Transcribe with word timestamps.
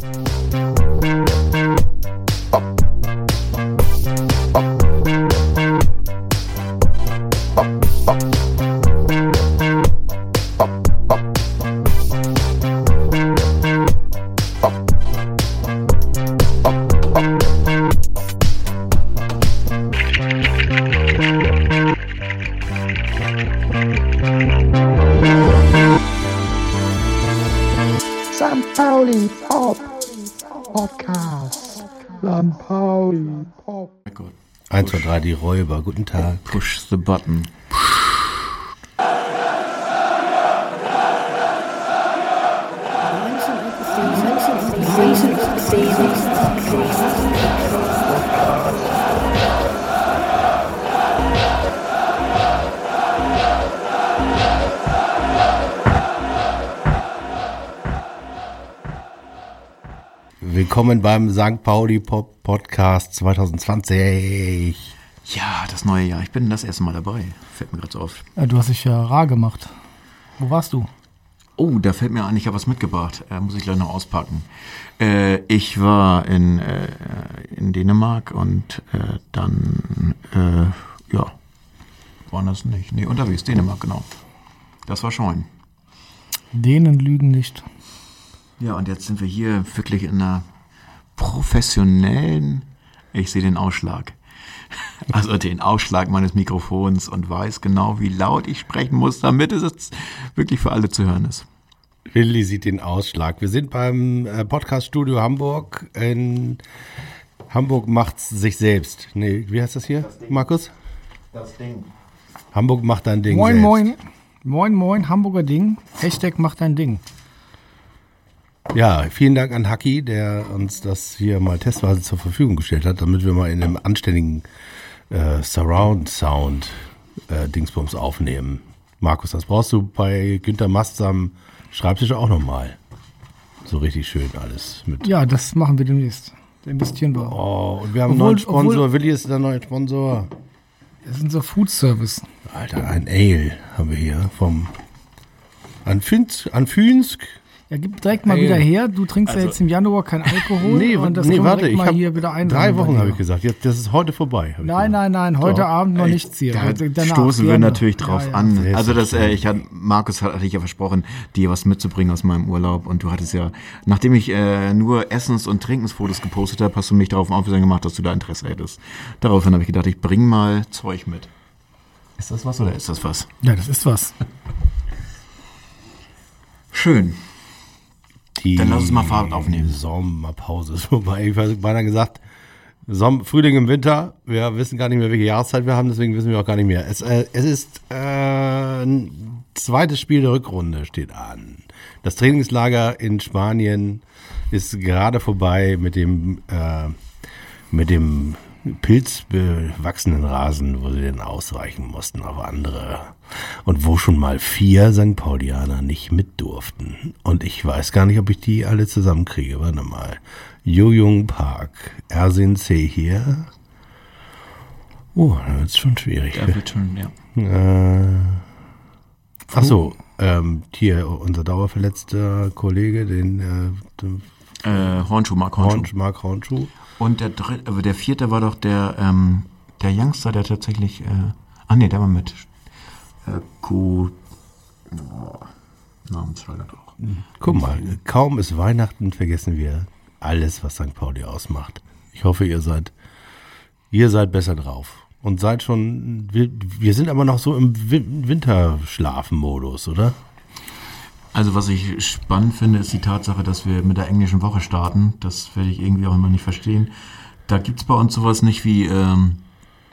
St. 0.00 0.69
1, 35.10 35.18
2, 35.18 35.18
3, 35.18 35.20
die 35.20 35.32
Räuber. 35.32 35.82
Guten 35.82 36.06
Tag. 36.06 36.42
Push 36.44 36.88
the 36.88 36.96
button. 36.96 37.42
Willkommen 60.42 61.00
beim 61.02 61.30
St. 61.30 61.62
Pauli 61.62 62.00
Pop 62.00 62.42
Podcast 62.42 63.14
2020. 63.14 64.89
Ja, 65.34 65.64
das 65.70 65.84
neue 65.84 66.06
Jahr. 66.06 66.22
Ich 66.22 66.32
bin 66.32 66.50
das 66.50 66.64
erste 66.64 66.82
Mal 66.82 66.92
dabei. 66.92 67.24
Fällt 67.54 67.72
mir 67.72 67.78
gerade 67.78 67.92
so 67.92 68.00
auf. 68.00 68.24
Ja, 68.34 68.46
du 68.46 68.56
hast 68.56 68.68
dich 68.68 68.84
ja 68.84 69.04
rar 69.04 69.26
gemacht. 69.26 69.68
Wo 70.38 70.50
warst 70.50 70.72
du? 70.72 70.86
Oh, 71.56 71.78
da 71.78 71.92
fällt 71.92 72.10
mir 72.10 72.24
ein, 72.24 72.36
ich 72.36 72.46
habe 72.46 72.56
was 72.56 72.66
mitgebracht. 72.66 73.24
Äh, 73.30 73.38
muss 73.38 73.54
ich 73.54 73.62
gleich 73.62 73.76
noch 73.76 73.90
auspacken. 73.90 74.42
Äh, 74.98 75.40
ich 75.46 75.80
war 75.80 76.26
in, 76.26 76.58
äh, 76.58 76.88
in 77.54 77.72
Dänemark 77.72 78.32
und 78.32 78.82
äh, 78.92 79.18
dann, 79.30 80.14
äh, 80.32 81.14
ja, 81.14 81.32
waren 82.30 82.46
das 82.46 82.64
nicht. 82.64 82.92
Nee, 82.92 83.06
unterwegs, 83.06 83.44
Dänemark, 83.44 83.80
genau. 83.80 84.02
Das 84.86 85.02
war 85.02 85.10
schon. 85.10 85.44
Denen 86.52 86.98
lügen 86.98 87.30
nicht. 87.30 87.62
Ja, 88.58 88.74
und 88.74 88.88
jetzt 88.88 89.06
sind 89.06 89.20
wir 89.20 89.28
hier 89.28 89.64
wirklich 89.76 90.02
in 90.02 90.20
einer 90.20 90.42
professionellen, 91.16 92.62
ich 93.12 93.30
sehe 93.30 93.42
den 93.42 93.56
Ausschlag. 93.56 94.14
Also 95.12 95.38
den 95.38 95.60
Ausschlag 95.60 96.08
meines 96.08 96.34
Mikrofons 96.34 97.08
und 97.08 97.28
weiß 97.30 97.60
genau, 97.60 98.00
wie 98.00 98.08
laut 98.08 98.46
ich 98.46 98.60
sprechen 98.60 98.96
muss, 98.96 99.20
damit 99.20 99.52
es 99.52 99.62
jetzt 99.62 99.96
wirklich 100.34 100.60
für 100.60 100.72
alle 100.72 100.88
zu 100.88 101.04
hören 101.04 101.24
ist. 101.24 101.46
Willi 102.12 102.44
sieht 102.44 102.64
den 102.64 102.80
Ausschlag. 102.80 103.40
Wir 103.40 103.48
sind 103.48 103.70
beim 103.70 104.26
äh, 104.26 104.44
Podcast 104.44 104.86
Studio 104.86 105.20
Hamburg. 105.20 105.88
In 105.94 106.58
Hamburg 107.50 107.88
macht's 107.88 108.28
sich 108.28 108.56
selbst. 108.56 109.08
Nee, 109.14 109.46
wie 109.48 109.62
heißt 109.62 109.76
das 109.76 109.86
hier, 109.86 110.04
Markus? 110.28 110.70
Das 111.32 111.56
Ding. 111.56 111.84
Hamburg 112.52 112.82
macht 112.82 113.06
dein 113.06 113.22
Ding 113.22 113.36
Moin, 113.36 113.54
selbst. 113.54 113.62
moin. 113.62 113.94
Moin, 114.42 114.74
moin, 114.74 115.08
Hamburger 115.08 115.42
Ding. 115.42 115.76
Hashtag 116.00 116.38
macht 116.38 116.60
dein 116.60 116.74
Ding. 116.74 116.98
Ja, 118.74 119.04
vielen 119.10 119.34
Dank 119.34 119.52
an 119.52 119.68
Haki, 119.68 120.02
der 120.02 120.46
uns 120.54 120.80
das 120.80 121.16
hier 121.16 121.40
mal 121.40 121.58
testweise 121.58 122.02
zur 122.02 122.18
Verfügung 122.18 122.56
gestellt 122.56 122.86
hat, 122.86 123.00
damit 123.02 123.24
wir 123.24 123.32
mal 123.32 123.50
in 123.50 123.62
einem 123.62 123.78
anständigen 123.82 124.42
äh, 125.10 125.42
Surround-Sound 125.42 126.68
äh, 127.28 127.48
Dingsbums 127.48 127.94
aufnehmen. 127.94 128.60
Markus, 129.00 129.30
das 129.32 129.44
brauchst 129.46 129.72
du 129.72 129.82
bei 129.82 130.40
Günter 130.42 130.68
Mast 130.68 131.00
am 131.00 131.32
Schreibtisch 131.70 132.12
auch 132.12 132.28
nochmal. 132.28 132.76
So 133.64 133.78
richtig 133.78 134.08
schön 134.08 134.30
alles 134.40 134.82
mit. 134.86 135.06
Ja, 135.06 135.24
das 135.26 135.54
machen 135.54 135.78
wir 135.78 135.84
demnächst. 135.84 136.32
Da 136.64 136.70
investieren 136.72 137.14
wir 137.14 137.30
Oh, 137.32 137.80
und 137.82 137.94
wir 137.94 138.02
haben 138.02 138.12
einen 138.12 138.20
Obwohl- 138.20 138.32
neuen 138.32 138.38
Sponsor. 138.38 138.84
obwohl- 138.84 138.92
Willi 138.92 139.10
ist 139.10 139.28
der 139.28 139.38
neue 139.38 139.62
Sponsor. 139.62 140.26
Das 141.06 141.16
ist 141.16 141.22
unser 141.22 141.42
Food 141.42 141.70
Service. 141.70 142.20
Alter, 142.52 142.86
ein 142.88 143.08
Ale 143.08 143.52
haben 143.78 143.90
wir 143.90 143.96
hier 143.96 144.30
vom 144.36 144.66
Anfinsk. 145.84 146.52
Anfinsk. 146.52 147.26
Ja, 147.70 147.76
gib 147.76 148.00
direkt 148.00 148.26
mal 148.26 148.36
Ey. 148.36 148.42
wieder 148.46 148.56
her. 148.56 148.88
Du 148.88 149.06
trinkst 149.06 149.32
ja 149.36 149.42
jetzt 149.42 149.60
im 149.60 149.68
Januar 149.68 150.02
kein 150.02 150.22
Alkohol. 150.22 150.72
Nee, 150.76 150.96
und 150.96 151.16
das 151.16 151.28
nee 151.28 151.34
wir 151.34 151.44
warte, 151.44 151.70
mal 151.70 151.86
habe 151.86 151.96
hier 151.96 152.16
wieder 152.16 152.32
einsammeln 152.32 152.74
drei 152.74 152.76
Wochen 152.76 152.98
habe 152.98 153.10
ich 153.10 153.16
gesagt. 153.16 153.44
Jetzt, 153.44 153.64
das 153.64 153.78
ist 153.78 153.92
heute 153.92 154.12
vorbei. 154.12 154.56
Nein, 154.60 154.90
nein, 154.90 155.12
nein, 155.12 155.38
heute 155.38 155.60
Doch. 155.60 155.68
Abend 155.68 155.96
noch 155.96 156.08
nichts 156.08 156.36
hier. 156.40 156.52
Da, 156.52 156.64
Heute- 156.64 156.90
stoßen 157.06 157.44
wir 157.44 157.52
gerne. 157.52 157.66
natürlich 157.66 157.96
drauf 157.96 158.22
Ja, 158.24 158.30
ja. 158.30 158.34
an. 158.34 158.74
Also 158.74 158.92
das, 158.92 159.12
äh, 159.12 159.28
ich 159.28 159.46
hatte, 159.46 159.60
Markus 159.70 160.20
hat, 160.20 160.34
hatte 160.34 160.44
ich 160.44 160.52
ja 160.52 160.58
versprochen, 160.58 161.04
dir 161.36 161.48
was 161.48 161.64
mitzubringen 161.64 162.12
aus 162.12 162.24
meinem 162.24 162.48
Urlaub 162.50 162.88
und 162.88 163.04
du 163.04 163.12
hattest 163.12 163.34
ja, 163.34 163.52
nachdem 163.86 164.14
ich 164.14 164.30
äh, 164.30 164.74
nur 164.74 165.12
Essens- 165.12 165.46
und 165.46 165.62
Trinkensfotos 165.62 166.20
gepostet 166.22 166.60
habe, 166.62 166.74
hast 166.74 166.90
du 166.90 166.96
mich 166.96 167.08
darauf 167.08 167.30
aufmerksam 167.30 167.60
gemacht, 167.60 167.84
dass 167.84 167.94
du 167.94 168.02
da 168.02 168.12
Interesse 168.12 168.48
hättest. 168.48 168.80
Daraufhin 169.20 169.52
habe 169.52 169.62
ich 169.62 169.68
gedacht, 169.68 169.86
ich 169.86 170.00
bring 170.00 170.26
mal 170.26 170.64
Zeug 170.70 171.06
mit. 171.06 171.28
Ist 172.18 172.32
das 172.32 172.44
was 172.44 172.60
oder 172.60 172.74
ist 172.74 172.88
das 172.88 173.04
was? 173.04 173.28
Ja, 173.42 173.54
das 173.54 173.68
ist 173.68 173.86
was. 173.86 174.12
Schön. 176.72 177.14
Die 178.44 178.56
Dann 178.56 178.70
lass 178.70 178.82
uns 178.82 178.90
mal 178.90 179.02
Fahrt 179.02 179.32
aufnehmen. 179.32 179.68
Sommerpause 179.68 180.74
ist 180.74 180.84
vorbei. 180.86 181.26
Ich 181.26 181.36
habe 181.36 181.54
beinahe 181.56 181.84
gesagt, 181.84 182.20
Som 182.86 183.24
Frühling 183.24 183.56
im 183.56 183.68
Winter. 183.68 184.14
Wir 184.24 184.56
wissen 184.56 184.78
gar 184.78 184.88
nicht 184.88 184.98
mehr, 184.98 185.10
welche 185.10 185.24
Jahreszeit 185.24 185.66
wir 185.66 185.74
haben, 185.74 185.88
deswegen 185.88 186.14
wissen 186.16 186.30
wir 186.30 186.40
auch 186.40 186.44
gar 186.44 186.56
nicht 186.56 186.66
mehr. 186.66 186.86
Es, 186.88 187.02
äh, 187.02 187.26
es 187.32 187.44
ist 187.44 187.82
äh, 187.90 187.94
ein 187.94 189.44
zweites 189.54 190.00
Spiel 190.00 190.22
der 190.22 190.32
Rückrunde 190.32 190.84
steht 190.86 191.12
an. 191.12 191.58
Das 192.02 192.16
Trainingslager 192.16 192.98
in 192.98 193.20
Spanien 193.20 194.02
ist 194.50 194.80
gerade 194.80 195.20
vorbei 195.20 195.76
mit 195.78 195.94
dem 195.94 196.38
äh, 196.48 196.88
mit 197.70 197.90
dem 197.90 198.34
pilzbewachsenen 198.82 200.24
Rasen, 200.24 200.82
wo 200.82 200.90
sie 200.90 201.00
denn 201.00 201.20
ausweichen 201.20 201.86
mussten 201.86 202.22
auf 202.22 202.38
andere. 202.38 203.00
Und 203.64 203.84
wo 203.84 203.96
schon 203.96 204.18
mal 204.18 204.38
vier 204.38 204.92
St. 204.92 205.16
Paulianer 205.16 205.82
nicht 205.82 206.12
mit 206.12 206.40
durften. 206.40 207.14
Und 207.22 207.44
ich 207.44 207.64
weiß 207.64 207.92
gar 207.92 208.06
nicht, 208.06 208.18
ob 208.18 208.28
ich 208.30 208.40
die 208.40 208.66
alle 208.66 208.86
zusammenkriege. 208.86 209.60
Warte 209.60 209.82
mal. 209.82 210.18
Jojung 210.64 211.26
Park, 211.26 211.70
Ersin 212.08 212.56
C 212.56 212.86
hier. 212.86 213.46
Oh, 215.14 215.36
da 215.46 215.58
wird's 215.60 215.78
schon 215.78 215.96
schwierig. 215.96 216.36
Ja, 216.36 216.46
wird 216.54 216.68
schon, 216.68 216.96
ja. 216.96 217.10
Äh, 217.42 218.18
ach 219.54 219.64
so, 219.64 219.94
ähm, 220.18 220.62
hier 220.74 221.08
unser 221.08 221.44
dauerverletzter 221.44 222.50
Kollege, 222.54 223.06
den 223.06 223.40
äh, 223.40 224.02
den 224.02 224.22
Äh, 224.62 225.02
Hornschuh, 225.08 225.36
Mark 225.36 225.56
Hornschuh. 225.56 225.92
Horn, 225.92 225.98
Mark 225.98 226.22
Hornschuh. 226.22 226.66
Und 227.00 227.20
der 227.20 227.30
dritte, 227.30 227.82
der 227.82 227.94
vierte 227.94 228.30
war 228.30 228.40
doch 228.40 228.54
der, 228.54 228.94
ähm, 228.98 229.42
der 229.82 229.90
Youngster, 229.92 230.30
der 230.32 230.44
tatsächlich, 230.44 231.00
äh, 231.00 231.32
ah 231.66 231.74
nee, 231.74 231.88
der 231.88 231.98
war 231.98 232.06
mit 232.06 232.32
äh, 233.26 233.40
Q, 233.62 234.10
oh, 234.92 235.38
Namensschreiber 236.10 236.66
auch. 236.74 236.94
Guck 237.40 237.54
mal, 237.54 237.80
kaum 238.04 238.38
ist 238.38 238.56
Weihnachten, 238.58 239.12
vergessen 239.12 239.56
wir 239.56 239.86
alles, 240.20 240.62
was 240.62 240.74
St. 240.74 240.94
Pauli 240.94 241.24
ausmacht. 241.24 241.80
Ich 242.12 242.24
hoffe, 242.24 242.44
ihr 242.44 242.60
seid, 242.60 242.92
ihr 243.90 244.10
seid 244.10 244.30
besser 244.30 244.54
drauf. 244.54 245.06
Und 245.22 245.40
seid 245.40 245.62
schon, 245.62 246.28
wir, 246.32 246.50
wir 246.78 246.92
sind 246.94 247.08
aber 247.08 247.24
noch 247.24 247.38
so 247.38 247.56
im 247.56 247.90
Win- 247.90 248.28
Winterschlafenmodus, 248.28 249.88
oder? 249.88 250.12
Also 251.32 251.54
was 251.54 251.68
ich 251.68 252.04
spannend 252.04 252.54
finde, 252.54 252.80
ist 252.80 252.92
die 252.92 253.00
Tatsache, 253.00 253.42
dass 253.42 253.64
wir 253.64 253.82
mit 253.82 253.96
der 253.96 254.08
englischen 254.08 254.42
Woche 254.42 254.60
starten. 254.60 255.14
Das 255.20 255.54
werde 255.54 255.70
ich 255.70 255.80
irgendwie 255.80 256.06
auch 256.06 256.14
immer 256.14 256.28
nicht 256.28 256.42
verstehen. 256.42 256.90
Da 257.46 257.58
gibt's 257.58 257.84
bei 257.84 257.94
uns 257.94 258.14
sowas 258.14 258.42
nicht 258.42 258.64
wie, 258.64 258.86
ähm, 258.86 259.36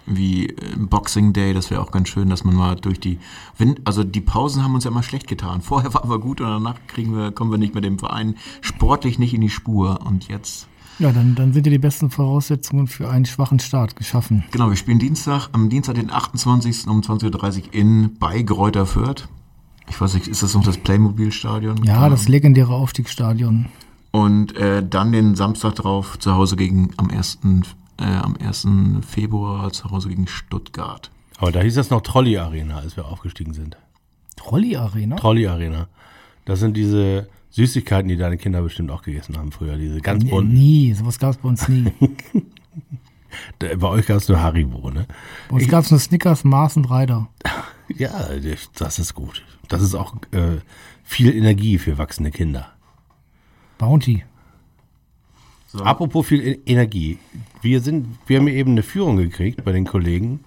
wie 0.07 0.47
äh, 0.47 0.55
Boxing 0.77 1.33
Day. 1.33 1.53
Das 1.53 1.69
wäre 1.69 1.81
auch 1.81 1.91
ganz 1.91 2.09
schön, 2.09 2.29
dass 2.29 2.43
man 2.43 2.55
mal 2.55 2.75
durch 2.75 2.99
die 2.99 3.19
Win 3.57 3.79
also 3.85 4.03
die 4.03 4.21
Pausen 4.21 4.63
haben 4.63 4.73
uns 4.73 4.85
ja 4.85 4.91
immer 4.91 5.03
schlecht 5.03 5.27
getan. 5.27 5.61
Vorher 5.63 5.93
war 5.93 6.03
aber 6.03 6.19
gut 6.19 6.41
und 6.41 6.47
danach 6.47 6.79
kriegen 6.87 7.15
wir, 7.15 7.31
kommen 7.31 7.51
wir 7.51 7.59
nicht 7.59 7.75
mit 7.75 7.83
dem 7.83 7.99
Verein 7.99 8.35
sportlich 8.61 9.19
nicht 9.19 9.35
in 9.35 9.41
die 9.41 9.49
Spur. 9.49 9.99
Und 10.05 10.27
jetzt 10.27 10.67
Ja, 10.97 11.11
dann, 11.11 11.35
dann 11.35 11.53
sind 11.53 11.67
dir 11.67 11.71
die 11.71 11.77
besten 11.77 12.09
Voraussetzungen 12.09 12.87
für 12.87 13.09
einen 13.09 13.25
schwachen 13.25 13.59
Start 13.59 13.95
geschaffen. 13.95 14.43
Genau, 14.49 14.69
wir 14.69 14.75
spielen 14.75 14.97
Dienstag, 14.97 15.49
am 15.51 15.69
Dienstag, 15.69 15.95
den 15.95 16.09
28. 16.09 16.87
um 16.87 17.01
20.30 17.01 17.57
Uhr 17.57 17.73
in 17.73 18.17
bei 18.17 18.43
Fürth. 18.85 19.27
Ich 19.89 19.99
weiß 19.99 20.13
nicht, 20.15 20.27
ist 20.27 20.43
das 20.43 20.53
noch 20.53 20.63
das 20.63 20.77
Playmobil-Stadion? 20.77 21.83
Ja, 21.83 22.09
das 22.09 22.27
legendäre 22.27 22.73
Aufstiegsstadion. 22.73 23.67
Und 24.11 24.55
äh, 24.55 24.85
dann 24.87 25.11
den 25.11 25.35
Samstag 25.35 25.75
drauf 25.75 26.17
zu 26.19 26.33
Hause 26.35 26.55
gegen, 26.55 26.91
am 26.97 27.09
1. 27.09 27.39
Äh, 27.99 28.03
am 28.03 28.35
1. 28.39 28.67
Februar 29.07 29.71
zu 29.71 29.89
Hause 29.91 30.09
gegen 30.09 30.27
Stuttgart. 30.27 31.09
Aber 31.39 31.51
da 31.51 31.61
hieß 31.61 31.75
das 31.75 31.89
noch 31.89 32.01
Trolley 32.01 32.37
Arena, 32.37 32.77
als 32.77 32.95
wir 32.97 33.05
aufgestiegen 33.05 33.53
sind. 33.53 33.77
Trolley 34.35 34.75
Arena? 34.75 35.15
Trolley 35.15 35.47
Arena. 35.47 35.87
Das 36.45 36.59
sind 36.59 36.75
diese 36.77 37.27
Süßigkeiten, 37.51 38.07
die 38.07 38.17
deine 38.17 38.37
Kinder 38.37 38.61
bestimmt 38.61 38.91
auch 38.91 39.01
gegessen 39.03 39.37
haben 39.37 39.51
früher. 39.51 39.77
Diese 39.77 39.99
ganz 40.01 40.23
Nee, 40.23 40.29
bunten. 40.31 40.53
nie, 40.53 40.93
sowas 40.93 41.17
gab 41.19 41.31
es 41.31 41.37
bei 41.37 41.49
uns 41.49 41.67
nie. 41.67 41.85
Bei 43.59 43.87
euch 43.87 44.05
gab 44.07 44.17
es 44.17 44.27
nur 44.29 44.41
Haribo, 44.41 44.89
ne? 44.91 45.07
Bei 45.49 45.55
uns 45.55 45.67
gab 45.67 45.83
es 45.83 45.91
nur 45.91 45.99
Snickers, 45.99 46.43
Mars 46.43 46.75
und 46.77 46.89
Reiter. 46.89 47.27
Ja, 47.95 48.27
das 48.77 48.99
ist 48.99 49.13
gut. 49.13 49.45
Das 49.69 49.81
ist 49.81 49.95
auch 49.95 50.15
äh, 50.33 50.57
viel 51.05 51.33
Energie 51.33 51.77
für 51.77 51.97
wachsende 51.97 52.31
Kinder. 52.31 52.73
Bounty. 53.77 54.25
Apropos 55.73 56.27
viel 56.27 56.41
E- 56.45 56.59
Energie. 56.65 57.17
Wir 57.61 57.79
sind, 57.81 58.17
wir 58.27 58.39
haben 58.39 58.47
eben 58.49 58.71
eine 58.71 58.83
Führung 58.83 59.15
gekriegt 59.15 59.63
bei 59.63 59.71
den 59.71 59.85
Kollegen. 59.85 60.41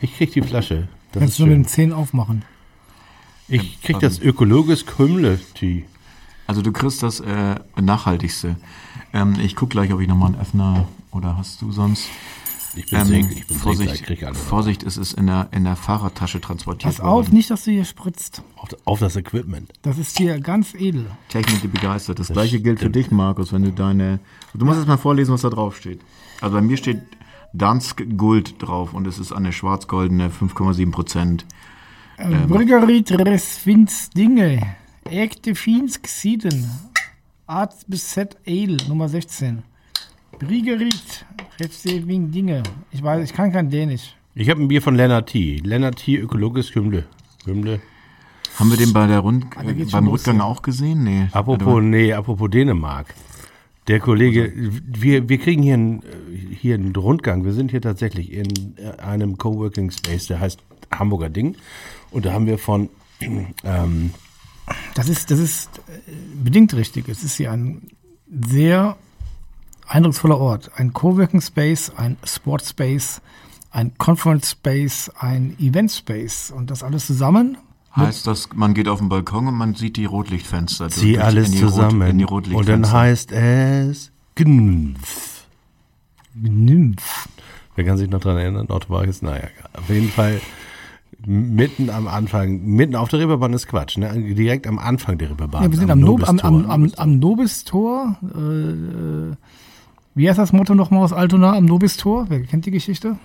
Ich 0.00 0.16
krieg 0.16 0.32
die 0.32 0.42
Flasche. 0.42 0.88
Das 1.12 1.20
Kannst 1.20 1.34
ist 1.34 1.38
du 1.38 1.46
mit 1.46 1.54
den 1.54 1.66
Zähnen 1.66 1.92
aufmachen. 1.92 2.44
Ich 3.46 3.80
krieg 3.82 4.00
das 4.00 4.18
ökologisch 4.18 4.84
Krümle-Tee. 4.84 5.84
Also 6.48 6.62
du 6.62 6.72
kriegst 6.72 7.02
das 7.04 7.20
äh, 7.20 7.56
nachhaltigste. 7.80 8.56
Ähm, 9.12 9.36
ich 9.40 9.56
guck 9.56 9.70
gleich, 9.70 9.92
ob 9.92 10.00
ich 10.00 10.08
nochmal 10.08 10.32
einen 10.32 10.40
Öffner 10.40 10.88
oder 11.10 11.36
hast 11.36 11.60
du 11.62 11.70
sonst. 11.72 12.08
Ich 12.74 12.88
bin 12.88 13.00
Ähm, 13.00 13.06
Segel, 13.06 13.32
ich 13.32 13.46
bin 13.46 13.56
Vorsicht, 13.58 13.90
Segler, 13.90 13.94
ich 13.94 14.06
krieg 14.06 14.22
alles. 14.22 14.38
Vorsicht, 14.38 14.82
es 14.82 14.96
ist 14.96 15.12
in 15.12 15.26
der, 15.26 15.48
in 15.52 15.64
der 15.64 15.76
Fahrradtasche 15.76 16.40
transportiert 16.40 16.96
Pass 16.96 17.00
auf, 17.00 17.26
worden. 17.26 17.34
nicht, 17.34 17.50
dass 17.50 17.64
du 17.64 17.70
hier 17.70 17.84
spritzt. 17.84 18.42
Auf, 18.56 18.70
auf 18.86 18.98
das 19.00 19.16
Equipment. 19.16 19.70
Das 19.82 19.98
ist 19.98 20.16
hier 20.16 20.40
ganz 20.40 20.72
edel. 20.74 21.10
Technik, 21.28 21.60
die 21.60 21.68
begeistert. 21.68 22.18
Das, 22.18 22.28
gleiche 22.28 22.60
gilt 22.60 22.80
für 22.80 22.88
dich, 22.88 23.10
Markus, 23.10 23.52
wenn 23.52 23.62
du 23.62 23.72
deine... 23.72 24.20
Du 24.54 24.64
musst 24.64 24.78
erst 24.78 24.88
mal 24.88 24.96
vorlesen, 24.96 25.34
was 25.34 25.42
da 25.42 25.50
drauf 25.50 25.76
steht. 25.76 26.00
Also 26.40 26.56
bei 26.56 26.62
mir 26.62 26.78
steht 26.78 27.02
Dansk 27.52 28.02
Gold 28.16 28.54
drauf 28.62 28.94
und 28.94 29.06
es 29.06 29.18
ist 29.18 29.32
eine 29.32 29.52
schwarz-goldene 29.52 30.30
5,7 30.30 30.90
Prozent. 30.90 31.44
Ähm. 32.18 32.48
Briggerit 32.48 33.12
Resvins 33.12 34.08
Dinge. 34.10 34.76
Ekte 35.04 35.54
Finsk 35.54 36.06
Sieden. 36.06 36.70
Art 37.52 37.74
bis 37.86 38.08
Z 38.08 38.38
Ale 38.46 38.78
Nummer 38.88 39.08
16. 39.10 39.62
Briggerit 40.38 41.26
Resvins 41.60 42.32
Dinge. 42.32 42.62
Ich 42.90 43.02
weiß, 43.02 43.22
ich 43.28 43.34
kann 43.34 43.52
kein 43.52 43.68
Dänisch. 43.68 44.16
Ich 44.34 44.48
habe 44.48 44.62
ein 44.62 44.68
Bier 44.68 44.80
von 44.80 44.94
Lennart 44.94 45.28
T. 45.28 45.60
Lennart 45.62 45.96
T. 45.96 46.16
ökologisch 46.16 46.72
Krümle. 46.72 47.04
Krümle. 47.44 47.80
Haben 48.58 48.70
wir 48.70 48.78
den 48.78 48.94
bei 48.94 49.06
der 49.06 49.18
Rund 49.18 49.44
Ah, 49.54 49.64
beim 49.64 50.04
los, 50.06 50.20
Rückgang 50.20 50.38
ja. 50.38 50.44
auch 50.44 50.62
gesehen? 50.62 51.04
Nee. 51.04 51.28
Apropos, 51.32 51.82
nee, 51.82 52.14
apropos 52.14 52.48
Dänemark. 52.48 53.14
Der 53.86 54.00
Kollege, 54.00 54.50
wir, 54.56 55.28
wir 55.28 55.38
kriegen 55.38 55.62
hier 55.62 55.74
einen, 55.74 55.98
äh, 55.98 56.54
hier 56.58 56.76
einen 56.76 56.96
Rundgang. 56.96 57.44
Wir 57.44 57.52
sind 57.52 57.70
hier 57.70 57.82
tatsächlich 57.82 58.32
in 58.32 58.48
äh, 58.78 58.98
einem 59.02 59.36
Coworking 59.36 59.90
Space, 59.90 60.26
der 60.26 60.40
heißt 60.40 60.58
Hamburger 60.90 61.28
Ding. 61.28 61.56
Und 62.10 62.24
da 62.24 62.32
haben 62.32 62.46
wir 62.46 62.56
von, 62.56 62.88
ähm, 63.64 64.10
Das 64.94 65.08
ist, 65.08 65.30
das 65.30 65.38
ist 65.38 65.78
äh, 65.88 66.12
bedingt 66.42 66.74
richtig. 66.74 67.08
Es 67.08 67.22
ist 67.24 67.36
hier 67.36 67.50
ein 67.52 67.82
sehr 68.48 68.96
eindrucksvoller 69.86 70.38
Ort. 70.38 70.70
Ein 70.76 70.92
Coworking 70.92 71.40
Space, 71.40 71.90
ein 71.96 72.16
Sport 72.24 72.64
Space, 72.64 73.20
ein 73.70 73.92
Conference 73.98 74.50
Space, 74.50 75.10
ein 75.18 75.56
Event 75.58 75.92
Space. 75.92 76.50
Und 76.50 76.70
das 76.70 76.82
alles 76.82 77.06
zusammen. 77.06 77.58
Heißt 77.94 78.26
das, 78.26 78.48
man 78.54 78.72
geht 78.72 78.88
auf 78.88 79.00
den 79.00 79.10
Balkon 79.10 79.48
und 79.48 79.54
man 79.54 79.74
sieht 79.74 79.96
die 79.98 80.06
Rotlichtfenster. 80.06 80.88
durch- 80.88 81.20
alles 81.22 81.46
in 81.48 81.52
die 81.52 81.62
Rot- 81.62 81.70
zusammen. 81.74 82.08
in 82.08 82.18
die 82.18 82.24
und 82.24 82.30
dann 82.30 82.84
Rotlichtfenster. 82.84 82.92
heißt 82.92 83.32
es 83.32 84.12
Gnmpf. 84.34 85.44
Nymph. 86.34 87.28
Wer 87.76 87.84
kann 87.84 87.96
sich 87.98 88.08
noch 88.08 88.20
dran 88.20 88.36
erinnern? 88.38 88.66
Otto 88.70 88.88
Warkes? 88.90 89.20
Naja, 89.22 89.48
auf 89.74 89.88
jeden 89.88 90.08
Fall 90.10 90.40
mitten 91.24 91.90
am 91.90 92.08
Anfang, 92.08 92.62
mitten 92.64 92.96
auf 92.96 93.08
der 93.08 93.20
Reeperbahn 93.20 93.52
ist 93.52 93.68
Quatsch, 93.68 93.96
ne? 93.98 94.12
Direkt 94.34 94.66
am 94.66 94.78
Anfang 94.78 95.18
der 95.18 95.30
Reeperbahn. 95.30 95.64
Ja, 95.64 95.70
wir 95.70 95.78
sind 95.78 95.90
am, 95.90 96.00
Nob 96.00 96.28
am, 96.28 96.38
am, 96.40 96.62
Nobistor. 96.62 96.72
am, 96.72 96.92
am 96.96 97.18
Nobistor. 97.18 98.16
Äh, 98.34 98.38
äh, 98.38 99.36
wie 100.14 100.28
heißt 100.28 100.38
das 100.38 100.52
Motto 100.52 100.74
nochmal 100.74 101.02
aus 101.02 101.12
Altona 101.12 101.54
am 101.54 101.64
Nobistor? 101.64 102.26
Wer 102.28 102.42
kennt 102.42 102.66
die 102.66 102.70
Geschichte? 102.70 103.16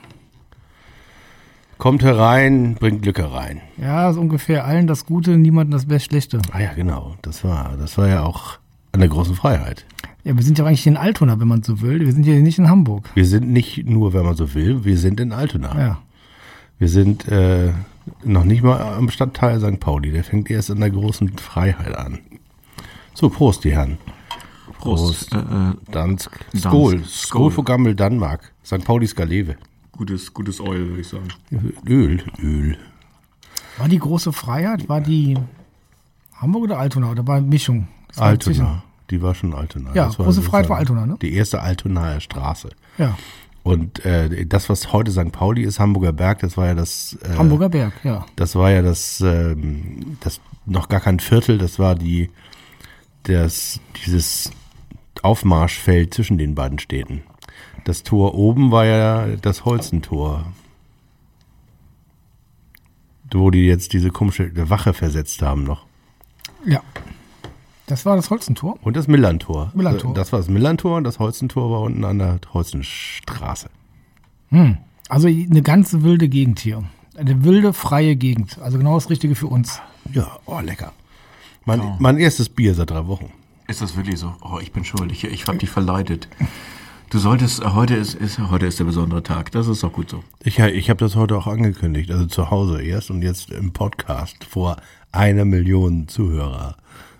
Kommt 1.78 2.02
herein, 2.02 2.76
bringt 2.76 3.04
Glück 3.04 3.20
herein. 3.20 3.62
Ja, 3.78 4.12
so 4.12 4.20
ungefähr 4.20 4.66
allen 4.66 4.88
das 4.88 5.06
Gute, 5.06 5.38
niemandem 5.38 5.72
das 5.72 5.86
Best 5.86 6.06
Schlechte. 6.06 6.42
Ah 6.52 6.60
ja, 6.60 6.74
genau. 6.74 7.16
Das 7.22 7.44
war, 7.44 7.76
das 7.78 7.98
war 7.98 8.08
ja 8.08 8.24
auch 8.24 8.58
an 8.94 9.02
der 9.02 9.10
großen 9.10 9.36
Freiheit. 9.36 9.86
Ja, 10.24 10.36
wir 10.36 10.44
sind 10.44 10.58
ja 10.58 10.66
eigentlich 10.66 10.88
in 10.88 10.98
Altona, 10.98 11.40
wenn 11.40 11.48
man 11.48 11.62
so 11.62 11.82
will. 11.82 12.00
Wir 12.00 12.12
sind 12.12 12.26
ja 12.26 12.34
nicht 12.36 12.58
in 12.58 12.68
Hamburg. 12.68 13.10
Wir 13.14 13.26
sind 13.26 13.50
nicht 13.52 13.86
nur, 13.86 14.14
wenn 14.14 14.26
man 14.26 14.36
so 14.36 14.54
will, 14.56 14.84
wir 14.84 14.98
sind 14.98 15.20
in 15.20 15.32
Altona. 15.32 15.80
Ja. 15.80 15.98
Wir 16.80 16.90
sind 16.90 17.28
äh, 17.28 17.74
noch 18.24 18.44
nicht 18.44 18.64
mal 18.64 18.80
am 18.80 19.10
Stadtteil 19.10 19.60
St. 19.60 19.80
Pauli. 19.80 20.12
Der 20.12 20.24
fängt 20.24 20.50
erst 20.50 20.70
in 20.70 20.80
der 20.80 20.92
großen 20.92 21.38
Freiheit 21.38 21.96
an. 21.98 22.20
So, 23.14 23.30
Prost, 23.30 23.64
die 23.64 23.72
Herren. 23.72 23.98
Prost. 24.80 25.34
Äh, 25.34 25.38
äh, 25.40 25.74
Dansk. 25.92 26.32
Dansk. 26.52 26.68
Skål. 26.68 27.00
Skål. 27.00 27.06
Skål 27.06 27.52
für 27.52 27.64
Gammel 27.64 27.96
Danmark. 27.96 28.54
St. 28.64 28.84
Pauli 28.86 29.08
Skalewe. 29.08 29.56
gutes, 29.92 30.32
gutes 30.34 30.62
Oil, 30.62 30.88
würde 30.90 31.02
ich 31.02 31.08
sagen. 31.08 31.28
Öl, 31.88 32.22
Öl. 32.40 32.78
War 33.80 33.88
die 33.88 33.98
große 34.00 34.32
Freiheit, 34.34 34.88
war 34.90 35.02
die 35.02 35.38
Hamburg 36.36 36.64
oder 36.64 36.78
Altona? 36.80 37.10
Oder 37.12 37.26
war 37.26 37.42
Mischung? 37.42 37.88
Das 38.10 38.18
war. 38.20 38.28
Altona. 38.28 38.84
Die 39.10 39.22
war 39.22 39.34
schon 39.34 39.54
Altona. 39.56 39.94
Ja, 39.96 40.06
Das 40.08 40.20
war 40.20 40.26
große 40.26 40.42
Freiheit 40.42 40.70
war 40.70 40.78
Altona, 40.78 41.06
ne? 41.06 41.18
Die 41.22 41.34
erste 41.34 41.62
Altonaer 41.62 42.20
Straße. 42.20 42.70
Ja, 42.98 43.18
Und 43.68 44.06
äh, 44.06 44.46
das, 44.46 44.70
was 44.70 44.94
heute 44.94 45.12
St. 45.12 45.34
Pauli 45.34 45.64
ist, 45.64 45.78
Hamburger 45.78 46.14
Berg, 46.14 46.40
das 46.40 46.56
war 46.56 46.68
ja 46.68 46.74
das. 46.74 47.18
Äh, 47.22 47.36
Hamburger 47.38 47.68
Berg, 47.68 47.94
ja. 48.02 48.26
Das 48.38 48.56
war 48.56 48.72
ja 48.72 48.82
das, 48.82 49.20
ähm, 49.20 50.16
das 50.22 50.40
noch 50.66 50.88
gar 50.88 51.02
kein 51.02 51.20
Viertel, 51.20 51.58
das 51.58 51.78
war 51.78 51.94
die, 51.94 52.30
das, 53.24 53.82
dieses 54.06 54.52
Aufmarschfeld 55.22 56.14
zwischen 56.14 56.38
den 56.38 56.56
beiden 56.56 56.80
Städten. 56.80 57.24
Das 57.84 58.04
Tor 58.04 58.36
oben 58.36 58.72
war 58.72 58.86
ja 58.86 59.36
das 59.36 59.66
Holzentor, 59.66 60.46
wo 63.34 63.52
die 63.52 63.66
jetzt 63.66 63.92
diese 63.92 64.12
komische 64.12 64.50
Wache 64.70 64.94
versetzt 64.94 65.42
haben 65.42 65.66
noch. 65.66 65.86
Ja. 66.66 66.82
Das 67.88 68.06
war 68.06 68.18
das 68.18 68.30
Holzentor. 68.30 68.78
Und 68.82 68.98
das 68.98 69.08
Millantor. 69.08 69.72
Millantor. 69.74 70.14
Das 70.14 70.34
war 70.34 70.40
das 70.40 70.50
Millantor 70.50 70.98
und 70.98 71.06
das 71.06 71.20
Holzentor 71.20 71.72
war 71.72 71.82
unten 71.82 72.04
an 72.04 72.20
der 72.20 72.40
Holzenstraße. 72.54 73.70
Also 75.08 75.28
eine 75.28 75.62
ganz 75.62 75.94
wilde 75.94 76.28
Gegend 76.28 76.60
hier. 76.60 76.84
Eine 77.16 77.46
wilde, 77.46 77.72
freie 77.72 78.18
Gegend. 78.18 78.60
Also 78.60 78.78
genau 78.78 78.96
das 78.96 79.10
Richtige 79.10 79.36
für 79.36 79.48
uns. 79.48 79.80
Ja, 80.12 80.38
oh, 80.46 80.60
lecker. 80.60 80.92
Mein, 81.64 81.96
mein 82.00 82.18
erstes 82.18 82.50
Bier 82.50 82.76
seit 82.76 82.92
drei 82.92 83.08
Wochen. 83.08 83.32
Ist 83.68 83.82
das 83.82 83.96
wirklich 83.96 84.20
so? 84.20 84.36
Oh, 84.42 84.60
ich 84.62 84.74
bin 84.74 84.84
schuldig. 84.84 85.24
Ich, 85.24 85.32
ich 85.32 85.48
habe 85.48 85.58
dich 85.58 85.70
verleitet. 85.70 86.28
Du 87.10 87.20
solltest, 87.20 87.64
heute 87.64 87.96
ist, 87.96 88.16
ist, 88.16 88.38
heute 88.52 88.66
ist 88.66 88.80
der 88.80 88.86
besondere 88.86 89.24
Tag. 89.24 89.54
Das 89.54 89.68
ist 89.68 89.82
doch 89.82 89.94
gut 89.94 90.10
so. 90.10 90.26
Ich, 90.44 90.60
ich 90.60 90.90
habe 90.90 91.00
das 91.00 91.16
heute 91.16 91.38
auch 91.38 91.48
angekündigt, 91.48 92.12
also 92.12 92.26
zu 92.26 92.52
Hause 92.52 92.82
erst 92.82 93.12
und 93.12 93.22
jetzt 93.22 93.50
im 93.50 93.72
Podcast 93.72 94.44
vor 94.44 94.76
einer 95.14 95.46
Million 95.46 96.10
Zuhörer. 96.10 96.76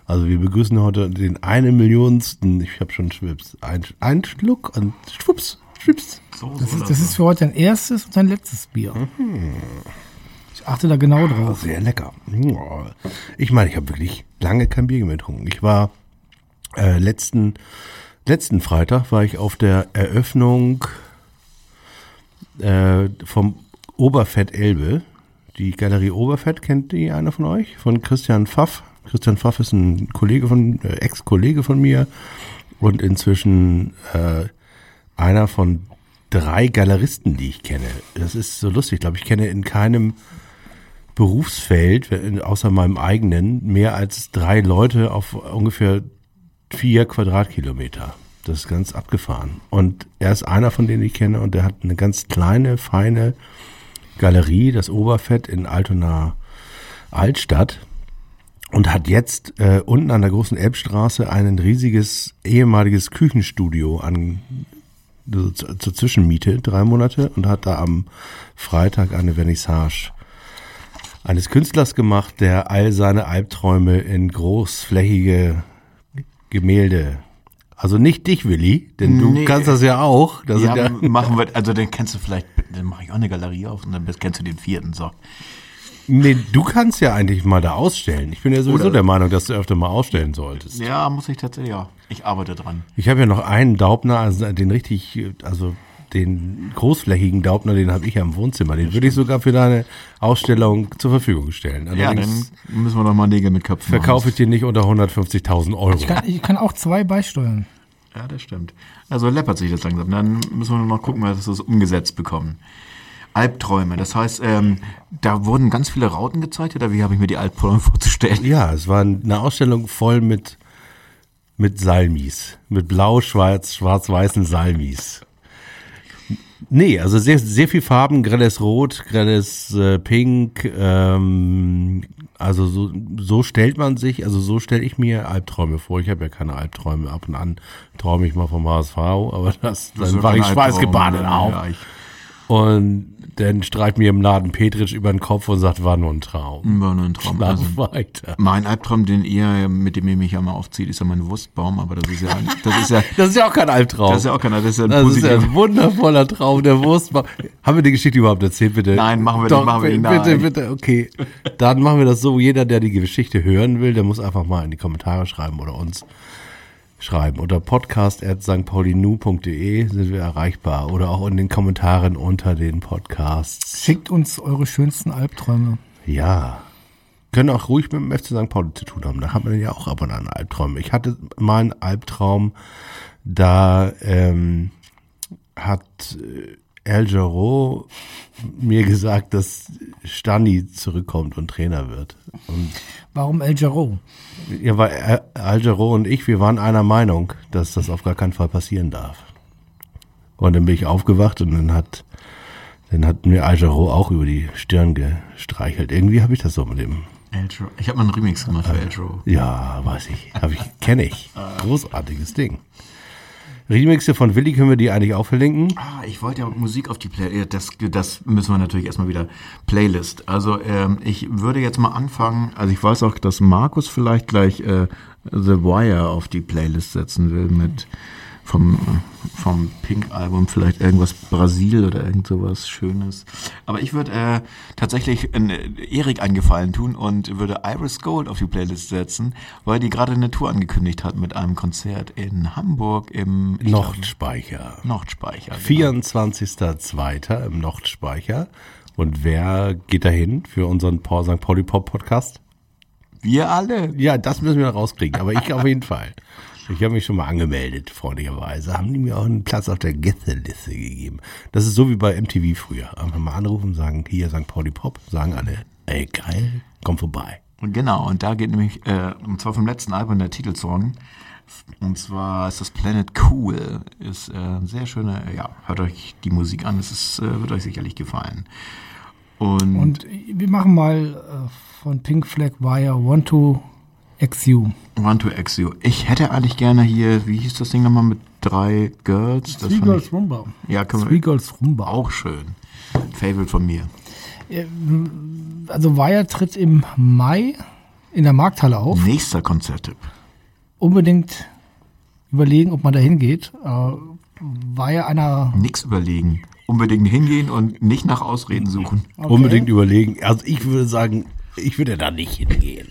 Also 0.08 0.26
wir 0.26 0.38
begrüßen 0.38 0.80
heute 0.80 1.10
den 1.10 1.42
eine 1.42 1.70
Millionsten, 1.70 2.62
ich 2.62 2.80
habe 2.80 2.90
schon 2.90 3.12
Schwips, 3.12 3.58
ein, 3.60 3.84
ein 4.00 4.24
Schluck 4.24 4.74
und 4.74 4.94
schwupps, 5.20 5.58
schwips. 5.78 6.22
So, 6.34 6.56
Das 6.58 6.72
ist, 6.72 6.88
das 6.88 6.98
ist 6.98 7.16
für 7.16 7.24
heute 7.24 7.40
dein 7.44 7.54
erstes 7.54 8.06
und 8.06 8.16
dein 8.16 8.26
letztes 8.26 8.68
Bier. 8.68 8.94
Ich 10.54 10.66
achte 10.66 10.88
da 10.88 10.96
genau 10.96 11.28
drauf. 11.28 11.60
Sehr 11.60 11.82
lecker. 11.82 12.14
Ich 13.36 13.52
meine, 13.52 13.68
ich 13.68 13.76
habe 13.76 13.90
wirklich 13.90 14.24
lange 14.40 14.66
kein 14.66 14.86
Bier 14.86 15.04
mehr 15.04 15.18
getrunken. 15.18 15.46
Ich 15.46 15.62
war 15.62 15.90
äh, 16.74 16.98
letzten, 16.98 17.52
letzten 18.26 18.62
Freitag 18.62 19.12
war 19.12 19.24
ich 19.24 19.36
auf 19.36 19.56
der 19.56 19.88
Eröffnung 19.92 20.86
äh, 22.60 23.10
vom 23.26 23.58
Oberfett 23.98 24.54
Elbe. 24.54 25.02
Die 25.58 25.72
Galerie 25.72 26.12
Oberfett 26.12 26.62
kennt 26.62 26.92
die 26.92 27.10
einer 27.10 27.30
von 27.30 27.44
euch? 27.44 27.76
Von 27.76 28.00
Christian 28.00 28.46
Pfaff. 28.46 28.82
Christian 29.08 29.36
Pfaff 29.36 29.60
ist 29.60 29.72
ein 29.72 30.08
Kollege 30.12 30.48
von, 30.48 30.80
äh, 30.82 30.96
Ex-Kollege 30.96 31.62
von 31.62 31.80
mir 31.80 32.06
und 32.78 33.02
inzwischen 33.02 33.94
äh, 34.12 34.44
einer 35.16 35.48
von 35.48 35.86
drei 36.30 36.68
Galeristen, 36.68 37.36
die 37.36 37.48
ich 37.48 37.62
kenne. 37.62 37.88
Das 38.14 38.34
ist 38.34 38.60
so 38.60 38.68
lustig. 38.68 38.94
Ich 38.94 39.00
glaube, 39.00 39.16
ich 39.16 39.24
kenne 39.24 39.46
in 39.48 39.64
keinem 39.64 40.14
Berufsfeld, 41.14 42.10
außer 42.42 42.70
meinem 42.70 42.96
eigenen, 42.96 43.66
mehr 43.66 43.96
als 43.96 44.30
drei 44.30 44.60
Leute 44.60 45.10
auf 45.10 45.32
ungefähr 45.34 46.02
vier 46.70 47.06
Quadratkilometer. 47.06 48.14
Das 48.44 48.60
ist 48.60 48.68
ganz 48.68 48.92
abgefahren. 48.92 49.60
Und 49.70 50.06
er 50.18 50.30
ist 50.30 50.44
einer 50.44 50.70
von 50.70 50.86
denen 50.86 51.02
ich 51.02 51.14
kenne 51.14 51.40
und 51.40 51.54
der 51.54 51.64
hat 51.64 51.76
eine 51.82 51.96
ganz 51.96 52.28
kleine, 52.28 52.76
feine 52.76 53.34
Galerie, 54.18 54.70
das 54.70 54.90
Oberfett 54.90 55.48
in 55.48 55.66
Altona 55.66 56.36
Altstadt 57.10 57.80
und 58.72 58.92
hat 58.92 59.08
jetzt 59.08 59.58
äh, 59.60 59.80
unten 59.84 60.10
an 60.10 60.20
der 60.20 60.30
großen 60.30 60.56
Elbstraße 60.58 61.30
ein 61.30 61.58
riesiges 61.58 62.34
ehemaliges 62.44 63.10
Küchenstudio 63.10 63.98
an 63.98 64.40
so 65.30 65.50
zu- 65.50 65.74
zur 65.76 65.94
Zwischenmiete, 65.94 66.58
drei 66.60 66.84
Monate, 66.84 67.28
und 67.30 67.46
hat 67.46 67.66
da 67.66 67.78
am 67.78 68.06
Freitag 68.56 69.12
eine 69.12 69.34
Vernissage 69.34 70.10
eines 71.24 71.50
Künstlers 71.50 71.94
gemacht, 71.94 72.40
der 72.40 72.70
all 72.70 72.92
seine 72.92 73.26
Albträume 73.26 73.98
in 73.98 74.28
großflächige 74.30 75.62
Gemälde. 76.50 77.18
Also 77.76 77.98
nicht 77.98 78.26
dich, 78.26 78.46
Willi, 78.48 78.90
denn 78.98 79.18
du 79.18 79.30
Nee. 79.32 79.44
kannst 79.44 79.68
das 79.68 79.82
ja 79.82 80.00
auch. 80.00 80.44
Das 80.46 80.62
Ja, 80.62 80.74
sind 80.74 81.02
ja, 81.02 81.08
machen 81.08 81.36
wir, 81.36 81.54
also 81.54 81.72
dann 81.74 81.90
kennst 81.90 82.14
du 82.14 82.18
vielleicht, 82.18 82.46
dann 82.72 82.86
mache 82.86 83.04
ich 83.04 83.10
auch 83.10 83.16
eine 83.16 83.28
Galerie 83.28 83.66
auf 83.66 83.84
und 83.84 83.92
dann 83.92 84.06
kennst 84.18 84.40
du 84.40 84.44
den 84.44 84.56
vierten, 84.58 84.94
so. 84.94 85.10
Nee, 86.08 86.36
du 86.52 86.62
kannst 86.62 87.00
ja 87.00 87.14
eigentlich 87.14 87.44
mal 87.44 87.60
da 87.60 87.72
ausstellen. 87.72 88.32
Ich 88.32 88.42
bin 88.42 88.52
ja 88.52 88.62
sowieso 88.62 88.84
Oder- 88.84 88.92
der 88.92 89.02
Meinung, 89.02 89.30
dass 89.30 89.44
du 89.44 89.54
öfter 89.54 89.74
mal 89.74 89.88
ausstellen 89.88 90.34
solltest. 90.34 90.80
Ja, 90.80 91.08
muss 91.10 91.28
ich 91.28 91.36
tatsächlich, 91.36 91.70
ja. 91.70 91.88
Ich 92.08 92.24
arbeite 92.24 92.54
dran. 92.54 92.82
Ich 92.96 93.08
habe 93.08 93.20
ja 93.20 93.26
noch 93.26 93.40
einen 93.40 93.76
Daubner, 93.76 94.18
also 94.18 94.50
den 94.52 94.70
richtig, 94.70 95.18
also 95.42 95.74
den 96.14 96.72
großflächigen 96.74 97.42
Daubner, 97.42 97.74
den 97.74 97.90
habe 97.90 98.06
ich 98.06 98.14
ja 98.14 98.22
im 98.22 98.34
Wohnzimmer. 98.34 98.76
Den 98.76 98.94
würde 98.94 99.08
ich 99.08 99.14
sogar 99.14 99.40
für 99.40 99.52
deine 99.52 99.84
Ausstellung 100.20 100.88
zur 100.98 101.10
Verfügung 101.10 101.52
stellen. 101.52 101.86
Ja, 101.86 101.92
dann 101.94 102.00
Allerdings 102.18 102.52
müssen 102.68 102.96
wir 102.96 103.04
doch 103.04 103.14
mal 103.14 103.26
Nägel 103.26 103.50
mit 103.50 103.64
Köpfen 103.64 103.90
verkaufe 103.90 104.30
ich 104.30 104.34
den 104.34 104.48
nicht 104.48 104.64
unter 104.64 104.82
150.000 104.82 105.76
Euro. 105.76 105.94
Ich 105.94 106.06
kann, 106.06 106.24
ich 106.26 106.40
kann 106.40 106.56
auch 106.56 106.72
zwei 106.72 107.04
beisteuern. 107.04 107.66
Ja, 108.16 108.26
das 108.26 108.42
stimmt. 108.42 108.72
Also 109.10 109.28
läppert 109.28 109.58
sich 109.58 109.70
das 109.70 109.82
langsam. 109.84 110.10
Dann 110.10 110.40
müssen 110.50 110.72
wir 110.72 110.78
noch 110.78 110.86
mal 110.86 110.98
gucken, 110.98 111.22
dass 111.22 111.46
wir 111.46 111.52
das 111.52 111.60
umgesetzt 111.60 112.16
bekommen. 112.16 112.58
Albträume, 113.34 113.96
das 113.96 114.14
heißt, 114.14 114.40
ähm, 114.42 114.78
da 115.20 115.44
wurden 115.44 115.70
ganz 115.70 115.90
viele 115.90 116.06
Rauten 116.06 116.40
gezeigt, 116.40 116.74
oder 116.76 116.92
wie 116.92 117.02
habe 117.02 117.14
ich 117.14 117.20
mir 117.20 117.26
die 117.26 117.36
Albträume 117.36 117.80
vorzustellen? 117.80 118.44
Ja, 118.44 118.72
es 118.72 118.88
war 118.88 119.00
eine 119.00 119.40
Ausstellung 119.40 119.88
voll 119.88 120.20
mit, 120.20 120.58
mit 121.56 121.78
Salmis. 121.78 122.58
Mit 122.68 122.88
blau, 122.88 123.20
schwarz, 123.20 123.74
schwarz-weißen 123.74 124.44
Salmis. 124.44 125.22
Nee, 126.70 126.98
also 126.98 127.18
sehr, 127.18 127.38
sehr 127.38 127.68
viel 127.68 127.80
Farben, 127.80 128.22
grelles 128.22 128.60
Rot, 128.60 129.04
grelles 129.08 129.72
äh, 129.74 129.98
Pink, 129.98 130.64
ähm, 130.64 132.02
also 132.38 132.66
so, 132.66 132.92
so 133.18 133.42
stellt 133.42 133.78
man 133.78 133.96
sich, 133.96 134.24
also 134.24 134.38
so 134.38 134.60
stelle 134.60 134.82
ich 134.82 134.96
mir 134.96 135.28
Albträume 135.28 135.78
vor. 135.78 136.00
Ich 136.00 136.08
habe 136.08 136.24
ja 136.24 136.28
keine 136.28 136.54
Albträume. 136.54 137.10
Ab 137.10 137.26
und 137.26 137.34
an 137.34 137.56
träume 137.96 138.26
ich 138.26 138.34
mal 138.34 138.46
vom 138.46 138.68
HSV, 138.68 138.96
aber 138.96 139.52
das, 139.60 139.92
Das 139.94 140.12
dann 140.12 140.20
kein 140.20 140.40
ich 140.40 140.46
schweißgebadet 140.46 141.26
auf. 141.26 141.52
Ja, 141.52 141.66
ich, 141.66 141.76
Und 142.46 143.14
dann 143.38 143.62
streicht 143.62 143.98
mir 143.98 144.10
im 144.10 144.20
Laden 144.20 144.50
Petrisch 144.52 144.92
über 144.92 145.10
den 145.12 145.20
Kopf 145.20 145.48
und 145.48 145.58
sagt, 145.58 145.82
war 145.84 145.96
nur 145.96 146.10
ein 146.10 146.20
Traum. 146.20 146.80
war 146.80 146.94
nur 146.94 147.04
ein 147.04 147.14
Traum. 147.14 147.36
Schlaf 147.36 147.50
Also, 147.50 147.64
weiter. 147.76 148.34
mein 148.38 148.66
Albtraum, 148.66 149.04
den 149.06 149.24
ihr, 149.24 149.68
mit 149.68 149.96
dem 149.96 150.08
ihr 150.08 150.16
mich 150.16 150.32
ja 150.32 150.40
mal 150.40 150.52
aufzieht, 150.52 150.88
ist 150.88 151.00
ja 151.00 151.06
mein 151.06 151.26
Wurstbaum, 151.28 151.78
aber 151.78 151.94
das 151.96 152.10
ist 152.12 152.22
ja, 152.22 152.28
das 152.64 152.80
ist 152.82 152.90
ja, 152.90 153.02
Das 153.16 153.28
ist 153.30 153.36
ja 153.36 153.46
auch 153.48 153.52
kein 153.52 153.70
Albtraum. 153.70 154.10
das 154.10 154.18
ist 154.20 154.24
ja 154.26 154.32
auch 154.34 154.40
keiner, 154.40 154.56
das 154.60 154.70
ist 154.70 154.78
ja 154.78 154.84
ein 154.84 154.90
Das 154.90 155.16
ist 155.16 155.22
ja 155.22 155.34
ein 155.38 155.52
wundervoller 155.54 156.26
Traum, 156.26 156.62
der 156.62 156.82
Wurstbaum. 156.82 157.24
Haben 157.62 157.76
wir 157.76 157.82
die 157.82 157.92
Geschichte 157.92 158.18
überhaupt 158.18 158.42
erzählt, 158.42 158.74
bitte? 158.74 158.94
Nein, 158.94 159.22
machen 159.22 159.42
wir 159.42 159.48
Doch, 159.48 159.58
nicht, 159.58 159.66
machen 159.66 159.82
wir 159.84 159.90
nicht, 159.90 160.02
Bitte, 160.02 160.30
nein. 160.30 160.42
bitte, 160.42 160.70
okay. 160.70 161.10
Dann 161.58 161.80
machen 161.82 161.98
wir 161.98 162.06
das 162.06 162.20
so, 162.20 162.38
jeder, 162.40 162.64
der 162.64 162.80
die 162.80 162.90
Geschichte 162.90 163.42
hören 163.44 163.80
will, 163.80 163.94
der 163.94 164.02
muss 164.04 164.20
einfach 164.20 164.44
mal 164.44 164.64
in 164.64 164.70
die 164.70 164.76
Kommentare 164.76 165.26
schreiben 165.26 165.60
oder 165.60 165.74
uns 165.74 166.04
schreiben. 166.98 167.40
Unter 167.40 167.60
podcast.stpaulinu.de 167.60 169.86
sind 169.86 170.12
wir 170.12 170.20
erreichbar 170.20 170.92
oder 170.92 171.08
auch 171.10 171.26
in 171.26 171.36
den 171.36 171.48
Kommentaren 171.48 172.16
unter 172.16 172.54
den 172.54 172.78
Podcasts. 172.80 173.84
Schickt 173.84 174.10
uns 174.10 174.38
eure 174.38 174.66
schönsten 174.66 175.10
Albträume. 175.10 175.78
Ja. 176.06 176.62
Können 177.32 177.50
auch 177.50 177.68
ruhig 177.68 177.92
mit 177.92 178.00
dem 178.00 178.10
FC 178.10 178.28
St. 178.28 178.48
Pauli 178.48 178.72
zu 178.74 178.84
tun 178.84 179.04
haben. 179.04 179.20
Da 179.20 179.34
hat 179.34 179.44
man 179.44 179.60
ja 179.60 179.72
auch 179.72 179.86
ab 179.86 180.02
und 180.02 180.10
an 180.10 180.28
Albträume. 180.28 180.80
Ich 180.80 180.92
hatte 180.92 181.16
mal 181.36 181.60
einen 181.60 181.74
Albtraum, 181.80 182.52
da 183.24 183.92
ähm, 184.00 184.70
hat 185.54 186.18
äh, 186.20 186.56
El 186.88 187.06
Giro 187.06 187.86
mir 188.60 188.84
gesagt, 188.84 189.34
dass 189.34 189.70
Stani 190.04 190.66
zurückkommt 190.66 191.36
und 191.38 191.48
Trainer 191.48 191.88
wird. 191.90 192.16
Und 192.46 192.70
Warum 193.14 193.40
El 193.40 193.56
Jarreau? 193.58 193.98
ja, 194.62 194.76
weil 194.78 194.90
El- 194.90 195.22
El 195.34 195.60
Giro 195.60 195.94
und 195.94 196.06
ich, 196.06 196.26
wir 196.26 196.38
waren 196.40 196.58
einer 196.58 196.82
Meinung, 196.82 197.32
dass 197.50 197.74
das 197.74 197.90
auf 197.90 198.02
gar 198.04 198.14
keinen 198.14 198.32
Fall 198.32 198.48
passieren 198.48 198.90
darf. 198.90 199.18
Und 200.36 200.54
dann 200.54 200.64
bin 200.66 200.74
ich 200.74 200.86
aufgewacht 200.86 201.40
und 201.40 201.50
dann 201.52 201.72
hat, 201.72 202.04
dann 202.90 203.04
hat 203.06 203.26
mir 203.26 203.42
El 203.42 203.56
Giro 203.56 203.92
auch 203.92 204.10
über 204.12 204.24
die 204.24 204.48
Stirn 204.54 204.94
gestreichelt. 204.94 205.90
Irgendwie 205.90 206.22
habe 206.22 206.32
ich 206.34 206.38
das 206.40 206.54
so 206.54 206.64
mit 206.64 206.78
dem. 206.78 207.02
Ich 207.78 207.88
habe 207.88 207.98
mal 207.98 208.04
einen 208.04 208.14
Remix 208.14 208.46
gemacht 208.46 208.66
für 208.66 208.78
Eltro. 208.80 209.20
Ja, 209.26 209.80
weiß 209.84 210.08
ich. 210.10 210.32
Hab 210.34 210.50
ich 210.50 210.60
kenne 210.80 211.04
ich. 211.04 211.28
Großartiges 211.58 212.32
Ding. 212.34 212.58
Remixe 213.70 214.14
von 214.14 214.34
Willi 214.34 214.54
können 214.54 214.70
wir 214.70 214.76
die 214.76 214.90
eigentlich 214.90 215.14
auch 215.14 215.26
verlinken? 215.26 215.74
Ah, 215.76 216.02
ich 216.06 216.22
wollte 216.22 216.40
ja 216.40 216.48
Musik 216.48 216.88
auf 216.88 216.98
die 216.98 217.08
Playlist. 217.08 217.52
Das, 217.52 217.68
das 217.90 218.24
müssen 218.24 218.52
wir 218.52 218.58
natürlich 218.58 218.86
erstmal 218.86 219.08
wieder. 219.08 219.28
Playlist. 219.66 220.28
Also 220.28 220.60
ähm, 220.62 220.98
ich 221.04 221.28
würde 221.30 221.60
jetzt 221.60 221.78
mal 221.78 221.90
anfangen. 221.90 222.52
Also 222.54 222.72
ich 222.72 222.82
weiß 222.82 223.02
auch, 223.02 223.18
dass 223.18 223.40
Markus 223.40 223.86
vielleicht 223.86 224.26
gleich 224.26 224.60
äh, 224.60 224.86
The 225.24 225.62
Wire 225.62 226.08
auf 226.08 226.28
die 226.28 226.40
Playlist 226.40 226.92
setzen 226.92 227.30
will 227.30 227.48
mit 227.48 227.86
vom, 228.48 228.74
äh, 228.74 229.28
vom 229.40 229.70
Pink-Album 229.82 230.48
vielleicht 230.48 230.80
irgendwas 230.80 231.12
Brasil 231.12 231.84
oder 231.84 232.02
irgend 232.04 232.26
sowas 232.26 232.66
Schönes. 232.66 233.26
Aber 233.66 233.82
ich 233.82 233.92
würde 233.92 234.10
äh, 234.10 234.40
tatsächlich 234.74 235.34
äh, 235.34 235.70
Erik 235.90 236.22
einen 236.22 236.34
Gefallen 236.34 236.72
tun 236.72 236.96
und 236.96 237.38
würde 237.38 237.60
Iris 237.64 238.00
Gold 238.00 238.26
auf 238.26 238.38
die 238.38 238.46
Playlist 238.46 238.88
setzen, 238.88 239.34
weil 239.66 239.80
die 239.80 239.90
gerade 239.90 240.12
eine 240.12 240.30
Tour 240.30 240.48
angekündigt 240.48 241.04
hat 241.04 241.14
mit 241.16 241.36
einem 241.36 241.56
Konzert 241.56 242.10
in 242.16 242.56
Hamburg 242.56 243.10
im 243.10 243.58
ich 243.60 243.68
Nordspeicher. 243.68 244.72
glaub, 244.76 244.84
Nordspeicher. 244.86 245.56
genau. 245.66 245.90
24.02. 245.90 247.46
im 247.46 247.58
Nordspeicher. 247.58 248.48
Und 248.96 249.24
wer 249.24 249.74
geht 249.74 250.06
dahin 250.06 250.46
für 250.46 250.66
unseren 250.66 251.02
Paul 251.02 251.24
St. 251.24 251.40
Pauli 251.40 251.62
Pop 251.62 251.90
Podcast? 251.90 252.40
Wir 253.20 253.50
alle. 253.50 253.94
Ja, 253.96 254.16
das 254.16 254.40
müssen 254.40 254.58
wir 254.58 254.68
rauskriegen, 254.68 255.20
aber 255.20 255.34
ich 255.34 255.52
auf 255.52 255.66
jeden 255.66 255.82
Fall. 255.82 256.14
Ich 256.70 256.82
habe 256.82 256.92
mich 256.92 257.06
schon 257.06 257.16
mal 257.16 257.26
angemeldet, 257.26 257.88
freundlicherweise. 257.88 258.76
Haben 258.76 258.92
die 258.92 258.98
mir 258.98 259.16
auch 259.16 259.24
einen 259.24 259.42
Platz 259.42 259.70
auf 259.70 259.78
der 259.78 259.94
Gästeliste 259.94 260.72
gegeben. 260.72 261.18
Das 261.52 261.66
ist 261.66 261.74
so 261.74 261.88
wie 261.88 261.96
bei 261.96 262.20
MTV 262.20 262.58
früher. 262.58 262.98
Einfach 262.98 263.18
mal 263.18 263.32
anrufen, 263.32 263.72
sagen, 263.74 264.04
hier 264.08 264.28
St. 264.28 264.46
Pauli 264.46 264.70
Pop, 264.70 265.00
sagen 265.10 265.32
alle, 265.32 265.64
ey 265.86 266.04
geil, 266.06 266.60
komm 266.84 266.98
vorbei. 266.98 267.40
Genau, 267.62 268.06
und 268.06 268.22
da 268.22 268.34
geht 268.34 268.50
nämlich, 268.50 268.86
äh, 268.86 269.14
und 269.24 269.40
zwar 269.40 269.54
vom 269.54 269.66
letzten 269.66 269.94
Album 269.94 270.18
der 270.18 270.30
Titelsong. 270.30 270.92
Und 271.80 271.98
zwar 271.98 272.48
ist 272.48 272.60
das 272.60 272.70
Planet 272.70 273.12
Cool. 273.18 273.80
Ist 273.98 274.28
äh, 274.28 274.36
ein 274.36 274.66
sehr 274.66 274.84
schöner, 274.84 275.22
ja, 275.34 275.48
hört 275.64 275.80
euch 275.80 276.14
die 276.22 276.30
Musik 276.30 276.66
an, 276.66 276.78
es 276.78 276.92
ist, 276.92 277.18
äh, 277.20 277.40
wird 277.40 277.50
euch 277.50 277.62
sicherlich 277.62 277.94
gefallen. 277.94 278.44
Und, 279.38 279.76
Und 279.76 280.06
wir 280.06 280.50
machen 280.50 280.74
mal 280.74 281.14
äh, 281.14 281.82
von 281.82 282.02
Pink 282.02 282.26
Flag 282.26 282.52
Wire 282.58 282.96
One 282.96 283.24
to 283.24 283.62
XU. 284.20 284.70
One 284.98 285.18
to 285.18 285.28
Exio. 285.28 285.74
Ich 285.82 286.08
hätte 286.08 286.30
eigentlich 286.30 286.56
gerne 286.56 286.82
hier, 286.82 287.26
wie 287.26 287.38
hieß 287.38 287.54
das 287.54 287.70
Ding 287.70 287.82
nochmal 287.82 288.02
mit 288.02 288.18
drei 288.40 288.92
Girls? 289.04 289.56
Das 289.58 289.68
Three 289.68 289.80
Girls 289.80 290.06
ich, 290.06 290.12
Rumba. 290.12 290.44
ja, 290.66 290.84
können 290.84 291.04
Three 291.04 291.14
wir, 291.14 291.20
Girls 291.20 291.60
Rumba. 291.60 291.86
auch 291.86 292.10
schön. 292.10 292.46
Favorite 293.12 293.48
von 293.48 293.64
mir. 293.64 293.82
Also 295.68 295.96
Wire 295.96 296.26
tritt 296.26 296.56
im 296.56 296.84
Mai 296.96 297.54
in 298.12 298.24
der 298.24 298.32
Markthalle 298.32 298.78
auf. 298.78 299.04
Nächster 299.04 299.42
Konzerttipp. 299.42 299.96
Unbedingt 300.78 301.46
überlegen, 302.32 302.72
ob 302.72 302.82
man 302.82 302.92
da 302.92 302.98
hingeht. 302.98 303.52
Äh, 303.64 303.68
war 304.40 304.92
ja 304.92 305.06
einer. 305.06 305.52
Nix 305.56 305.82
überlegen. 305.84 306.42
Unbedingt 306.66 307.08
hingehen 307.08 307.50
und 307.50 307.82
nicht 307.82 308.04
nach 308.04 308.20
Ausreden 308.20 308.66
suchen. 308.66 309.02
Okay. 309.16 309.28
Unbedingt 309.32 309.68
überlegen. 309.68 310.16
Also 310.22 310.44
ich 310.44 310.64
würde 310.64 310.86
sagen, 310.86 311.26
ich 311.56 311.78
würde 311.78 311.96
da 311.96 312.10
nicht 312.10 312.34
hingehen. 312.34 312.88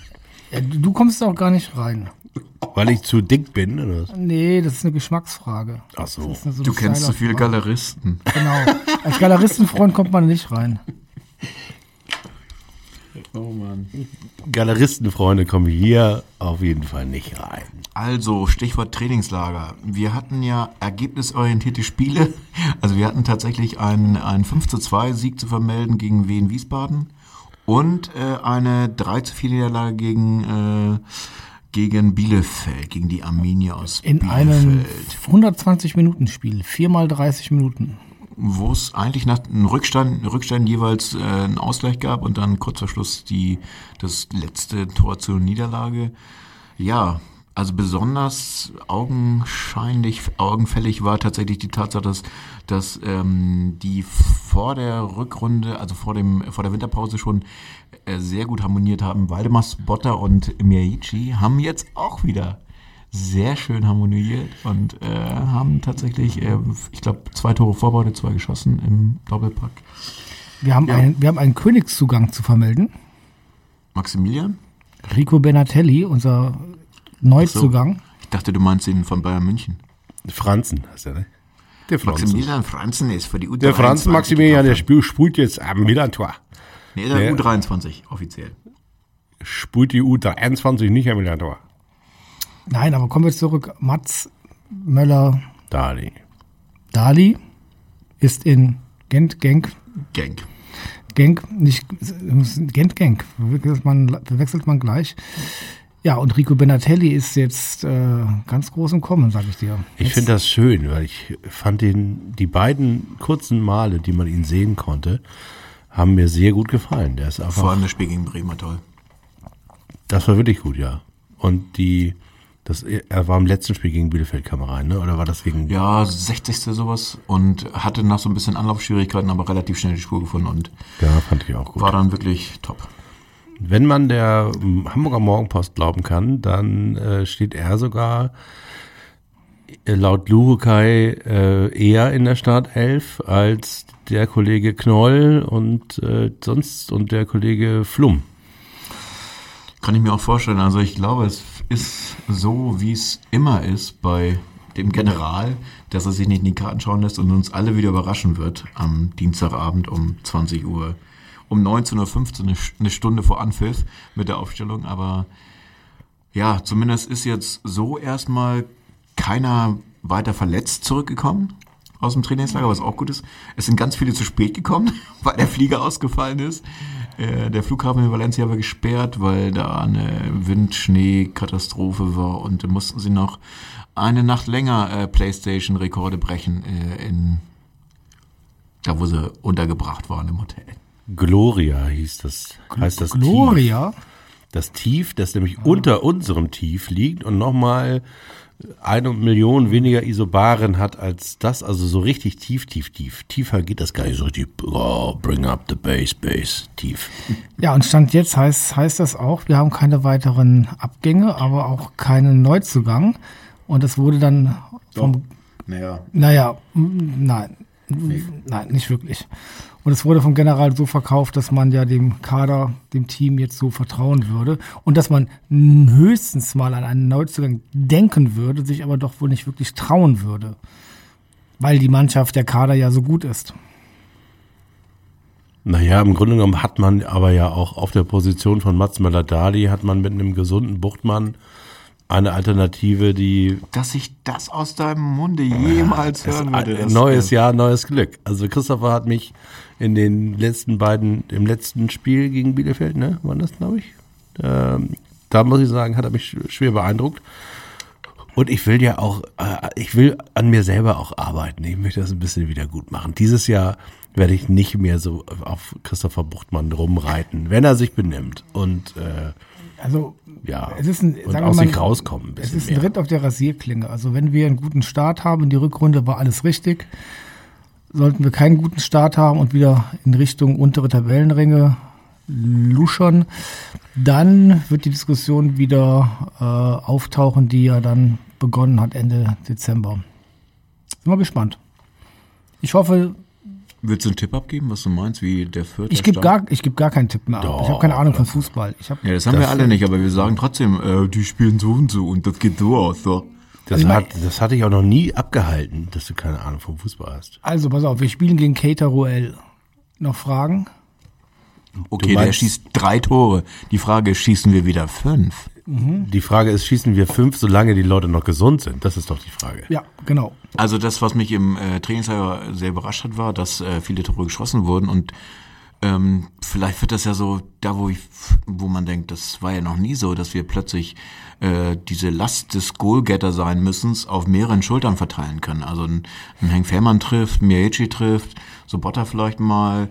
Ja, 0.52 0.62
du 0.62 0.92
kommst 0.94 1.22
da 1.22 1.28
auch 1.28 1.36
gar 1.36 1.52
nicht 1.52 1.76
rein. 1.78 2.10
Weil 2.76 2.90
ich 2.90 3.02
zu 3.02 3.22
dick 3.22 3.54
bin, 3.54 3.80
oder? 3.80 4.04
was? 4.04 4.16
Nee, 4.16 4.62
das 4.62 4.74
ist 4.74 4.86
eine 4.86 4.94
Geschmacksfrage. 4.94 5.82
Ach 5.96 6.08
so. 6.08 6.36
So 6.36 6.64
Du 6.64 6.74
kennst 6.74 7.04
zu 7.04 7.14
viele. 7.14 7.34
Galeristen. 7.36 8.20
Genau. 8.34 8.78
Als 9.04 9.20
Galeristenfreund 9.20 9.94
kommt 9.94 10.12
man 10.12 10.28
nicht 10.28 10.52
rein. 10.52 10.80
Oh 13.34 13.52
Mann. 13.52 13.88
Galeristenfreunde 14.52 15.46
kommen 15.46 15.68
hier 15.68 16.24
auf 16.40 16.62
jeden 16.62 16.84
Fall 16.84 17.06
nicht 17.06 17.40
rein. 17.40 17.64
Also, 17.94 18.48
Stichwort 18.48 18.94
Trainingslager. 18.94 19.76
Wir 19.84 20.14
hatten 20.14 20.44
ja 20.44 20.70
ergebnisorientierte 20.80 21.84
Spiele. 21.84 22.34
Also 22.82 22.96
wir 22.96 23.06
hatten 23.06 23.24
tatsächlich 23.24 23.80
einen, 23.80 24.18
einen 24.18 24.44
5 24.44 24.68
zu 24.68 24.78
2 24.78 25.14
Sieg 25.14 25.40
zu 25.40 25.48
vermelden 25.48 25.98
gegen 25.98 26.28
Wien 26.28 26.50
Wiesbaden 26.50 27.08
und 27.68 28.12
äh, 28.16 28.42
eine 28.42 28.88
3 28.88 29.22
zu 29.22 29.36
4 29.36 29.50
Niederlage 29.50 29.96
gegen, 29.98 30.44
äh, 30.96 31.00
gegen 31.74 32.16
Bielefeld, 32.16 32.90
gegen 32.90 33.10
die 33.10 33.24
Arminia 33.24 33.74
aus 33.74 34.00
In 34.00 34.22
einem 34.22 34.84
Bielefeld. 34.84 35.18
120-Minuten-Spiel. 35.30 36.64
Viermal 36.64 37.10
30 37.10 37.52
Minuten. 37.52 37.98
Wo 38.38 38.72
es 38.72 38.94
eigentlich 38.94 39.26
nach 39.26 39.40
einem 39.44 39.66
Rückstand, 39.66 40.26
Rückstand 40.32 40.70
jeweils 40.70 41.14
äh, 41.14 41.18
einen 41.18 41.58
Ausgleich 41.58 42.00
gab 42.00 42.22
und 42.22 42.38
dann 42.38 42.58
kurz 42.58 42.80
vor 42.80 42.88
Schluss 42.88 43.26
die, 43.26 43.60
das 44.00 44.30
letzte 44.32 44.88
Tor 44.88 45.20
zur 45.20 45.42
Niederlage. 45.42 46.12
Ja, 46.78 47.20
Also 47.58 47.74
besonders 47.74 48.72
augenscheinlich, 48.88 50.22
augenfällig 50.38 51.04
war 51.04 51.18
tatsächlich 51.18 51.58
die 51.58 51.70
Tatsache, 51.70 52.04
dass, 52.04 52.22
dass 52.68 53.00
ähm, 53.04 53.80
die 53.82 54.04
vor 54.04 54.76
der 54.76 55.18
Rückrunde, 55.18 55.80
also 55.80 55.96
vor, 55.96 56.14
dem, 56.14 56.44
vor 56.52 56.64
der 56.64 56.72
Winterpause 56.72 57.18
schon 57.18 57.42
äh, 58.06 58.20
sehr 58.20 58.46
gut 58.46 58.62
harmoniert 58.62 59.02
haben. 59.02 59.32
Waldemar 59.32 59.64
Spotter 59.64 60.20
und 60.20 60.64
Miyaichi 60.64 61.34
haben 61.40 61.58
jetzt 61.58 61.88
auch 61.96 62.24
wieder 62.24 62.60
sehr 63.10 63.56
schön 63.56 63.88
harmoniert 63.88 64.50
und 64.64 65.02
äh, 65.02 65.08
haben 65.08 65.82
tatsächlich, 65.82 66.40
äh, 66.40 66.60
ich 66.92 67.02
glaube, 67.02 67.24
zwei 67.34 67.56
Tore 67.56 67.74
vorbereitet, 67.74 68.18
zwei 68.18 68.34
geschossen 68.34 68.80
im 68.86 69.18
Doppelpack. 69.28 69.72
Wir 70.62 70.76
haben, 70.76 70.88
einen, 70.92 71.20
wir 71.20 71.28
haben 71.28 71.40
einen 71.40 71.56
Königszugang 71.56 72.32
zu 72.32 72.44
vermelden. 72.44 72.92
Maximilian? 73.96 74.60
Rico 75.16 75.40
Benatelli, 75.40 76.06
unser 76.06 76.60
Neuzugang. 77.22 78.02
Ich 78.22 78.30
dachte, 78.30 78.54
du 78.54 78.60
meinst 78.60 78.88
ihn 78.88 79.04
von 79.04 79.22
Bayern 79.22 79.44
München. 79.46 79.78
Franzen 80.28 80.84
heißt 80.92 81.08
er, 81.08 81.14
ne? 81.14 81.26
Der 81.90 82.00
Franzen. 82.00 82.24
Maximilian 82.26 82.64
Franzen 82.64 83.10
ist 83.12 83.26
für 83.28 83.40
die 83.40 83.48
U23. 83.48 83.58
Der 83.60 83.74
Franzen 83.74 84.12
Maximilian, 84.12 84.66
der 84.66 84.76
spielt, 84.76 85.06
spielt 85.06 85.38
jetzt 85.38 85.62
am 85.62 85.84
Milan-Tor. 85.84 86.34
Nee, 86.96 87.08
der 87.08 87.18
der- 87.18 87.34
U23 87.34 88.04
offiziell. 88.10 88.52
Spielt 89.42 89.94
die 89.94 90.02
U23 90.02 90.90
nicht 90.90 91.10
am 91.10 91.18
Milan-Tor. 91.18 91.60
Nein, 92.66 92.94
aber 92.94 93.08
kommen 93.08 93.24
wir 93.26 93.32
zurück. 93.32 93.74
Mats 93.80 94.30
Möller 94.70 95.42
Dali. 95.70 96.12
Dali 96.92 97.38
ist 98.20 98.46
in 98.46 98.78
Gent, 99.10 99.40
Genk, 99.40 99.72
Genk. 100.12 100.44
Genk, 101.16 101.50
nicht 101.52 101.86
Gent, 102.74 102.96
Genk, 102.98 103.24
verwechselt 103.38 103.86
man, 103.86 104.20
verwechselt 104.26 104.68
man 104.68 104.80
gleich. 104.80 105.16
Ja, 106.04 106.16
und 106.16 106.38
Rico 106.38 106.56
Benatelli 106.56 107.10
ist 107.10 107.36
jetzt 107.36 107.84
äh, 107.84 108.24
ganz 108.46 108.72
groß 108.72 108.94
im 108.94 109.02
Kommen, 109.02 109.30
sage 109.32 109.48
ich 109.50 109.58
dir. 109.58 109.78
Ich 109.98 110.14
finde 110.14 110.32
das 110.34 110.48
schön, 110.48 110.90
weil 110.90 111.04
ich 111.04 111.38
fand 111.50 111.82
den, 111.82 112.34
die 112.38 112.48
beiden 112.48 113.18
kurzen 113.20 113.60
Male, 113.62 114.00
die 114.00 114.14
man 114.14 114.28
ihn 114.28 114.44
sehen 114.46 114.76
konnte, 114.76 115.22
haben 115.90 116.16
mir 116.16 116.30
sehr 116.30 116.54
gut 116.54 116.70
gefallen. 116.70 117.16
Der 117.18 117.28
ist 117.28 117.38
Vor 117.38 117.46
einfach, 117.48 117.64
allem 117.66 117.82
das 117.82 117.92
Spiel 117.92 118.08
gegen 118.08 118.24
Bremen 118.24 118.48
war 118.50 118.58
toll. 118.58 118.78
das 120.08 120.28
war 120.28 120.38
wirklich 120.38 120.62
gut, 120.62 120.78
ja. 120.78 121.02
Und 121.40 121.78
die, 121.78 122.14
das, 122.64 122.84
er 122.84 123.28
war 123.28 123.38
im 123.38 123.46
letzten 123.46 123.76
Spiel 123.76 123.92
gegen 123.92 124.10
Bielefeld 124.10 124.46
kam 124.46 124.62
er 124.62 124.70
rein, 124.70 124.88
ne? 124.88 125.00
Oder 125.00 125.18
war 125.18 125.26
das 125.26 125.44
gegen, 125.44 125.68
Ja, 125.68 126.06
60. 126.06 126.58
sowas 126.58 127.18
und 127.28 127.66
hatte 127.74 128.04
nach 128.04 128.20
so 128.20 128.30
ein 128.30 128.34
bisschen 128.34 128.56
Anlaufschwierigkeiten, 128.56 129.30
aber 129.30 129.50
relativ 129.50 129.78
schnell 129.80 129.96
die 129.96 130.02
Spur 130.02 130.22
gefunden 130.22 130.48
und 130.48 130.72
ja, 131.02 131.10
fand 131.22 131.44
ich 131.50 131.56
auch 131.56 131.74
gut. 131.74 131.82
war 131.82 131.92
dann 131.92 132.12
wirklich 132.12 132.54
top. 132.62 132.88
Wenn 133.60 133.86
man 133.86 134.08
der 134.08 134.52
ähm, 134.62 134.88
Hamburger 134.94 135.20
Morgenpost 135.20 135.76
glauben 135.76 136.04
kann, 136.04 136.42
dann 136.42 136.96
äh, 136.96 137.26
steht 137.26 137.56
er 137.56 137.78
sogar 137.78 138.32
äh, 139.86 139.96
laut 139.96 140.30
Luhukai 140.30 141.18
äh, 141.26 141.78
eher 141.78 142.14
in 142.14 142.26
der 142.26 142.36
Startelf 142.36 143.22
als 143.26 143.86
der 144.10 144.28
Kollege 144.28 144.74
Knoll 144.74 145.46
und 145.48 146.00
äh, 146.00 146.32
sonst 146.44 146.92
und 146.92 147.12
der 147.12 147.26
Kollege 147.26 147.84
Flum. 147.84 148.24
Kann 149.82 149.96
ich 149.96 150.02
mir 150.02 150.14
auch 150.14 150.20
vorstellen. 150.20 150.60
Also 150.60 150.80
ich 150.80 150.96
glaube, 150.96 151.26
es 151.26 151.44
ist 151.70 152.16
so, 152.28 152.76
wie 152.80 152.92
es 152.92 153.22
immer 153.32 153.64
ist 153.64 154.02
bei 154.02 154.38
dem 154.76 154.92
General, 154.92 155.58
dass 155.90 156.06
er 156.06 156.12
sich 156.12 156.28
nicht 156.28 156.40
in 156.40 156.46
die 156.46 156.56
Karten 156.56 156.80
schauen 156.80 157.02
lässt 157.02 157.20
und 157.20 157.32
uns 157.32 157.52
alle 157.52 157.76
wieder 157.76 157.90
überraschen 157.90 158.38
wird 158.38 158.66
am 158.76 159.12
Dienstagabend 159.18 159.88
um 159.88 160.18
20 160.24 160.66
Uhr. 160.66 160.96
Um 161.50 161.66
19.15 161.66 162.42
Uhr, 162.42 162.56
eine, 162.80 162.90
Stunde 162.90 163.24
vor 163.24 163.40
Anpfiff 163.40 163.86
mit 164.16 164.28
der 164.28 164.38
Aufstellung. 164.38 164.86
Aber 164.86 165.26
ja, 166.34 166.64
zumindest 166.64 167.10
ist 167.10 167.24
jetzt 167.26 167.62
so 167.64 167.98
erstmal 167.98 168.66
keiner 169.16 169.78
weiter 170.04 170.34
verletzt 170.34 170.86
zurückgekommen 170.86 171.54
aus 172.00 172.14
dem 172.14 172.24
Trainingslager, 172.24 172.68
was 172.68 172.80
auch 172.80 172.96
gut 172.96 173.10
ist. 173.10 173.24
Es 173.56 173.66
sind 173.66 173.76
ganz 173.76 173.96
viele 173.96 174.14
zu 174.14 174.24
spät 174.24 174.54
gekommen, 174.54 174.92
weil 175.24 175.38
der 175.38 175.48
Flieger 175.48 175.82
ausgefallen 175.82 176.40
ist. 176.40 176.64
Äh, 177.18 177.50
der 177.50 177.64
Flughafen 177.64 178.04
in 178.04 178.12
Valencia 178.12 178.48
war 178.48 178.58
gesperrt, 178.58 179.20
weil 179.20 179.52
da 179.52 179.80
eine 179.80 180.30
Wind-Schnee-Katastrophe 180.32 182.16
war 182.16 182.42
und 182.42 182.64
da 182.64 182.68
mussten 182.68 183.00
sie 183.00 183.10
noch 183.10 183.40
eine 183.96 184.24
Nacht 184.24 184.48
länger 184.48 184.92
äh, 184.92 185.08
Playstation-Rekorde 185.08 186.18
brechen 186.18 186.64
äh, 186.64 187.08
in 187.08 187.40
da, 188.84 189.00
wo 189.00 189.06
sie 189.06 189.32
untergebracht 189.42 190.10
waren 190.10 190.30
im 190.30 190.40
Hotel. 190.40 190.66
Gloria 191.16 191.88
hieß 191.88 192.20
das. 192.20 192.50
Heißt 192.80 193.02
das 193.02 193.12
Tief. 193.12 193.22
Gloria. 193.22 193.94
Das 194.52 194.72
Tief, 194.72 195.14
das 195.14 195.36
nämlich 195.36 195.58
unter 195.64 196.04
unserem 196.04 196.52
Tief 196.52 196.90
liegt 196.90 197.24
und 197.24 197.38
nochmal 197.38 198.02
eine 198.82 199.14
Million 199.14 199.72
weniger 199.72 200.04
Isobaren 200.04 200.78
hat 200.78 200.98
als 200.98 201.38
das, 201.38 201.62
also 201.62 201.86
so 201.86 202.00
richtig 202.00 202.38
tief, 202.38 202.66
tief, 202.66 202.90
tief. 202.90 203.24
Tiefer 203.28 203.62
geht 203.62 203.80
das 203.80 203.94
gar 203.94 204.06
nicht 204.06 204.18
so 204.18 204.24
richtig. 204.26 204.48
Oh, 204.64 205.16
bring 205.22 205.46
up 205.46 205.66
the 205.70 205.76
bass, 205.76 206.14
bass, 206.14 206.70
tief. 206.76 207.10
Ja, 207.60 207.76
und 207.76 207.86
Stand 207.86 208.14
jetzt 208.14 208.36
heißt, 208.36 208.76
heißt 208.76 209.00
das 209.00 209.16
auch, 209.16 209.44
wir 209.48 209.58
haben 209.58 209.70
keine 209.70 210.04
weiteren 210.04 210.68
Abgänge, 210.80 211.36
aber 211.36 211.68
auch 211.68 211.92
keinen 211.98 212.42
Neuzugang. 212.42 213.18
Und 213.68 213.84
das 213.84 213.98
wurde 213.98 214.18
dann 214.18 214.58
vom 214.96 215.24
Naja, 215.68 216.00
Naja, 216.14 216.58
m, 216.74 217.26
nein. 217.90 218.44
Nein, 218.46 218.68
nicht 218.70 218.90
wirklich. 218.90 219.28
Und 219.84 219.94
es 219.94 220.04
wurde 220.04 220.22
vom 220.22 220.36
General 220.36 220.76
so 220.76 220.86
verkauft, 220.86 221.38
dass 221.38 221.52
man 221.52 221.72
ja 221.72 221.86
dem 221.86 222.22
Kader, 222.22 222.74
dem 222.94 223.08
Team 223.08 223.40
jetzt 223.40 223.58
so 223.58 223.70
vertrauen 223.72 224.28
würde 224.28 224.60
und 224.84 224.98
dass 224.98 225.10
man 225.10 225.30
höchstens 225.50 226.56
mal 226.56 226.74
an 226.74 226.84
einen 226.84 227.08
Neuzugang 227.08 227.62
denken 227.72 228.36
würde, 228.36 228.66
sich 228.66 228.84
aber 228.84 228.98
doch 228.98 229.14
wohl 229.20 229.30
nicht 229.30 229.48
wirklich 229.48 229.74
trauen 229.76 230.22
würde. 230.22 230.58
Weil 231.60 231.80
die 231.80 231.88
Mannschaft, 231.88 232.36
der 232.36 232.44
Kader 232.44 232.74
ja 232.74 232.92
so 232.92 233.02
gut 233.02 233.24
ist. 233.24 233.54
Naja, 235.64 236.02
im 236.02 236.14
Grunde 236.14 236.36
genommen 236.36 236.64
hat 236.64 236.80
man 236.80 237.04
aber 237.04 237.32
ja 237.32 237.50
auch 237.50 237.78
auf 237.78 237.92
der 237.92 238.04
Position 238.04 238.62
von 238.62 238.78
Mats 238.78 239.00
Möller-Dali 239.00 239.66
hat 239.66 239.84
man 239.84 240.02
mit 240.02 240.14
einem 240.14 240.34
gesunden 240.34 240.80
Buchtmann 240.80 241.36
eine 242.10 242.32
Alternative, 242.34 243.14
die 243.14 243.60
dass 243.72 243.94
ich 243.96 244.14
das 244.24 244.50
aus 244.50 244.76
deinem 244.76 245.02
Munde 245.02 245.44
jemals 245.44 246.26
hören 246.26 246.54
würde. 246.54 246.86
neues 246.92 247.30
Jahr, 247.32 247.52
neues 247.54 247.86
Glück. 247.88 248.18
Also 248.24 248.48
Christopher 248.48 248.94
hat 248.94 249.06
mich 249.08 249.34
in 249.80 249.94
den 249.94 250.38
letzten 250.38 250.78
beiden, 250.78 251.24
im 251.30 251.46
letzten 251.46 251.90
Spiel 251.90 252.30
gegen 252.30 252.56
Bielefeld, 252.56 252.96
ne, 252.96 253.20
war 253.24 253.36
das, 253.36 253.52
glaube 253.58 253.80
ich. 253.80 253.86
Ähm, 254.42 254.92
da 255.30 255.44
muss 255.44 255.60
ich 255.60 255.68
sagen, 255.68 255.98
hat 255.98 256.06
er 256.06 256.12
mich 256.12 256.24
sch- 256.24 256.50
schwer 256.50 256.72
beeindruckt. 256.72 257.22
Und 258.36 258.50
ich 258.52 258.66
will 258.68 258.82
ja 258.82 259.00
auch, 259.00 259.24
äh, 259.38 259.68
ich 259.76 259.96
will 259.96 260.18
an 260.36 260.50
mir 260.50 260.64
selber 260.64 261.00
auch 261.00 261.18
arbeiten. 261.18 261.64
Ich 261.64 261.76
möchte 261.76 262.00
das 262.02 262.12
ein 262.12 262.20
bisschen 262.20 262.48
wieder 262.48 262.68
gut 262.68 262.92
machen. 262.92 263.16
Dieses 263.16 263.48
Jahr 263.48 263.78
werde 264.14 264.34
ich 264.34 264.48
nicht 264.48 264.78
mehr 264.78 265.00
so 265.00 265.26
auf 265.44 265.76
Christopher 265.84 266.24
Buchtmann 266.24 266.72
rumreiten, 266.72 267.50
wenn 267.50 267.64
er 267.64 267.76
sich 267.76 267.94
benimmt 267.94 268.44
und 268.54 268.96
äh, 268.98 269.34
Also 269.82 270.16
ja 270.44 270.72
Es 270.80 270.88
ist 270.88 271.04
ein, 271.04 271.16
und 271.24 271.32
sagen 271.32 271.46
aus 271.46 271.56
mal, 271.56 271.68
sich 271.68 271.78
rauskommen. 271.78 272.30
Ein 272.36 272.44
Es 272.44 272.54
ist 272.54 272.70
ein 272.70 272.76
mehr. 272.76 272.84
Ritt 272.84 272.98
auf 272.98 273.08
der 273.08 273.24
Rasierklinge. 273.24 273.90
Also 273.90 274.14
wenn 274.14 274.34
wir 274.34 274.48
einen 274.48 274.58
guten 274.58 274.82
Start 274.82 275.24
haben, 275.24 275.44
in 275.44 275.50
die 275.50 275.56
Rückrunde 275.56 276.08
war 276.08 276.18
alles 276.18 276.44
richtig. 276.44 276.88
Sollten 277.94 278.24
wir 278.24 278.32
keinen 278.32 278.58
guten 278.58 278.80
Start 278.80 279.18
haben 279.18 279.40
und 279.40 279.54
wieder 279.54 279.86
in 280.04 280.14
Richtung 280.14 280.58
untere 280.58 280.90
Tabellenränge 280.90 281.78
luschern, 282.28 283.26
dann 283.96 284.64
wird 284.70 284.86
die 284.86 284.90
Diskussion 284.90 285.58
wieder 285.58 286.30
äh, 286.40 286.44
auftauchen, 286.44 287.48
die 287.48 287.64
ja 287.64 287.80
dann 287.80 288.20
begonnen 288.40 288.82
hat 288.82 288.96
Ende 288.96 289.38
Dezember. 289.48 290.00
Sind 290.88 291.12
wir 291.12 291.18
gespannt. 291.18 291.58
Ich 292.62 292.74
hoffe, 292.74 293.16
Willst 293.88 294.06
du 294.06 294.10
einen 294.10 294.16
Tipp 294.18 294.34
abgeben, 294.34 294.70
was 294.70 294.84
du 294.84 294.90
meinst, 294.90 295.22
wie 295.22 295.46
der 295.46 295.64
vierte 295.64 295.94
ich 295.94 296.04
gebe 296.04 296.20
gar, 296.20 296.44
ich 296.50 296.62
geb 296.62 296.76
gar 296.76 296.92
keinen 296.92 297.08
Tipp 297.08 297.28
mehr 297.30 297.40
ab. 297.40 297.46
Ich 297.46 297.52
habe 297.52 297.74
Doch, 297.74 297.80
keine 297.80 297.96
Ahnung 297.96 298.14
von 298.14 298.26
Fußball. 298.26 298.76
Ich 298.80 298.92
hab, 298.92 299.04
Ja, 299.04 299.14
das 299.14 299.26
haben 299.26 299.40
wir 299.40 299.50
alle 299.50 299.68
nicht, 299.68 299.84
aber 299.84 300.00
wir 300.00 300.10
sagen 300.10 300.36
trotzdem, 300.36 300.80
äh, 300.82 301.08
die 301.08 301.24
spielen 301.24 301.58
so 301.60 301.72
und 301.72 301.90
so 301.92 302.08
und 302.08 302.28
das 302.28 302.38
geht 302.40 302.60
so 302.60 302.76
aus. 302.76 303.04
So. 303.04 303.28
Das, 303.66 303.80
Also 303.80 303.90
hat, 303.90 304.06
das 304.24 304.42
hatte 304.42 304.56
ich 304.56 304.64
auch 304.64 304.70
noch 304.70 304.82
nie 304.82 305.14
abgehalten, 305.14 305.88
dass 305.92 306.06
du 306.08 306.14
keine 306.14 306.42
Ahnung 306.42 306.60
vom 306.60 306.78
Fußball 306.78 307.14
hast. 307.16 307.40
also 307.42 307.70
pass 307.70 307.84
auf, 307.84 308.00
wir 308.00 308.10
spielen 308.10 308.38
gegen 308.38 308.54
Keita 308.54 308.86
Ruel. 308.86 309.36
Noch 310.00 310.16
Fragen? 310.16 310.68
Okay, 311.90 312.10
der 312.10 312.16
meinst- 312.16 312.40
schießt 312.40 312.62
drei 312.74 313.00
Tore. 313.00 313.44
Die 313.72 313.78
Frage 313.78 314.12
ist, 314.12 314.20
schießen 314.20 314.52
wir 314.54 314.66
wieder 314.66 314.88
fünf? 314.88 315.50
Die 315.70 316.22
Frage 316.22 316.52
ist, 316.52 316.66
schießen 316.66 316.96
wir 316.96 317.08
fünf, 317.08 317.36
solange 317.36 317.76
die 317.76 317.82
Leute 317.82 318.08
noch 318.08 318.24
gesund 318.24 318.62
sind? 318.62 318.86
Das 318.86 318.96
ist 318.96 319.10
doch 319.10 319.20
die 319.20 319.30
Frage. 319.30 319.64
Ja, 319.68 319.84
genau. 320.06 320.32
Also 320.56 320.78
das, 320.78 321.02
was 321.02 321.14
mich 321.14 321.30
im 321.34 321.58
äh, 321.58 321.82
Trainingslager 321.82 322.54
sehr 322.54 322.70
überrascht 322.70 323.04
hat, 323.04 323.18
war, 323.18 323.34
dass 323.34 323.60
äh, 323.60 323.82
viele 323.82 324.02
Tore 324.04 324.24
geschossen 324.24 324.66
wurden 324.66 324.88
und 324.88 325.12
ähm, 325.82 326.30
vielleicht 326.42 326.80
wird 326.82 326.94
das 326.94 327.04
ja 327.04 327.14
so, 327.14 327.42
da 327.60 327.76
wo 327.76 327.90
ich, 327.90 328.00
wo 328.46 328.70
man 328.70 328.86
denkt, 328.86 329.12
das 329.12 329.42
war 329.42 329.52
ja 329.52 329.62
noch 329.62 329.76
nie 329.76 329.94
so, 329.94 330.16
dass 330.16 330.34
wir 330.34 330.48
plötzlich 330.48 330.96
äh, 331.42 331.76
diese 331.90 332.10
Last 332.10 332.54
des 332.54 332.76
Goalgetter 332.76 333.34
sein 333.34 333.62
müssen, 333.62 333.94
auf 334.08 334.26
mehreren 334.26 334.64
Schultern 334.64 334.96
verteilen 334.96 335.42
können. 335.42 335.64
Also 335.64 335.84
ein, 335.84 336.04
ein 336.42 336.48
Henk 336.50 336.66
Fährmann 336.66 337.02
trifft, 337.02 337.42
Miyachi 337.42 337.90
trifft, 337.90 338.36
Sobotta 338.68 339.04
vielleicht 339.06 339.40
mal, 339.42 339.90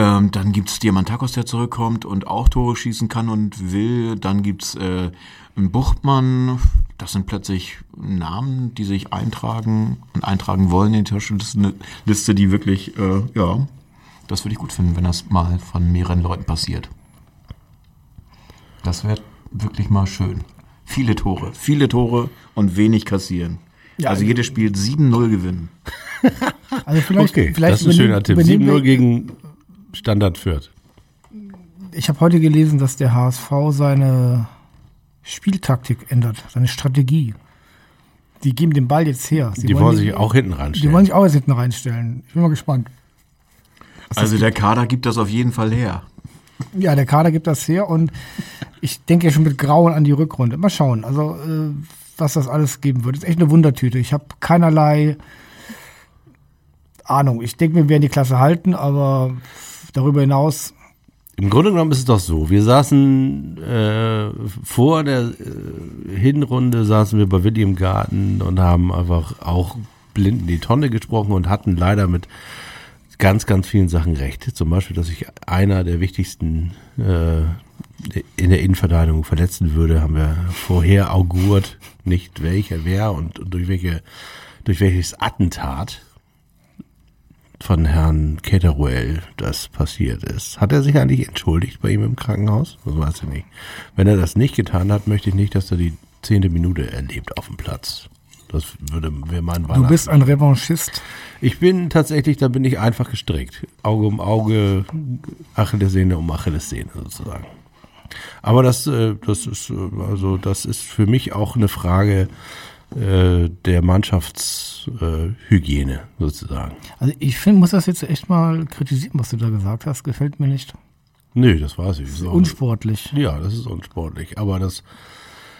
Ähm, 0.00 0.30
dann 0.30 0.52
gibt's 0.52 0.78
Diamantakos, 0.78 1.32
der 1.32 1.44
zurückkommt 1.44 2.04
und 2.04 2.28
auch 2.28 2.48
Tore 2.48 2.76
schießen 2.76 3.08
kann 3.08 3.28
und 3.28 3.72
will. 3.72 4.14
Dann 4.16 4.44
gibt's 4.44 4.76
äh, 4.76 5.10
einen 5.56 5.70
Buchtmann. 5.72 6.60
Das 6.98 7.12
sind 7.12 7.26
plötzlich 7.26 7.78
Namen, 7.96 8.74
die 8.76 8.84
sich 8.84 9.12
eintragen 9.12 9.96
und 10.14 10.22
eintragen 10.22 10.70
wollen 10.70 10.94
in 10.94 11.02
die 11.04 11.10
Torschützenliste, 11.10 12.36
die 12.36 12.52
wirklich, 12.52 12.96
äh, 12.96 13.22
ja, 13.34 13.66
das 14.28 14.44
würde 14.44 14.52
ich 14.52 14.58
gut 14.58 14.72
finden, 14.72 14.94
wenn 14.94 15.02
das 15.04 15.30
mal 15.30 15.58
von 15.58 15.90
mehreren 15.90 16.22
Leuten 16.22 16.44
passiert. 16.44 16.88
Das 18.84 19.02
wäre 19.04 19.20
wirklich 19.50 19.90
mal 19.90 20.06
schön. 20.06 20.44
Viele 20.84 21.16
Tore, 21.16 21.50
viele 21.54 21.88
Tore 21.88 22.30
und 22.54 22.76
wenig 22.76 23.04
kassieren. 23.04 23.58
Ja, 23.98 24.10
also 24.10 24.22
jedes 24.22 24.46
Spiel 24.46 24.70
7-0 24.70 25.28
gewinnen. 25.28 25.68
Also 26.84 27.00
vielleicht, 27.00 27.30
Okay, 27.32 27.52
vielleicht 27.54 27.72
das 27.74 27.80
ist 27.80 27.86
ein 27.88 27.92
schöner 27.94 28.22
Tipp. 28.22 28.34
übernehmen 28.38 28.64
7-0 28.68 28.72
wir- 28.74 28.80
gegen 28.82 29.32
Standard 29.98 30.38
Fürth. 30.38 30.70
Ich 31.92 32.08
habe 32.08 32.20
heute 32.20 32.38
gelesen, 32.40 32.78
dass 32.78 32.96
der 32.96 33.14
HSV 33.14 33.50
seine 33.70 34.46
Spieltaktik 35.22 36.10
ändert, 36.10 36.42
seine 36.52 36.68
Strategie. 36.68 37.34
Die 38.44 38.54
geben 38.54 38.72
den 38.72 38.86
Ball 38.86 39.06
jetzt 39.08 39.28
her. 39.30 39.52
Sie 39.56 39.66
Die 39.66 39.76
wollen 39.76 39.96
sich 39.96 40.14
auch 40.14 40.32
hinten 40.34 40.52
Die 40.52 40.56
ranstellen. 40.56 40.92
wollen 40.92 41.04
sich 41.04 41.12
auch 41.14 41.24
jetzt 41.24 41.32
hinten 41.34 41.50
reinstellen. 41.52 42.22
Ich 42.28 42.34
bin 42.34 42.42
mal 42.42 42.48
gespannt. 42.48 42.88
Also 44.14 44.38
der 44.38 44.52
Kader 44.52 44.86
gibt 44.86 45.04
das 45.04 45.18
auf 45.18 45.28
jeden 45.28 45.50
Fall 45.52 45.72
her. 45.72 46.04
Ja, 46.74 46.94
der 46.94 47.04
Kader 47.04 47.32
gibt 47.32 47.46
das 47.48 47.66
her 47.66 47.88
und 47.88 48.12
ich 48.80 49.04
denke 49.04 49.26
ja 49.26 49.32
schon 49.32 49.42
mit 49.42 49.58
Grauen 49.58 49.92
an 49.92 50.04
die 50.04 50.12
Rückrunde. 50.12 50.56
Mal 50.56 50.70
schauen, 50.70 51.04
also 51.04 51.34
äh, 51.34 51.70
was 52.16 52.34
das 52.34 52.46
alles 52.46 52.80
geben 52.80 53.04
wird. 53.04 53.16
Ist 53.16 53.24
echt 53.24 53.40
eine 53.40 53.50
Wundertüte. 53.50 53.98
Ich 53.98 54.12
habe 54.12 54.26
keinerlei 54.40 55.16
Ahnung. 57.04 57.42
Ich 57.42 57.56
denke, 57.56 57.76
wir 57.76 57.88
werden 57.88 58.02
die 58.02 58.08
Klasse 58.08 58.38
halten, 58.38 58.74
aber 58.74 59.32
darüber 59.92 60.20
hinaus, 60.20 60.74
Im 61.36 61.50
Grunde 61.50 61.70
genommen 61.70 61.92
ist 61.92 61.98
es 61.98 62.04
doch 62.04 62.18
so. 62.18 62.50
Wir 62.50 62.64
saßen 62.64 63.62
äh, 63.62 64.30
vor 64.64 65.04
der 65.04 65.20
äh, 65.20 66.16
Hinrunde 66.16 66.84
saßen 66.84 67.16
wir 67.16 67.28
bei 67.28 67.44
Willi 67.44 67.62
im 67.62 67.76
Garten 67.76 68.42
und 68.42 68.58
haben 68.58 68.92
einfach 68.92 69.40
auch 69.40 69.76
blind 70.14 70.42
in 70.42 70.46
die 70.48 70.58
Tonne 70.58 70.90
gesprochen 70.90 71.30
und 71.30 71.48
hatten 71.48 71.76
leider 71.76 72.08
mit 72.08 72.26
ganz, 73.18 73.46
ganz 73.46 73.68
vielen 73.68 73.88
Sachen 73.88 74.16
recht. 74.16 74.56
Zum 74.56 74.70
Beispiel, 74.70 74.96
dass 74.96 75.06
sich 75.06 75.26
einer 75.46 75.84
der 75.84 76.00
wichtigsten 76.00 76.72
äh, 76.98 77.42
in 78.36 78.50
der 78.50 78.60
Innenverteidigung 78.60 79.22
verletzen 79.22 79.74
würde, 79.74 80.00
haben 80.00 80.16
wir 80.16 80.36
vorher 80.52 81.14
augurt, 81.14 81.78
nicht 82.04 82.42
welcher 82.42 82.84
wer 82.84 83.12
und 83.12 83.40
durch 83.44 83.68
welche 83.68 84.02
durch 84.64 84.80
welches 84.80 85.18
Attentat 85.18 86.02
von 87.60 87.84
Herrn 87.84 88.40
Ketteruel 88.42 89.22
das 89.36 89.68
passiert 89.68 90.22
ist. 90.24 90.60
Hat 90.60 90.72
er 90.72 90.82
sich 90.82 90.96
eigentlich 90.98 91.26
entschuldigt 91.26 91.80
bei 91.80 91.90
ihm 91.90 92.04
im 92.04 92.16
Krankenhaus? 92.16 92.78
Das 92.84 92.96
weiß 92.96 93.22
ich 93.22 93.28
nicht. 93.28 93.46
Wenn 93.96 94.06
er 94.06 94.16
das 94.16 94.36
nicht 94.36 94.54
getan 94.54 94.92
hat, 94.92 95.06
möchte 95.06 95.28
ich 95.30 95.34
nicht, 95.34 95.54
dass 95.54 95.70
er 95.70 95.76
die 95.76 95.94
zehnte 96.22 96.50
Minute 96.50 96.90
erlebt 96.90 97.36
auf 97.36 97.46
dem 97.46 97.56
Platz. 97.56 98.08
Das 98.48 98.64
würde 98.80 99.12
wäre 99.26 99.42
mein 99.42 99.64
du 99.64 99.68
Weihnachten. 99.68 99.88
bist 99.88 100.08
ein 100.08 100.22
Revanchist. 100.22 101.02
Ich 101.40 101.58
bin 101.58 101.90
tatsächlich, 101.90 102.38
da 102.38 102.48
bin 102.48 102.64
ich 102.64 102.78
einfach 102.78 103.10
gestrickt. 103.10 103.66
Auge 103.82 104.06
um 104.06 104.20
Auge, 104.20 104.86
Achillessehne 105.54 106.16
um 106.16 106.30
Achillessehne 106.30 106.88
sozusagen. 106.94 107.46
Aber 108.40 108.62
das, 108.62 108.86
äh, 108.86 109.16
das 109.26 109.46
ist, 109.46 109.70
äh, 109.70 109.74
also 110.08 110.38
das 110.38 110.64
ist 110.64 110.80
für 110.80 111.06
mich 111.06 111.34
auch 111.34 111.56
eine 111.56 111.68
Frage 111.68 112.28
äh, 112.96 113.50
der 113.64 113.82
Mannschaftshygiene 113.82 115.94
äh, 115.94 116.00
sozusagen. 116.18 116.74
Also 116.98 117.14
ich 117.18 117.38
finde, 117.38 117.60
muss 117.60 117.70
das 117.70 117.86
jetzt 117.86 118.02
echt 118.02 118.28
mal 118.28 118.64
kritisieren, 118.66 119.12
was 119.14 119.30
du 119.30 119.36
da 119.36 119.50
gesagt 119.50 119.86
hast. 119.86 120.04
Gefällt 120.04 120.40
mir 120.40 120.48
nicht. 120.48 120.74
Nö, 121.34 121.58
das 121.60 121.78
weiß 121.78 122.00
ich. 122.00 122.10
So. 122.10 122.30
Unsportlich. 122.30 123.12
Ja, 123.12 123.38
das 123.38 123.54
ist 123.54 123.66
unsportlich. 123.66 124.38
Aber 124.38 124.58
das, 124.58 124.82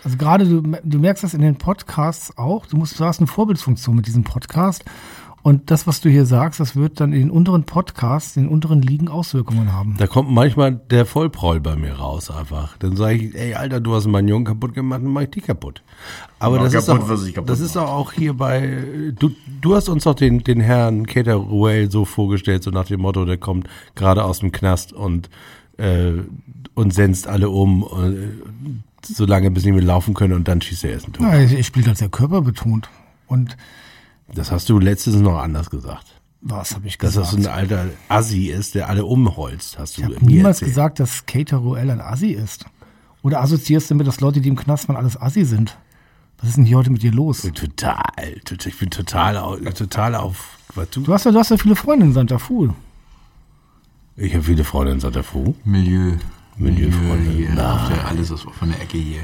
Also 0.05 0.17
gerade 0.17 0.47
du, 0.47 0.63
du 0.83 0.99
merkst 0.99 1.23
das 1.23 1.35
in 1.35 1.43
den 1.43 1.57
Podcasts 1.57 2.37
auch. 2.39 2.67
Du 2.67 2.77
musst, 2.77 2.99
du 2.99 3.05
hast 3.05 3.21
eine 3.21 3.27
Vorbildfunktion 3.27 3.95
mit 3.95 4.07
diesem 4.07 4.25
Podcast. 4.25 4.85
Und 5.43 5.71
das, 5.71 5.87
was 5.87 6.01
du 6.01 6.11
hier 6.11 6.27
sagst, 6.27 6.61
das 6.61 6.75
wird 6.75 7.01
dann 7.01 7.13
in 7.13 7.21
den 7.21 7.31
unteren 7.31 7.65
Podcasts, 7.65 8.37
in 8.37 8.45
den 8.45 8.53
unteren 8.53 8.83
Ligen 8.83 9.09
Auswirkungen 9.09 9.73
haben. 9.73 9.95
da 9.99 10.07
kommt 10.07 10.31
manchmal 10.31 10.75
der 10.75 11.07
Vollproll 11.07 11.61
bei 11.61 11.77
mir 11.77 11.95
raus 11.95 12.31
einfach. 12.31 12.77
Dann 12.79 12.97
sage 12.97 13.17
ich, 13.17 13.35
ey 13.35 13.55
Alter, 13.55 13.81
du 13.81 13.95
hast 13.95 14.07
meinen 14.07 14.29
Jungen 14.29 14.45
kaputt 14.45 14.75
gemacht, 14.75 15.01
dann 15.03 15.13
mach 15.13 15.23
ich 15.23 15.31
die 15.31 15.41
kaputt. 15.41 15.83
Aber 16.39 16.57
Ja, 16.57 16.65
das, 16.65 16.75
ist 16.75 16.87
kaputt, 16.87 17.03
auch, 17.05 17.09
was 17.09 17.27
ich 17.27 17.35
kaputt 17.35 17.51
das 17.51 17.61
ist 17.61 17.77
doch 17.77 17.89
auch 17.89 18.13
hier 18.13 18.35
bei, 18.35 19.13
du, 19.19 19.31
du 19.61 19.75
hast 19.75 19.89
uns 19.89 20.05
doch 20.05 20.15
den, 20.15 20.43
den 20.43 20.61
Herrn 20.61 21.07
Keter 21.07 21.35
Ruel 21.35 21.91
so 21.91 22.05
vorgestellt, 22.05 22.63
so 22.63 22.71
nach 22.71 22.87
dem 22.87 23.01
Motto, 23.01 23.25
der 23.25 23.39
kommt 23.39 23.69
gerade 23.95 24.25
aus 24.25 24.41
dem 24.41 24.53
Knast 24.53 24.93
und, 24.93 25.31
äh, 25.77 26.13
und 26.75 26.93
senzt 26.93 27.29
alle 27.29 27.49
um, 27.49 27.85
äh, 27.85 28.29
so 29.05 29.25
lange 29.25 29.51
bis 29.51 29.63
sie 29.63 29.71
nicht 29.71 29.79
mehr 29.79 29.87
laufen 29.87 30.15
können 30.15 30.35
und 30.35 30.49
dann 30.49 30.61
schießt 30.61 30.85
er 30.85 30.91
erst 30.91 31.09
ein 31.09 31.13
Tor. 31.13 31.27
Ja, 31.27 31.41
ich, 31.41 31.53
ich 31.53 31.67
spiele 31.67 31.87
das 31.87 31.99
sehr 31.99 32.09
körperbetont. 32.09 32.89
Und 33.27 33.57
Das 34.35 34.51
hast 34.51 34.69
du 34.69 34.79
letztens 34.79 35.17
noch 35.17 35.39
anders 35.39 35.71
gesagt. 35.71 36.07
was 36.41 36.75
habe 36.75 36.87
ich 36.87 36.99
Dass 36.99 37.15
gesagt? 37.15 37.27
das 37.27 37.31
so 37.33 37.37
ein 37.39 37.47
alter 37.55 37.87
Assi 38.09 38.47
ist, 38.47 38.75
der 38.75 38.89
alle 38.89 39.05
umholzt, 39.05 39.79
hast 39.79 39.97
du 39.97 40.03
ich 40.03 40.05
habe 40.07 40.17
mir 40.25 40.27
niemals 40.31 40.59
erzählt. 40.59 40.71
gesagt, 40.71 41.01
dass 41.01 41.27
Cater 41.27 41.57
Ruel 41.59 41.91
ein 41.91 42.01
Assi 42.01 42.31
ist. 42.33 42.67
Oder 43.23 43.41
assoziierst 43.41 43.91
du 43.91 43.95
damit, 43.95 44.07
dass 44.07 44.21
Leute, 44.21 44.41
die 44.41 44.49
im 44.49 44.57
Knast 44.57 44.89
waren, 44.89 44.97
alles 44.97 45.21
Assi 45.21 45.45
sind? 45.45 45.77
Was 46.41 46.51
ist 46.51 46.57
denn 46.57 46.65
hier 46.67 46.77
heute 46.77 46.91
mit 46.91 47.03
dir 47.03 47.11
los? 47.11 47.43
Total, 47.43 48.03
total, 48.45 48.69
ich 48.69 48.79
bin 48.79 48.91
total, 48.91 49.61
total 49.73 50.15
auf, 50.15 50.59
was 50.75 50.89
du, 50.91 51.01
Du 51.01 51.13
hast 51.13 51.25
ja, 51.25 51.33
du 51.33 51.39
hast 51.39 51.51
ja 51.51 51.57
viele 51.57 51.75
Freunde 51.75 52.07
in 52.07 52.13
Santa 52.13 52.39
Fu. 52.39 52.69
ich 54.17 54.33
habe 54.35 54.45
viele 54.45 54.63
Freunde 54.63 54.93
in 54.93 55.01
Santa 55.01 55.23
Fu. 55.23 55.55
Milieu. 55.65 56.13
Milieufreunde. 56.57 57.31
hier. 57.31 57.51
Na. 57.55 57.75
Auf 57.83 57.89
der, 57.89 58.07
alles 58.07 58.31
ist 58.31 58.43
von 58.43 58.71
der 58.71 58.81
Ecke 58.81 58.99
hier. 58.99 59.23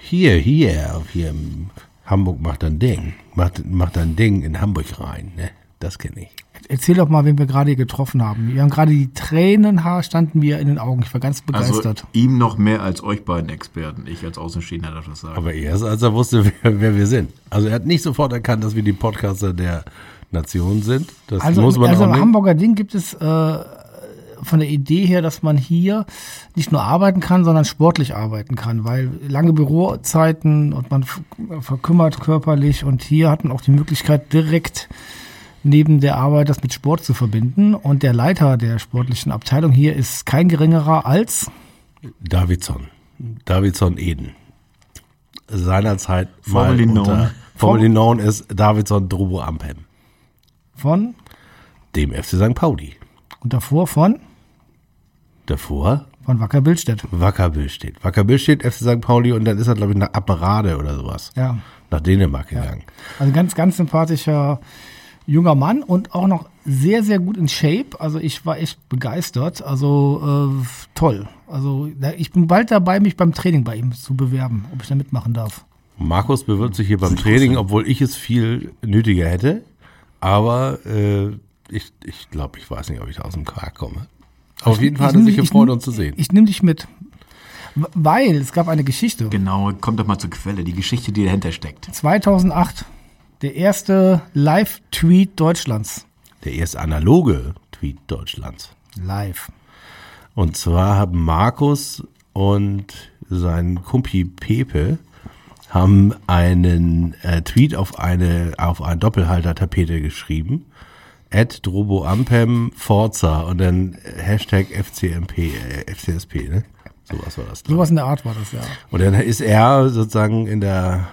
Hier, 0.00 0.36
hier, 0.38 0.96
auf 0.96 1.08
hier 1.10 1.30
im 1.30 1.70
Hamburg 2.10 2.40
macht 2.40 2.64
ein 2.64 2.78
Ding, 2.80 3.14
macht, 3.34 3.64
macht 3.64 3.96
ein 3.96 4.16
Ding 4.16 4.42
in 4.42 4.60
Hamburg 4.60 5.00
rein, 5.00 5.32
ne? 5.36 5.50
Das 5.78 5.98
kenne 5.98 6.24
ich. 6.24 6.28
Erzähl 6.68 6.96
doch 6.96 7.08
mal, 7.08 7.24
wen 7.24 7.38
wir 7.38 7.46
gerade 7.46 7.70
hier 7.70 7.76
getroffen 7.76 8.22
haben. 8.22 8.52
Wir 8.52 8.60
haben 8.60 8.68
gerade 8.68 8.90
die 8.90 9.14
Tränenhaar 9.14 10.02
standen 10.02 10.40
mir 10.40 10.58
in 10.58 10.68
den 10.68 10.78
Augen. 10.78 11.00
Ich 11.02 11.14
war 11.14 11.20
ganz 11.20 11.40
begeistert. 11.40 11.86
Also 11.86 12.06
ihm 12.12 12.36
noch 12.36 12.58
mehr 12.58 12.82
als 12.82 13.02
euch 13.02 13.24
beiden 13.24 13.48
Experten. 13.48 14.04
Ich 14.06 14.22
als 14.22 14.36
Außenstehender 14.36 14.90
darf 14.90 15.06
das 15.08 15.20
sagen. 15.20 15.38
Aber 15.38 15.54
erst 15.54 15.84
als 15.84 16.02
er 16.02 16.12
wusste, 16.12 16.44
wer, 16.62 16.80
wer 16.80 16.96
wir 16.96 17.06
sind. 17.06 17.32
Also 17.48 17.68
er 17.68 17.74
hat 17.74 17.86
nicht 17.86 18.02
sofort 18.02 18.34
erkannt, 18.34 18.62
dass 18.62 18.76
wir 18.76 18.82
die 18.82 18.92
Podcaster 18.92 19.54
der 19.54 19.84
Nation 20.32 20.82
sind. 20.82 21.08
Das 21.28 21.40
also 21.40 21.62
muss 21.62 21.78
man 21.78 21.88
also 21.88 22.02
auch 22.02 22.06
im 22.08 22.12
nicht. 22.12 22.20
Hamburger 22.20 22.54
Ding 22.54 22.74
gibt 22.74 22.94
es 22.94 23.14
äh, 23.14 23.58
von 24.42 24.58
der 24.60 24.68
Idee 24.68 25.06
her, 25.06 25.22
dass 25.22 25.42
man 25.42 25.56
hier 25.56 26.06
nicht 26.54 26.72
nur 26.72 26.82
arbeiten 26.82 27.20
kann, 27.20 27.44
sondern 27.44 27.64
sportlich 27.64 28.14
arbeiten 28.14 28.56
kann, 28.56 28.84
weil 28.84 29.10
lange 29.26 29.52
Bürozeiten 29.52 30.72
und 30.72 30.90
man 30.90 31.04
verkümmert 31.60 32.20
körperlich 32.20 32.84
und 32.84 33.02
hier 33.02 33.30
hat 33.30 33.44
man 33.44 33.52
auch 33.52 33.60
die 33.60 33.70
Möglichkeit 33.70 34.32
direkt 34.32 34.88
neben 35.62 36.00
der 36.00 36.16
Arbeit 36.16 36.48
das 36.48 36.62
mit 36.62 36.72
Sport 36.72 37.04
zu 37.04 37.12
verbinden 37.14 37.74
und 37.74 38.02
der 38.02 38.12
Leiter 38.14 38.56
der 38.56 38.78
sportlichen 38.78 39.30
Abteilung 39.32 39.72
hier 39.72 39.94
ist 39.94 40.24
kein 40.26 40.48
geringerer 40.48 41.06
als 41.06 41.50
Davidson. 42.20 42.88
Davidson 43.44 43.98
Eden. 43.98 44.34
Seinerzeit 45.48 46.28
Formerly 46.40 46.86
mal 46.86 46.92
known. 46.92 47.08
unter, 47.08 47.30
formerly 47.56 47.88
known 47.88 48.18
ist 48.18 48.46
Davidson 48.54 49.08
Drobo 49.08 49.40
Ampem. 49.42 49.78
von 50.74 51.14
Dem 51.96 52.12
FC 52.12 52.36
St. 52.36 52.54
Pauli. 52.54 52.94
und 53.40 53.52
davor 53.52 53.86
von 53.86 54.20
Davor 55.50 56.06
von 56.24 56.38
Wacker 56.38 56.60
Bildstedt. 56.60 57.02
Wacker 57.10 57.50
steht. 57.68 58.04
Wacker 58.04 58.38
steht 58.38 58.62
FC 58.62 58.84
St. 58.84 59.00
Pauli 59.00 59.32
und 59.32 59.44
dann 59.44 59.58
ist 59.58 59.66
er, 59.66 59.74
glaube 59.74 59.92
ich, 59.92 59.98
nach 59.98 60.12
Apparade 60.12 60.78
oder 60.78 60.94
sowas. 60.94 61.32
Ja. 61.34 61.58
Nach 61.90 62.00
Dänemark 62.00 62.48
gegangen. 62.48 62.84
Also 63.18 63.32
ganz, 63.32 63.56
ganz 63.56 63.76
sympathischer 63.76 64.60
junger 65.26 65.56
Mann 65.56 65.82
und 65.82 66.14
auch 66.14 66.28
noch 66.28 66.48
sehr, 66.64 67.02
sehr 67.02 67.18
gut 67.18 67.36
in 67.36 67.48
Shape. 67.48 67.98
Also 67.98 68.20
ich 68.20 68.46
war 68.46 68.58
echt 68.58 68.88
begeistert. 68.88 69.62
Also 69.62 70.52
äh, 70.62 70.66
toll. 70.94 71.28
Also 71.48 71.90
ich 72.16 72.30
bin 72.30 72.46
bald 72.46 72.70
dabei, 72.70 73.00
mich 73.00 73.16
beim 73.16 73.34
Training 73.34 73.64
bei 73.64 73.74
ihm 73.74 73.92
zu 73.92 74.14
bewerben, 74.14 74.66
ob 74.72 74.82
ich 74.82 74.88
da 74.88 74.94
mitmachen 74.94 75.34
darf. 75.34 75.64
Markus 75.98 76.44
bewirbt 76.44 76.76
sich 76.76 76.86
hier 76.86 76.98
beim 76.98 77.16
Training, 77.16 77.56
obwohl 77.56 77.88
ich 77.88 78.00
es 78.00 78.14
viel 78.14 78.72
nötiger 78.82 79.28
hätte. 79.28 79.62
Aber 80.20 80.78
äh, 80.86 81.30
ich, 81.68 81.92
ich 82.04 82.30
glaube, 82.30 82.58
ich 82.58 82.70
weiß 82.70 82.88
nicht, 82.90 83.00
ob 83.00 83.08
ich 83.08 83.16
da 83.16 83.22
aus 83.22 83.34
dem 83.34 83.44
Quark 83.44 83.74
komme. 83.74 84.06
Auf 84.62 84.80
jeden 84.80 84.96
Fall 84.96 85.08
hat 85.08 85.14
er 85.14 85.22
sich 85.22 85.38
ich 85.38 85.40
gefreut, 85.40 85.70
uns 85.70 85.84
zu 85.84 85.90
sehen. 85.90 86.14
Ich 86.16 86.32
nehme 86.32 86.46
dich 86.46 86.62
mit. 86.62 86.86
Weil 87.74 88.36
es 88.36 88.52
gab 88.52 88.68
eine 88.68 88.84
Geschichte. 88.84 89.28
Genau, 89.28 89.72
kommt 89.80 90.00
doch 90.00 90.06
mal 90.06 90.18
zur 90.18 90.30
Quelle, 90.30 90.64
die 90.64 90.72
Geschichte, 90.72 91.12
die 91.12 91.24
dahinter 91.24 91.52
steckt. 91.52 91.94
2008, 91.94 92.84
der 93.42 93.54
erste 93.54 94.22
Live-Tweet 94.34 95.38
Deutschlands. 95.38 96.06
Der 96.44 96.52
erste 96.54 96.80
analoge 96.80 97.54
Tweet 97.72 97.98
Deutschlands. 98.06 98.70
Live. 99.02 99.50
Und 100.34 100.56
zwar 100.56 100.96
haben 100.96 101.22
Markus 101.22 102.02
und 102.32 103.12
sein 103.28 103.82
Kumpi 103.82 104.24
Pepe 104.24 104.98
haben 105.68 106.14
einen 106.26 107.14
äh, 107.22 107.42
Tweet 107.42 107.76
auf 107.76 107.98
eine 107.98 108.54
auf 108.58 108.82
eine 108.82 108.98
Doppelhalter-Tapete 108.98 110.00
geschrieben, 110.00 110.66
at 111.30 111.64
Droboampem 111.64 112.72
Forza 112.74 113.42
und 113.42 113.58
dann 113.58 113.96
Hashtag 114.16 114.66
FCMP, 114.68 115.38
äh, 115.38 115.94
FCSP, 115.94 116.48
ne? 116.48 116.64
Sowas 117.04 117.38
war 117.38 117.44
das. 117.48 117.62
Sowas 117.66 117.90
in 117.90 117.96
der 117.96 118.04
Art 118.04 118.24
war 118.24 118.34
das, 118.34 118.52
ja. 118.52 118.60
Und 118.90 119.02
dann 119.02 119.14
ist 119.14 119.40
er 119.40 119.88
sozusagen 119.88 120.46
in 120.46 120.60
der 120.60 121.08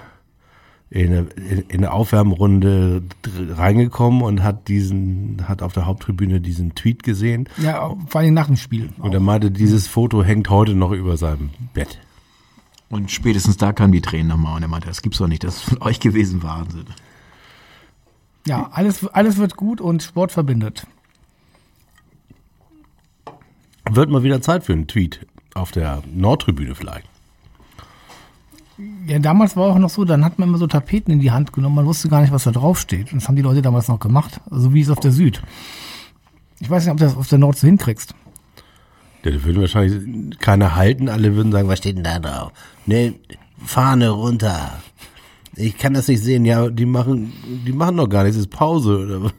in 0.90 1.12
der, 1.12 1.26
in 1.68 1.82
der 1.82 1.94
Aufwärmrunde 1.94 3.04
reingekommen 3.50 4.22
und 4.22 4.42
hat 4.42 4.70
diesen, 4.70 5.48
hat 5.48 5.62
auf 5.62 5.74
der 5.74 5.86
Haupttribüne 5.86 6.40
diesen 6.40 6.76
Tweet 6.76 7.04
gesehen. 7.04 7.50
Ja, 7.58 7.94
vor 8.08 8.22
allem 8.22 8.34
nach 8.34 8.48
dem 8.48 8.56
Spiel. 8.56 8.90
Und 8.98 9.14
er 9.14 9.20
meinte, 9.20 9.52
dieses 9.52 9.88
Foto 9.88 10.24
hängt 10.24 10.50
heute 10.50 10.76
noch 10.76 10.92
über 10.92 11.18
seinem 11.18 11.50
Bett. 11.74 12.00
Und 12.90 13.12
spätestens 13.12 13.58
da 13.58 13.74
kamen 13.74 13.92
die 13.92 14.00
Tränen 14.00 14.28
nochmal 14.28 14.56
und 14.56 14.62
er 14.62 14.70
meinte, 14.70 14.88
das 14.88 15.02
gibt's 15.02 15.18
doch 15.18 15.28
nicht, 15.28 15.44
das 15.44 15.58
ist 15.58 15.64
von 15.64 15.82
euch 15.82 16.00
gewesen, 16.00 16.42
Wahnsinn. 16.42 16.86
Ja, 18.48 18.70
alles, 18.72 19.06
alles 19.08 19.38
wird 19.38 19.58
gut 19.58 19.82
und 19.82 20.02
Sport 20.02 20.32
verbindet. 20.32 20.88
Wird 23.90 24.10
mal 24.10 24.24
wieder 24.24 24.42
Zeit 24.42 24.64
für 24.64 24.74
einen 24.74 24.88
Tweet 24.88 25.26
auf 25.54 25.72
der 25.72 26.02
Nordtribüne 26.14 26.76
vielleicht. 26.76 27.08
Ja, 29.08 29.20
damals 29.20 29.58
war 29.58 29.72
auch 29.72 29.80
noch 29.80 29.90
so, 29.90 30.06
dann 30.06 30.24
hat 30.24 30.38
man 30.38 30.50
immer 30.50 30.60
so 30.60 30.68
Tapeten 30.68 31.12
in 31.12 31.20
die 31.20 31.32
Hand 31.32 31.52
genommen, 31.52 31.76
man 31.76 31.86
wusste 31.86 32.10
gar 32.10 32.22
nicht, 32.22 32.32
was 32.32 32.44
da 32.44 32.52
drauf 32.52 32.80
steht. 32.80 33.12
Und 33.12 33.22
das 33.22 33.28
haben 33.28 33.36
die 33.36 33.42
Leute 33.42 33.62
damals 33.62 33.88
noch 33.88 34.00
gemacht, 34.00 34.40
so 34.50 34.74
wie 34.74 34.82
es 34.82 34.90
auf 34.90 35.00
der 35.00 35.12
Süd. 35.12 35.42
Ich 36.60 36.70
weiß 36.70 36.84
nicht, 36.84 36.92
ob 36.92 36.98
du 36.98 37.06
das 37.06 37.18
auf 37.18 37.28
der 37.28 37.40
Nord 37.40 37.58
so 37.58 37.68
hinkriegst. 37.68 38.14
Ja, 39.24 39.32
die 39.32 39.44
würden 39.44 39.62
wahrscheinlich 39.62 40.40
keiner 40.40 40.76
halten, 40.76 41.10
alle 41.10 41.36
würden 41.36 41.52
sagen, 41.52 41.68
was 41.68 41.80
steht 41.80 41.98
denn 41.98 42.04
da 42.04 42.20
drauf? 42.20 42.52
Ne, 42.86 43.16
Fahne 43.66 44.10
runter. 44.10 44.80
Ich 45.58 45.78
kann 45.78 45.94
das 45.94 46.08
nicht 46.08 46.24
sehen. 46.24 46.46
Ja, 46.46 46.70
die 46.70 46.86
machen, 46.86 47.34
die 47.66 47.74
machen 47.74 47.96
noch 47.96 48.08
gar 48.08 48.24
nichts, 48.24 48.38
es 48.38 48.46
ist 48.46 48.52
Pause. 48.52 49.32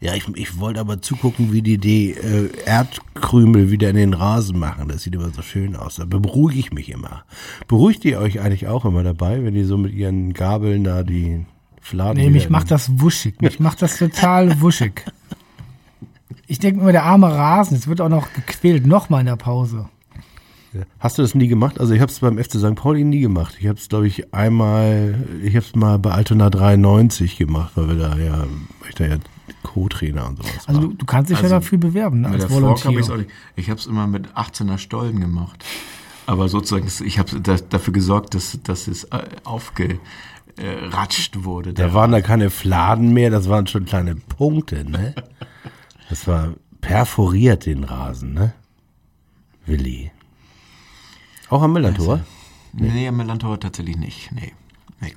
Ja, 0.00 0.14
ich, 0.14 0.26
ich 0.34 0.58
wollte 0.58 0.80
aber 0.80 1.00
zugucken, 1.00 1.52
wie 1.52 1.62
die 1.62 1.78
die 1.78 2.10
äh, 2.10 2.50
Erdkrümel 2.66 3.70
wieder 3.70 3.88
in 3.90 3.94
den 3.94 4.14
Rasen 4.14 4.58
machen. 4.58 4.88
Das 4.88 5.02
sieht 5.02 5.14
immer 5.14 5.30
so 5.30 5.42
schön 5.42 5.76
aus. 5.76 5.96
Da 5.96 6.04
beruhige 6.04 6.58
ich 6.58 6.72
mich 6.72 6.90
immer. 6.90 7.22
Beruhigt 7.68 8.04
ihr 8.04 8.18
euch 8.18 8.40
eigentlich 8.40 8.66
auch 8.66 8.84
immer 8.84 9.04
dabei, 9.04 9.44
wenn 9.44 9.54
ihr 9.54 9.64
so 9.64 9.76
mit 9.76 9.94
ihren 9.94 10.32
Gabeln 10.32 10.82
da 10.82 11.04
die 11.04 11.46
Fladen 11.80 12.18
Nee, 12.18 12.30
mich 12.30 12.50
macht 12.50 12.72
das 12.72 13.00
wuschig. 13.00 13.40
Mich 13.40 13.60
macht 13.60 13.80
das 13.80 13.98
total 13.98 14.60
wuschig. 14.60 15.04
Ich 16.48 16.58
denke 16.58 16.84
mir, 16.84 16.92
der 16.92 17.04
arme 17.04 17.28
Rasen, 17.28 17.76
jetzt 17.76 17.86
wird 17.86 18.00
auch 18.00 18.08
noch 18.08 18.32
gequält, 18.32 18.86
nochmal 18.86 19.20
in 19.20 19.26
der 19.26 19.36
Pause. 19.36 19.88
Hast 20.98 21.18
du 21.18 21.22
das 21.22 21.34
nie 21.34 21.48
gemacht? 21.48 21.80
Also 21.80 21.94
ich 21.94 22.00
habe 22.00 22.10
es 22.10 22.20
beim 22.20 22.38
FC 22.38 22.52
St. 22.54 22.74
Pauli 22.74 23.04
nie 23.04 23.20
gemacht. 23.20 23.56
Ich 23.60 23.66
habe 23.66 23.78
es, 23.78 23.88
glaube 23.88 24.06
ich, 24.06 24.32
einmal, 24.34 25.14
ich 25.42 25.56
habe 25.56 25.66
es 25.66 25.74
mal 25.74 25.98
bei 25.98 26.12
Altona 26.12 26.50
93 26.50 27.36
gemacht, 27.36 27.72
weil 27.74 27.88
wir 27.88 27.96
da 27.96 28.16
ja, 28.16 28.46
ich 28.88 28.94
da 28.94 29.06
ja 29.06 29.16
Co-Trainer 29.62 30.28
und 30.28 30.38
sowas 30.38 30.50
Also 30.66 30.80
du, 30.80 30.92
du 30.94 31.06
kannst 31.06 31.30
dich 31.30 31.36
Also, 31.38 31.48
ja 31.48 31.54
dafür 31.60 31.78
bewerben, 31.78 32.22
ne, 32.22 32.28
als 32.28 32.46
der 32.46 32.50
Fork 32.50 32.84
habe 32.84 33.00
ich 33.00 33.08
Volunteer. 33.08 33.14
auch 33.14 33.18
nicht. 33.18 33.30
Ich 33.56 33.70
habe 33.70 33.80
es 33.80 33.86
immer 33.86 34.06
mit 34.06 34.28
18er 34.34 34.78
Stollen 34.78 35.20
gemacht. 35.20 35.64
Aber 36.26 36.48
sozusagen, 36.48 36.88
ich 37.04 37.18
habe 37.18 37.40
da, 37.40 37.56
dafür 37.56 37.92
gesorgt, 37.92 38.34
dass, 38.34 38.58
dass 38.62 38.88
es 38.88 39.04
äh, 39.04 39.22
aufgeratscht 39.44 41.44
wurde. 41.44 41.74
Da 41.74 41.94
waren 41.94 42.12
da 42.12 42.20
keine 42.20 42.50
Fladen 42.50 43.12
mehr, 43.12 43.30
das 43.30 43.48
waren 43.48 43.66
schon 43.66 43.84
kleine 43.84 44.16
Punkte, 44.16 44.88
ne? 44.88 45.14
Das 46.08 46.26
war 46.26 46.54
perforiert, 46.82 47.64
den 47.64 47.84
Rasen, 47.84 48.34
ne? 48.34 48.52
Willi. 49.64 50.10
Auch 51.52 51.60
am 51.60 51.74
Millantor? 51.74 52.20
Nee, 52.72 53.06
am 53.06 53.18
Melantor 53.18 53.60
tatsächlich 53.60 53.98
nicht. 53.98 54.32
Nee. 54.32 54.52
Nee. 55.02 55.12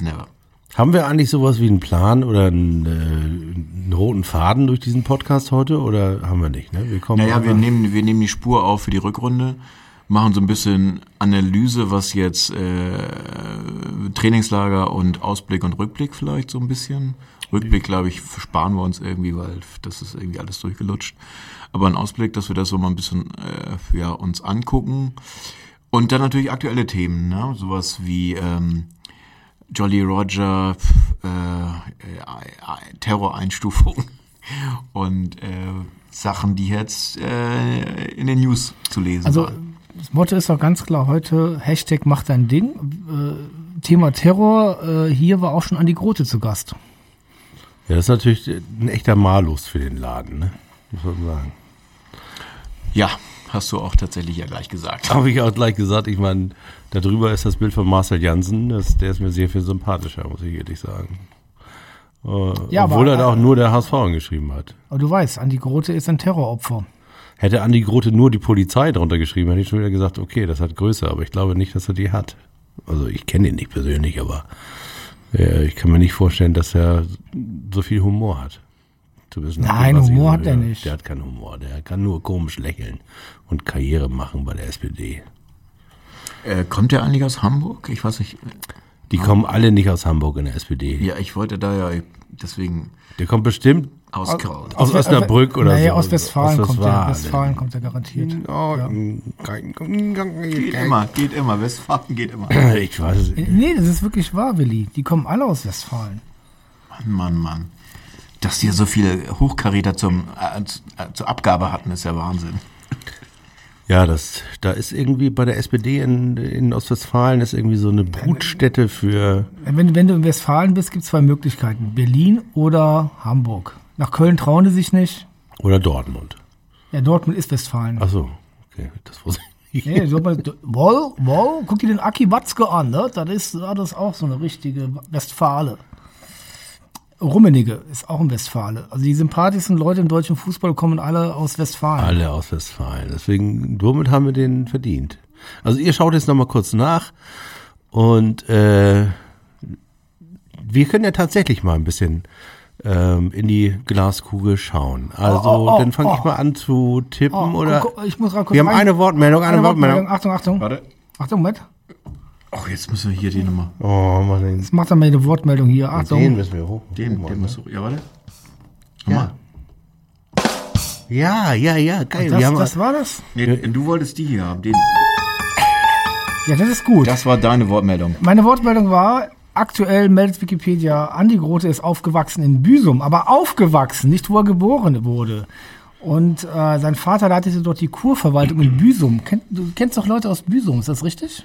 Never. 0.00 0.28
Haben 0.76 0.92
wir 0.92 1.08
eigentlich 1.08 1.28
sowas 1.28 1.58
wie 1.58 1.66
einen 1.66 1.80
Plan 1.80 2.22
oder 2.22 2.46
einen, 2.46 2.86
äh, 2.86 2.90
einen 2.90 3.92
roten 3.92 4.22
Faden 4.22 4.68
durch 4.68 4.78
diesen 4.78 5.02
Podcast 5.02 5.50
heute 5.50 5.80
oder 5.80 6.20
haben 6.22 6.40
wir 6.40 6.50
nicht, 6.50 6.72
ne? 6.72 6.88
Wir 6.88 7.00
kommen 7.00 7.20
Naja, 7.20 7.42
wir 7.42 7.54
nehmen, 7.54 7.92
wir 7.92 8.04
nehmen 8.04 8.20
die 8.20 8.28
Spur 8.28 8.62
auf 8.62 8.82
für 8.82 8.92
die 8.92 8.98
Rückrunde, 8.98 9.56
machen 10.06 10.34
so 10.34 10.40
ein 10.40 10.46
bisschen 10.46 11.00
Analyse, 11.18 11.90
was 11.90 12.14
jetzt 12.14 12.52
äh, 12.52 13.08
Trainingslager 14.14 14.92
und 14.92 15.20
Ausblick 15.20 15.64
und 15.64 15.80
Rückblick 15.80 16.14
vielleicht 16.14 16.48
so 16.48 16.60
ein 16.60 16.68
bisschen. 16.68 17.14
Rückblick, 17.52 17.82
glaube 17.82 18.06
ich, 18.06 18.20
sparen 18.20 18.74
wir 18.74 18.82
uns 18.82 19.00
irgendwie, 19.00 19.36
weil 19.36 19.58
das 19.82 20.00
ist 20.00 20.14
irgendwie 20.14 20.38
alles 20.38 20.60
durchgelutscht. 20.60 21.16
Aber 21.72 21.86
ein 21.86 21.96
Ausblick, 21.96 22.32
dass 22.32 22.48
wir 22.48 22.54
das 22.54 22.68
so 22.68 22.78
mal 22.78 22.88
ein 22.88 22.96
bisschen 22.96 23.30
äh, 23.36 23.96
ja, 23.98 24.10
uns 24.10 24.40
angucken. 24.40 25.14
Und 25.90 26.12
dann 26.12 26.20
natürlich 26.20 26.50
aktuelle 26.50 26.86
Themen, 26.86 27.28
ne? 27.28 27.54
sowas 27.56 27.98
wie 28.04 28.34
ähm, 28.34 28.84
Jolly 29.74 30.02
Roger, 30.02 30.76
äh, 31.22 31.28
äh, 31.28 32.98
Terroreinstufung 33.00 34.04
und 34.92 35.42
äh, 35.42 35.48
Sachen, 36.10 36.56
die 36.56 36.68
jetzt 36.68 37.18
äh, 37.18 38.04
in 38.12 38.26
den 38.26 38.40
News 38.40 38.74
zu 38.90 39.00
lesen 39.00 39.26
Also 39.26 39.44
waren. 39.44 39.76
das 39.96 40.12
Motto 40.12 40.36
ist 40.36 40.48
doch 40.48 40.58
ganz 40.58 40.84
klar 40.84 41.06
heute, 41.06 41.58
Hashtag 41.60 42.04
macht 42.06 42.28
dein 42.28 42.48
Ding. 42.48 42.70
Äh, 43.08 43.80
Thema 43.80 44.12
Terror, 44.12 44.82
äh, 44.82 45.14
hier 45.14 45.40
war 45.40 45.52
auch 45.52 45.62
schon 45.62 45.78
Andi 45.78 45.94
Grote 45.94 46.24
zu 46.24 46.38
Gast. 46.40 46.74
Ja, 47.88 47.96
das 47.96 48.04
ist 48.04 48.08
natürlich 48.08 48.48
ein 48.48 48.88
echter 48.88 49.16
Malus 49.16 49.66
für 49.66 49.78
den 49.78 49.96
Laden, 49.96 50.38
ne? 50.38 50.52
Muss 50.92 51.04
man 51.04 51.24
sagen. 51.24 51.52
Ja, 52.94 53.10
hast 53.48 53.70
du 53.72 53.78
auch 53.78 53.94
tatsächlich 53.96 54.36
ja 54.36 54.46
gleich 54.46 54.68
gesagt. 54.68 55.12
Habe 55.14 55.30
ich 55.30 55.40
auch 55.40 55.52
gleich 55.54 55.74
gesagt, 55.76 56.06
ich 56.08 56.18
meine, 56.18 56.50
da 56.90 57.00
drüber 57.00 57.32
ist 57.32 57.44
das 57.44 57.56
Bild 57.56 57.72
von 57.72 57.86
Marcel 57.86 58.22
Janssen, 58.22 58.68
das, 58.68 58.96
der 58.96 59.10
ist 59.10 59.20
mir 59.20 59.30
sehr 59.30 59.48
viel 59.48 59.60
sympathischer, 59.60 60.26
muss 60.28 60.42
ich 60.42 60.54
ehrlich 60.54 60.78
sagen. 60.80 61.18
Äh, 62.24 62.28
Ja, 62.70 62.84
obwohl 62.84 63.02
aber- 63.08 63.12
er 63.12 63.16
da 63.18 63.26
auch 63.32 63.36
nur 63.36 63.56
der 63.56 63.72
HSV 63.72 63.92
geschrieben 64.12 64.52
hat. 64.52 64.74
Aber 64.88 64.98
du 64.98 65.08
weißt, 65.08 65.38
Andi 65.38 65.56
Grote 65.56 65.92
ist 65.92 66.08
ein 66.08 66.18
Terroropfer. 66.18 66.84
Hätte 67.38 67.62
Andi 67.62 67.80
Grote 67.80 68.12
nur 68.12 68.30
die 68.30 68.38
Polizei 68.38 68.92
drunter 68.92 69.16
geschrieben, 69.18 69.50
hätte 69.50 69.62
ich 69.62 69.68
schon 69.68 69.78
wieder 69.78 69.90
gesagt, 69.90 70.18
okay, 70.18 70.44
das 70.46 70.60
hat 70.60 70.76
Größe, 70.76 71.10
aber 71.10 71.22
ich 71.22 71.30
glaube 71.30 71.56
nicht, 71.56 71.74
dass 71.74 71.88
er 71.88 71.94
die 71.94 72.10
hat. 72.12 72.36
Also 72.86 73.06
ich 73.06 73.24
kenne 73.26 73.48
ihn 73.48 73.54
nicht 73.54 73.70
persönlich, 73.70 74.20
aber 74.20 74.44
äh, 75.32 75.64
ich 75.64 75.74
kann 75.76 75.90
mir 75.90 75.98
nicht 75.98 76.12
vorstellen, 76.12 76.52
dass 76.54 76.74
er 76.74 77.04
so 77.72 77.80
viel 77.82 78.00
Humor 78.02 78.42
hat. 78.42 78.60
Zumindest 79.30 79.60
nach 79.60 79.72
Nein, 79.74 79.96
ich 79.96 80.02
Humor 80.08 80.32
hat 80.32 80.46
er 80.46 80.56
nicht. 80.56 80.84
Der 80.84 80.92
hat 80.92 81.04
keinen 81.04 81.24
Humor, 81.24 81.58
der 81.58 81.82
kann 81.82 82.02
nur 82.02 82.22
komisch 82.22 82.58
lächeln 82.58 83.00
und 83.48 83.64
Karriere 83.64 84.08
machen 84.10 84.44
bei 84.44 84.54
der 84.54 84.66
SPD. 84.68 85.22
Äh, 86.44 86.64
kommt 86.64 86.90
der 86.92 87.02
eigentlich 87.02 87.22
aus 87.24 87.42
Hamburg? 87.42 87.88
Ich 87.92 88.02
weiß 88.02 88.18
nicht. 88.20 88.38
Die 89.12 89.18
kommen 89.18 89.44
alle 89.44 89.70
nicht 89.72 89.88
aus 89.90 90.06
Hamburg 90.06 90.36
in 90.38 90.44
der 90.46 90.54
SPD. 90.54 90.96
Ja, 90.96 91.16
ich 91.18 91.36
wollte 91.36 91.58
da 91.58 91.90
ja 91.92 92.00
deswegen 92.30 92.90
Der 93.18 93.26
kommt 93.26 93.44
bestimmt 93.44 93.88
auskraut. 94.12 94.74
aus 94.76 94.94
Osnabrück 94.94 95.56
oder 95.56 95.72
naja, 95.72 95.90
so. 95.92 95.96
aus 95.98 96.10
Westfalen, 96.10 96.60
Aus 96.60 96.66
kommt 96.68 96.80
er. 96.80 96.84
Westfalen. 96.86 97.08
Westfalen 97.10 97.56
kommt 97.56 97.74
er 97.74 97.80
garantiert. 97.80 98.32
Oh, 98.48 98.76
Ja. 98.78 98.88
Geht 98.88 100.74
immer, 100.74 101.06
geht 101.06 101.32
immer. 101.32 101.60
Westfalen 101.60 102.16
geht 102.16 102.32
immer. 102.32 102.50
Ich 102.74 102.98
weiß 102.98 103.16
es 103.18 103.36
nicht. 103.36 103.48
Nee, 103.50 103.74
das 103.76 103.86
ist 103.86 104.02
wirklich 104.02 104.32
wahr, 104.34 104.58
Willi. 104.58 104.88
Die 104.96 105.02
kommen 105.02 105.26
alle 105.26 105.44
aus 105.44 105.66
Westfalen. 105.66 106.20
Mann, 106.88 107.10
Mann, 107.12 107.36
Mann. 107.36 107.64
Dass 108.40 108.58
die 108.58 108.68
so 108.70 108.86
viele 108.86 109.38
Hochkaräter 109.38 109.96
zum, 109.96 110.24
äh, 110.40 110.64
zu- 110.64 110.80
zur 111.12 111.28
Abgabe 111.28 111.72
hatten, 111.72 111.90
ist 111.90 112.04
ja 112.04 112.16
Wahnsinn. 112.16 112.54
Ja, 113.86 114.06
das, 114.06 114.42
da 114.60 114.70
ist 114.70 114.92
irgendwie 114.92 115.30
bei 115.30 115.44
der 115.44 115.56
SPD 115.58 115.98
in, 116.00 116.36
in 116.36 116.72
Ostwestfalen 116.72 117.40
ist 117.40 117.54
irgendwie 117.54 117.76
so 117.76 117.88
eine 117.88 118.04
Brutstätte 118.04 118.88
für, 118.88 119.46
Wenn, 119.64 119.94
wenn 119.96 120.06
du 120.06 120.14
in 120.14 120.22
Westfalen 120.24 120.74
bist, 120.74 120.92
gibt 120.92 121.02
es 121.02 121.10
zwei 121.10 121.20
Möglichkeiten. 121.22 121.92
Berlin 121.94 122.42
oder 122.54 123.10
Hamburg. 123.24 123.76
Nach 123.96 124.12
Köln 124.12 124.36
trauen 124.36 124.64
die 124.64 124.70
sich 124.70 124.92
nicht. 124.92 125.26
oder 125.58 125.80
Dortmund. 125.80 126.36
Ja, 126.92 127.00
Dortmund 127.00 127.36
ist 127.36 127.50
Westfalen. 127.50 127.98
Ach 128.00 128.08
so, 128.08 128.30
okay, 128.72 128.90
das 129.04 129.24
wusste 129.26 129.42
ich. 129.72 129.84
Nee, 129.86 130.06
Dortmund, 130.06 130.54
wow, 130.62 131.14
wow, 131.18 131.62
guck 131.66 131.80
dir 131.80 131.88
den 131.88 132.00
Aki 132.00 132.30
Watzke 132.30 132.68
an, 132.68 132.90
ne? 132.90 133.10
Das 133.12 133.28
ist, 133.28 133.54
das 133.54 133.78
ist 133.90 133.94
auch 133.96 134.14
so 134.14 134.24
eine 134.26 134.40
richtige 134.40 134.88
Westfale. 135.10 135.78
Rummenigge 137.20 137.82
ist 137.90 138.08
auch 138.08 138.20
ein 138.20 138.30
Westfale. 138.30 138.86
Also 138.90 139.04
die 139.04 139.14
sympathischsten 139.14 139.76
Leute 139.76 140.00
im 140.00 140.08
deutschen 140.08 140.36
Fußball 140.36 140.74
kommen 140.74 140.98
alle 140.98 141.34
aus 141.34 141.58
Westfalen. 141.58 142.04
Alle 142.04 142.30
aus 142.30 142.50
Westfalen. 142.52 143.10
Deswegen, 143.12 143.80
womit 143.80 144.10
haben 144.10 144.24
wir 144.26 144.32
den 144.32 144.66
verdient? 144.68 145.18
Also 145.62 145.78
ihr 145.78 145.92
schaut 145.92 146.14
jetzt 146.14 146.28
nochmal 146.28 146.46
kurz 146.46 146.72
nach 146.72 147.12
und 147.90 148.48
äh, 148.48 149.06
wir 150.62 150.84
können 150.86 151.04
ja 151.04 151.10
tatsächlich 151.10 151.62
mal 151.62 151.74
ein 151.74 151.84
bisschen 151.84 152.24
ähm, 152.84 153.32
in 153.32 153.48
die 153.48 153.76
Glaskugel 153.86 154.56
schauen. 154.56 155.10
Also 155.14 155.40
Oh, 155.44 155.68
oh, 155.68 155.70
oh, 155.74 155.78
dann 155.78 155.92
fange 155.92 156.12
ich 156.14 156.20
oh. 156.20 156.28
mal 156.28 156.34
an 156.36 156.54
zu 156.54 157.02
tippen 157.10 157.38
Oh, 157.38 157.58
oder 157.58 157.80
guck, 157.80 158.04
ich 158.04 158.18
muss 158.18 158.32
gerade 158.32 158.44
kurz 158.46 158.54
wir 158.54 158.60
haben 158.60 158.68
eine 158.68 158.96
Wortmeldung, 158.96 159.42
eine, 159.42 159.58
eine 159.58 159.62
Wortmeldung. 159.62 160.08
Wortmeldung. 160.08 160.16
Achtung, 160.16 160.32
Achtung. 160.32 160.60
Warte. 160.60 160.82
Achtung, 161.18 161.40
Moment. 161.40 161.62
Ach, 162.52 162.68
jetzt 162.68 162.90
müssen 162.90 163.12
wir 163.12 163.18
hier 163.18 163.30
die 163.30 163.44
Nummer. 163.44 163.70
Oh 163.78 164.22
Mann, 164.26 164.42
den, 164.42 164.58
Jetzt 164.58 164.72
macht 164.72 164.90
er 164.90 164.96
mal 164.96 165.06
eine 165.06 165.24
Wortmeldung 165.24 165.68
hier. 165.68 165.86
den 165.88 165.94
Achtung. 165.94 166.36
müssen 166.36 166.52
wir 166.52 166.66
hoch. 166.66 166.82
Den, 166.96 167.22
hoch 167.22 167.28
den 167.28 167.40
musst 167.40 167.58
du. 167.58 167.70
Ja, 167.70 167.80
warte. 167.82 167.98
Ja. 169.06 169.30
Ja, 171.08 171.52
ja, 171.54 171.76
ja, 171.76 172.04
geil. 172.04 172.24
wir 172.30 172.38
Das, 172.38 172.44
haben 172.44 172.56
das 172.58 172.76
war 172.76 172.92
das? 172.92 173.22
Nee, 173.34 173.46
du 173.56 173.84
wolltest 173.86 174.16
die 174.18 174.24
hier 174.26 174.44
haben. 174.44 174.62
Den, 174.62 174.74
Ja, 176.46 176.56
das 176.56 176.68
ist 176.68 176.84
gut. 176.84 177.06
das 177.06 177.26
war 177.26 177.36
deine 177.36 177.68
Wortmeldung. 177.68 178.14
Meine 178.20 178.44
Wortmeldung 178.44 178.90
war, 178.90 179.28
aktuell 179.54 180.08
meldet 180.08 180.40
Wikipedia, 180.40 181.06
Andi 181.06 181.36
Grote 181.36 181.68
ist 181.68 181.82
aufgewachsen 181.82 182.42
in 182.44 182.62
Büsum, 182.62 183.02
aber 183.02 183.28
aufgewachsen, 183.28 184.10
nicht 184.10 184.30
wo 184.30 184.38
er 184.38 184.44
geboren 184.44 185.04
wurde. 185.04 185.46
Und 186.00 186.44
äh, 186.44 186.78
sein 186.78 186.94
Vater 186.94 187.28
leitete 187.28 187.60
dort 187.60 187.80
die 187.80 187.88
Kurverwaltung 187.88 188.60
in 188.60 188.76
Büsum. 188.76 189.22
Kennt, 189.24 189.42
du 189.50 189.70
kennst 189.74 189.98
doch 189.98 190.06
Leute 190.06 190.30
aus 190.30 190.42
Büsum, 190.42 190.78
ist 190.80 190.88
das 190.88 191.04
richtig? 191.04 191.44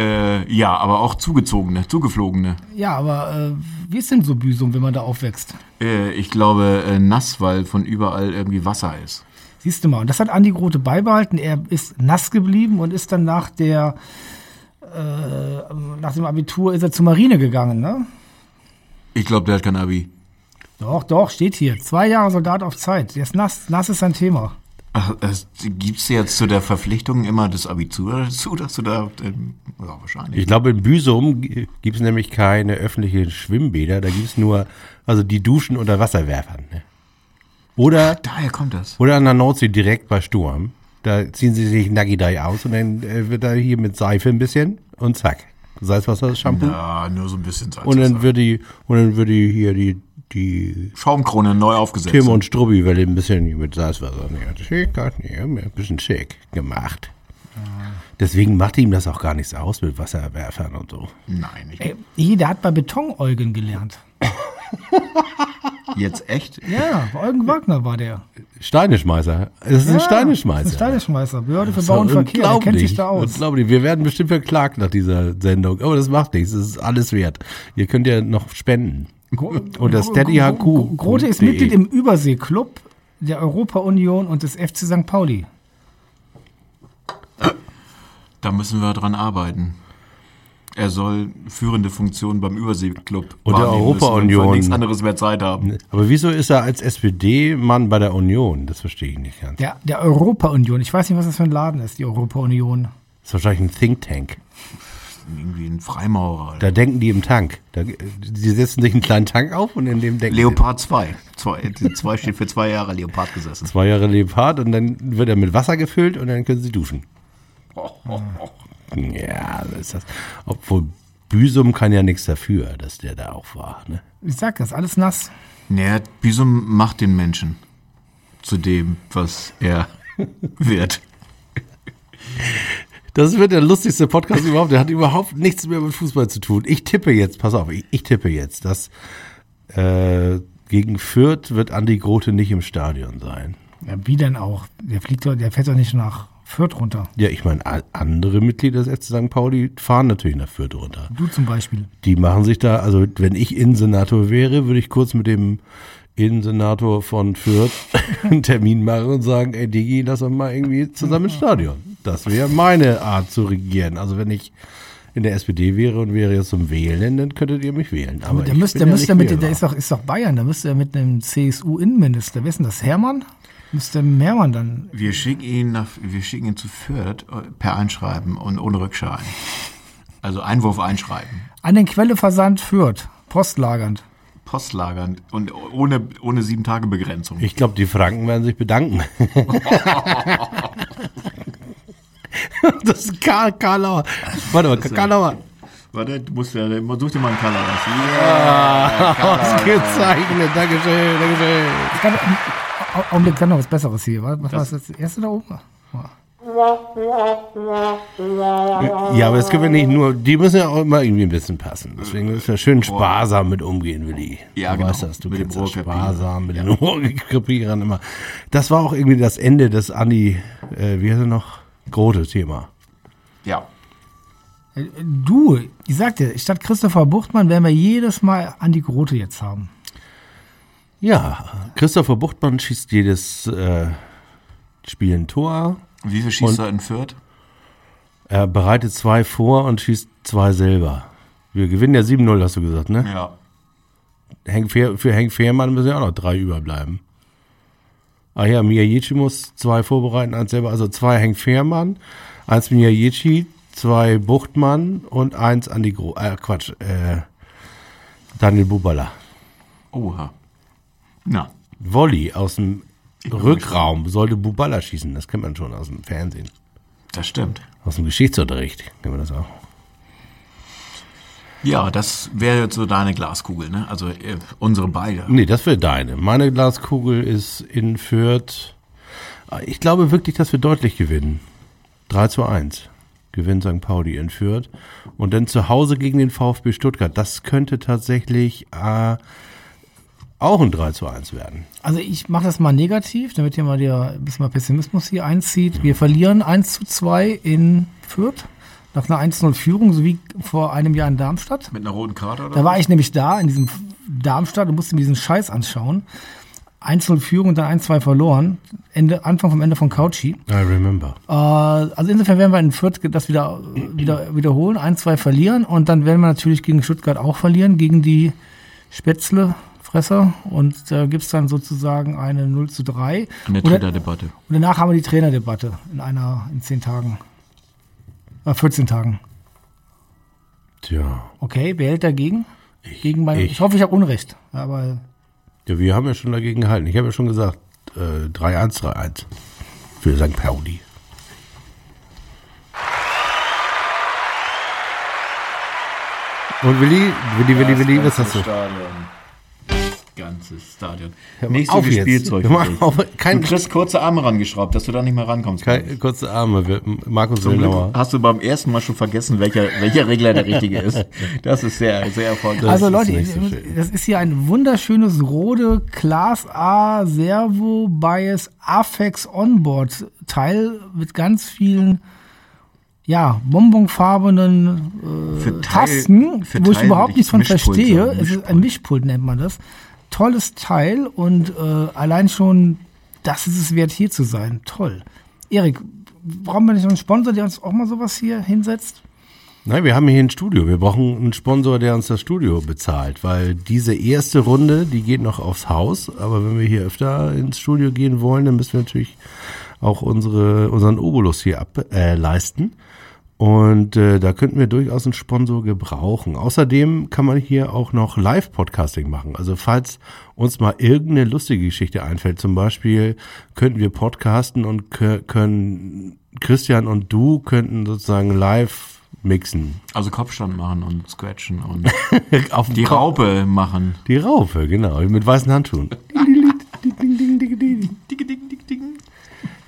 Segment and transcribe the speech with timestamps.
[0.00, 2.56] Äh, ja, aber auch zugezogene, zugeflogene.
[2.74, 5.54] Ja, aber äh, wie ist denn so Büsum, wenn man da aufwächst?
[5.80, 9.24] Äh, ich glaube äh, nass, weil von überall irgendwie Wasser ist.
[9.58, 11.36] Siehst du mal, und das hat Andi Grote beibehalten.
[11.36, 13.94] Er ist nass geblieben und ist dann nach der
[14.82, 18.06] äh, nach dem Abitur ist er zur Marine gegangen, ne?
[19.12, 20.08] Ich glaube, der hat kein Abi.
[20.78, 21.78] Doch, doch, steht hier.
[21.78, 23.16] Zwei Jahre Soldat auf Zeit.
[23.16, 23.68] Der ist nass.
[23.68, 24.52] Nass ist sein Thema.
[24.92, 25.14] Ach,
[25.62, 29.96] Gibt es jetzt zu der Verpflichtung immer das Abitur dazu, dass du da, ähm, ja,
[30.00, 30.40] wahrscheinlich.
[30.40, 34.66] Ich glaube, in Büsum gibt es nämlich keine öffentlichen Schwimmbäder, da gibt es nur,
[35.06, 36.64] also die Duschen unter Wasserwerfern.
[36.72, 36.82] Ne?
[37.76, 38.98] Oder, Daher kommt das.
[38.98, 40.72] oder an der Nordsee direkt bei Sturm.
[41.02, 44.38] Da ziehen sie sich Nagidai aus und dann äh, wird da hier mit Seife ein
[44.38, 45.46] bisschen und zack.
[45.80, 46.66] Salzwasser, Shampoo.
[46.66, 47.86] Ja, nur so ein bisschen Salz.
[47.86, 49.96] und dann wird die, und dann wird die hier die,
[50.32, 52.12] die Schaumkrone neu aufgesetzt.
[52.12, 54.28] Tim und Strubbi Welle ein bisschen mit Salzwasser.
[54.30, 57.10] Nee, schick, ein bisschen schick gemacht.
[58.18, 61.08] Deswegen macht ihm das auch gar nichts aus mit Wasserwerfern und so.
[61.26, 61.80] Nein, ich,
[62.16, 63.98] Ey, der hat bei Betoneugen gelernt.
[65.96, 66.60] jetzt echt?
[66.68, 68.22] Ja, bei Eugen Wagner war der.
[68.60, 69.50] Steineschmeißer.
[69.60, 70.68] Es ist ein Ja, Steineschmeißer.
[70.68, 71.42] Ein Steineschmeißer.
[71.42, 72.42] Behörde für Das ist Bau und Verkehr.
[72.48, 73.32] Der kennt sich da aus.
[73.32, 73.68] Unglaublich.
[73.68, 75.80] Wir werden bestimmt verklagt nach dieser Sendung.
[75.80, 76.52] Aber das macht nichts.
[76.52, 77.38] Das ist alles wert.
[77.74, 79.06] Ihr könnt ja noch spenden.
[79.36, 80.58] Unter steadyhq.
[80.58, 82.80] Gro- Grote ist Mitglied im Überseeklub
[83.20, 85.06] der Europa-Union und des FC St.
[85.06, 85.46] Pauli.
[88.40, 89.74] Da müssen wir dran arbeiten.
[90.76, 94.46] Er soll führende Funktionen beim Überseeklub Und der Europa-Union.
[94.46, 95.76] und nichts anderes mehr Zeit haben.
[95.90, 98.66] Aber wieso ist er als SPD-Mann bei der Union?
[98.66, 99.58] Das verstehe ich nicht ganz.
[99.58, 100.80] Der, der Europa-Union.
[100.80, 102.84] Ich weiß nicht, was das für ein Laden ist, die Europa-Union.
[103.22, 104.36] Das ist wahrscheinlich ein Think Tank.
[105.38, 106.56] Irgendwie ein Freimaurer.
[106.58, 107.60] Da denken die im Tank.
[107.72, 111.14] Da, die setzen sich einen kleinen Tank auf und in dem denken Leopard 2.
[111.36, 113.66] Zwei, zwei steht für zwei Jahre Leopard gesessen.
[113.66, 117.04] zwei Jahre Leopard und dann wird er mit Wasser gefüllt und dann können sie duschen.
[118.96, 120.02] Ja, das ist das.
[120.46, 120.88] Obwohl
[121.28, 123.84] Büsum kann ja nichts dafür, dass der da auch war.
[123.86, 124.02] Ne?
[124.20, 125.30] Ich sag das, alles nass.
[125.68, 127.56] Naja, Büsum macht den Menschen
[128.42, 129.86] zu dem, was er
[130.58, 131.00] wird.
[133.14, 134.72] Das wird der lustigste Podcast überhaupt.
[134.72, 136.62] Der hat überhaupt nichts mehr mit Fußball zu tun.
[136.66, 138.90] Ich tippe jetzt, pass auf, ich, ich tippe jetzt, dass
[139.68, 143.56] äh, gegen Fürth wird Andi Grote nicht im Stadion sein.
[143.86, 144.66] Ja, wie denn auch?
[144.82, 147.08] Der fliegt der fährt doch nicht nach Fürth runter.
[147.16, 149.30] Ja, ich meine, andere Mitglieder des FC St.
[149.30, 151.08] Pauli fahren natürlich nach Fürth runter.
[151.16, 151.86] Du zum Beispiel.
[152.04, 155.60] Die machen sich da, also wenn ich Innensenator wäre, würde ich kurz mit dem
[156.16, 157.70] Innensenator von Fürth
[158.22, 161.76] einen Termin machen und sagen, ey Digi, lass uns mal irgendwie zusammen ins Stadion.
[162.02, 163.98] Das wäre meine Art zu regieren.
[163.98, 164.52] Also wenn ich
[165.14, 168.22] in der SPD wäre und wäre jetzt zum Wählen, dann könntet ihr mich wählen.
[168.24, 170.68] Aber der müsste, der ja müsste mit, der ist doch, ist doch Bayern, da müsste
[170.68, 173.24] er mit einem CSU-Innenminister, wer ist denn das, Hermann?
[173.72, 178.36] Müsste Hermann dann, Wir schicken ihn nach, wir schicken ihn zu Fürth äh, per Einschreiben
[178.36, 179.20] und ohne Rückschein.
[180.22, 181.28] Also Einwurf einschreiben.
[181.62, 184.04] an den Quelleversand Fürth, postlagernd.
[184.44, 187.38] Postlagern und ohne, ohne sieben Tage Begrenzung.
[187.40, 189.00] Ich glaube, die Franken werden sich bedanken.
[192.84, 194.04] das ist Karl Karlauer.
[194.52, 195.36] Warte mal, Karlauer.
[195.92, 197.84] Warte, du musst ja, such dir mal einen Color aus.
[199.40, 200.50] Ausgezeichnet.
[200.54, 201.66] Dankeschön, Dankeschön.
[201.94, 202.18] Ich glaube,
[202.94, 204.22] Au- Augenblick, dann noch was Besseres hier.
[204.22, 205.44] Was, was war das, das erste da oben?
[209.14, 211.58] Ja, aber das können wir nicht nur, die müssen ja auch immer irgendwie ein bisschen
[211.58, 211.96] passen.
[212.00, 214.38] Deswegen müssen wir schön sparsam mit umgehen, Willi.
[214.54, 214.90] Ja, du genau.
[214.90, 218.00] weißt das, du Mit dem kennst das sparsam mit den Ohrkrepierern immer.
[218.50, 220.40] Das war auch irgendwie das Ende des Andi,
[220.76, 221.59] äh, wie heißt er noch?
[221.90, 222.68] Grote-Thema.
[223.44, 223.66] Ja.
[224.74, 229.68] Äh, Du, ich sagte, statt Christopher Buchtmann werden wir jedes Mal Andi Grote jetzt haben.
[231.00, 233.86] Ja, Christopher Buchtmann schießt jedes äh,
[234.86, 235.76] Spiel ein Tor.
[236.04, 237.14] Wie viel schießt er in Fürth?
[238.28, 241.06] Er bereitet zwei vor und schießt zwei selber.
[241.52, 243.04] Wir gewinnen ja 7-0, hast du gesagt, ne?
[243.12, 243.36] Ja.
[244.44, 247.00] Henk Fehr, für Henk Fehrmann müssen ja auch noch drei überbleiben.
[248.34, 250.70] Ah ja, Miyajici muss zwei vorbereiten, eins selber.
[250.70, 251.98] Also zwei Henk Fehrmann,
[252.46, 257.22] eins Miyajici, zwei Buchtmann und eins Andi Gro äh, Quatsch, äh,
[258.38, 259.12] Daniel Bubala.
[259.92, 260.32] Oha.
[261.24, 261.50] Na.
[261.78, 262.82] Volley aus dem
[263.30, 265.14] Rückraum sollte Bubala schießen.
[265.14, 266.48] Das kennt man schon aus dem Fernsehen.
[267.12, 267.60] Das stimmt.
[267.84, 269.46] Aus dem Geschichtsunterricht kennen wir das auch.
[271.62, 273.86] Ja, das wäre jetzt so deine Glaskugel, ne?
[273.88, 275.24] Also äh, unsere beide.
[275.28, 276.16] Nee, das wäre deine.
[276.16, 278.74] Meine Glaskugel ist in Fürth.
[279.66, 281.40] Ich glaube wirklich, dass wir deutlich gewinnen.
[282.08, 282.88] 3 zu 1.
[283.32, 283.80] gewinnt St.
[283.80, 284.68] Pauli in Fürth.
[285.16, 287.16] Und dann zu Hause gegen den VfB Stuttgart.
[287.16, 289.16] Das könnte tatsächlich äh,
[290.38, 291.64] auch ein 3 zu 1 werden.
[291.82, 295.24] Also ich mache das mal negativ, damit hier mal der ein bisschen mal Pessimismus hier
[295.24, 295.82] einzieht.
[295.82, 298.46] Wir verlieren 1 zu 2 in Fürth
[298.94, 301.72] nach einer 1-0-Führung, so wie vor einem Jahr in Darmstadt.
[301.72, 302.54] Mit einer roten Karte oder?
[302.54, 303.68] Da war ich nämlich da in diesem
[304.06, 306.02] Darmstadt und musste mir diesen Scheiß anschauen.
[306.82, 308.58] 1-0 Führung und dann 1-2 verloren.
[308.92, 310.36] Ende, Anfang vom Ende von Couchy.
[310.50, 311.14] I remember.
[311.28, 316.06] Äh, also insofern werden wir in Fürth das wieder, wieder wiederholen, 1-2 verlieren und dann
[316.06, 318.32] werden wir natürlich gegen Stuttgart auch verlieren, gegen die
[318.90, 320.32] Spätzle-Fresser.
[320.44, 323.28] Und da gibt's dann sozusagen eine 0 zu 3.
[323.48, 323.62] In der
[324.48, 327.18] Und danach haben wir die Trainerdebatte in einer, in 10 Tagen.
[328.44, 329.20] Äh, 14 Tagen.
[330.82, 331.30] Tja.
[331.40, 332.46] Okay, wer hält dagegen?
[333.02, 333.52] Gegen mein, ich.
[333.52, 333.60] ich.
[333.60, 334.36] hoffe, ich habe Unrecht.
[334.52, 335.00] Aber
[335.68, 336.86] Ja, wir haben ja schon dagegen gehalten.
[336.86, 337.58] Ich habe ja schon gesagt,
[337.96, 339.24] äh, 3-1, 3-1
[340.00, 340.36] für St.
[340.36, 340.80] Pauli.
[346.62, 348.40] Und Willi, Willi, Willi, Willi, was hast du?
[348.40, 349.19] Stadion.
[350.20, 351.10] Ganzes Stadion.
[351.48, 352.26] Nicht auf so viel jetzt.
[352.28, 352.46] Spielzeug.
[353.16, 355.66] Kein- du kriegst kurze Arme rangeschraubt, dass du da nicht mehr rankommst.
[355.66, 355.98] ich.
[355.98, 357.90] kurze Arme, Markus Willenauer.
[357.94, 361.04] hast du beim ersten Mal schon vergessen, welcher, welcher Regler der richtige ist.
[361.42, 362.70] Das ist sehr, sehr erfolgreich.
[362.70, 363.74] Also ist Leute, nicht so ich- schön.
[363.76, 371.48] das ist hier ein wunderschönes Rode Class A Servo Bias Afex Onboard Teil mit ganz
[371.48, 372.00] vielen
[373.06, 374.92] ja, bonbonfarbenen
[375.36, 378.12] äh, Für Teil- Tasten, für wo ich überhaupt nichts von verstehe.
[378.20, 378.60] Es ist ein.
[378.60, 379.58] Mischpult nennt man das.
[380.10, 382.78] Tolles Teil und äh, allein schon,
[383.22, 384.60] das ist es wert hier zu sein.
[384.64, 385.02] Toll.
[385.50, 385.80] Erik,
[386.22, 389.02] brauchen wir nicht einen Sponsor, der uns auch mal sowas hier hinsetzt?
[389.66, 390.66] Nein, wir haben hier ein Studio.
[390.66, 395.20] Wir brauchen einen Sponsor, der uns das Studio bezahlt, weil diese erste Runde, die geht
[395.20, 396.10] noch aufs Haus.
[396.18, 399.16] Aber wenn wir hier öfter ins Studio gehen wollen, dann müssen wir natürlich
[399.80, 401.92] auch unsere, unseren Obolus hier ableisten.
[401.96, 402.72] Äh, leisten.
[403.40, 406.36] Und äh, da könnten wir durchaus einen Sponsor gebrauchen.
[406.36, 409.34] Außerdem kann man hier auch noch Live-Podcasting machen.
[409.34, 409.98] Also falls
[410.34, 413.16] uns mal irgendeine lustige Geschichte einfällt, zum Beispiel
[413.54, 419.80] könnten wir podcasten und kö- können Christian und du könnten sozusagen live mixen.
[419.94, 421.88] Also Kopfstand machen und scratchen und
[422.52, 423.18] Auf die Kopf.
[423.20, 423.94] Raupe machen.
[424.06, 425.88] Die Raupe, genau, mit weißen Handschuhen.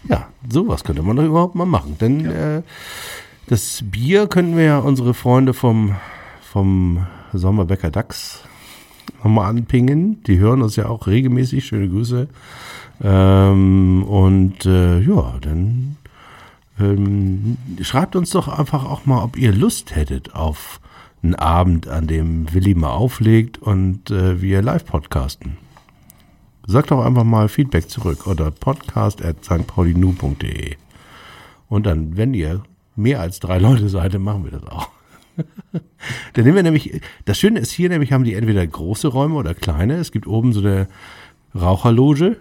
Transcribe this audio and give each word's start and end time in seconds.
Ja, 0.08 0.28
sowas 0.50 0.84
könnte 0.84 1.02
man 1.02 1.16
doch 1.16 1.24
überhaupt 1.24 1.54
mal 1.54 1.64
machen. 1.64 1.96
Denn 2.00 2.26
äh, 2.26 2.62
das 3.46 3.82
Bier 3.84 4.26
könnten 4.26 4.56
wir 4.56 4.64
ja 4.64 4.78
unsere 4.78 5.14
Freunde 5.14 5.54
vom, 5.54 5.96
vom 6.42 7.06
Sommerbäcker 7.32 7.90
Dachs 7.90 8.44
nochmal 9.18 9.50
anpingen. 9.50 10.22
Die 10.24 10.38
hören 10.38 10.62
uns 10.62 10.76
ja 10.76 10.86
auch 10.86 11.06
regelmäßig. 11.06 11.64
Schöne 11.66 11.88
Grüße. 11.88 12.28
Ähm, 13.02 14.04
und 14.04 14.64
äh, 14.66 15.00
ja, 15.00 15.34
dann 15.40 15.96
ähm, 16.78 17.56
schreibt 17.80 18.16
uns 18.16 18.30
doch 18.30 18.48
einfach 18.48 18.84
auch 18.84 19.06
mal, 19.06 19.22
ob 19.22 19.36
ihr 19.36 19.52
Lust 19.52 19.94
hättet 19.94 20.34
auf 20.34 20.80
einen 21.22 21.34
Abend, 21.34 21.88
an 21.88 22.06
dem 22.06 22.52
Willi 22.52 22.74
mal 22.74 22.90
auflegt 22.90 23.58
und 23.58 24.10
äh, 24.10 24.40
wir 24.40 24.62
live 24.62 24.84
podcasten. 24.84 25.56
Sagt 26.66 26.90
doch 26.90 27.04
einfach 27.04 27.24
mal 27.24 27.48
Feedback 27.48 27.88
zurück 27.90 28.26
oder 28.26 28.50
podcast 28.50 29.24
at 29.24 29.44
stpaulinu.de. 29.44 30.76
Und 31.68 31.86
dann, 31.86 32.16
wenn 32.16 32.34
ihr 32.34 32.62
mehr 32.96 33.20
als 33.20 33.40
drei 33.40 33.58
Leute 33.58 33.88
seid, 33.88 34.14
dann 34.14 34.22
machen 34.22 34.44
wir 34.44 34.52
das 34.52 34.64
auch. 34.64 34.88
dann 36.34 36.44
nehmen 36.44 36.56
wir 36.56 36.62
nämlich, 36.62 37.00
das 37.24 37.38
Schöne 37.38 37.60
ist 37.60 37.70
hier 37.70 37.88
nämlich, 37.88 38.12
haben 38.12 38.24
die 38.24 38.34
entweder 38.34 38.66
große 38.66 39.08
Räume 39.08 39.34
oder 39.36 39.54
kleine. 39.54 39.94
Es 39.96 40.12
gibt 40.12 40.26
oben 40.26 40.52
so 40.52 40.60
eine 40.60 40.88
Raucherloge. 41.54 42.36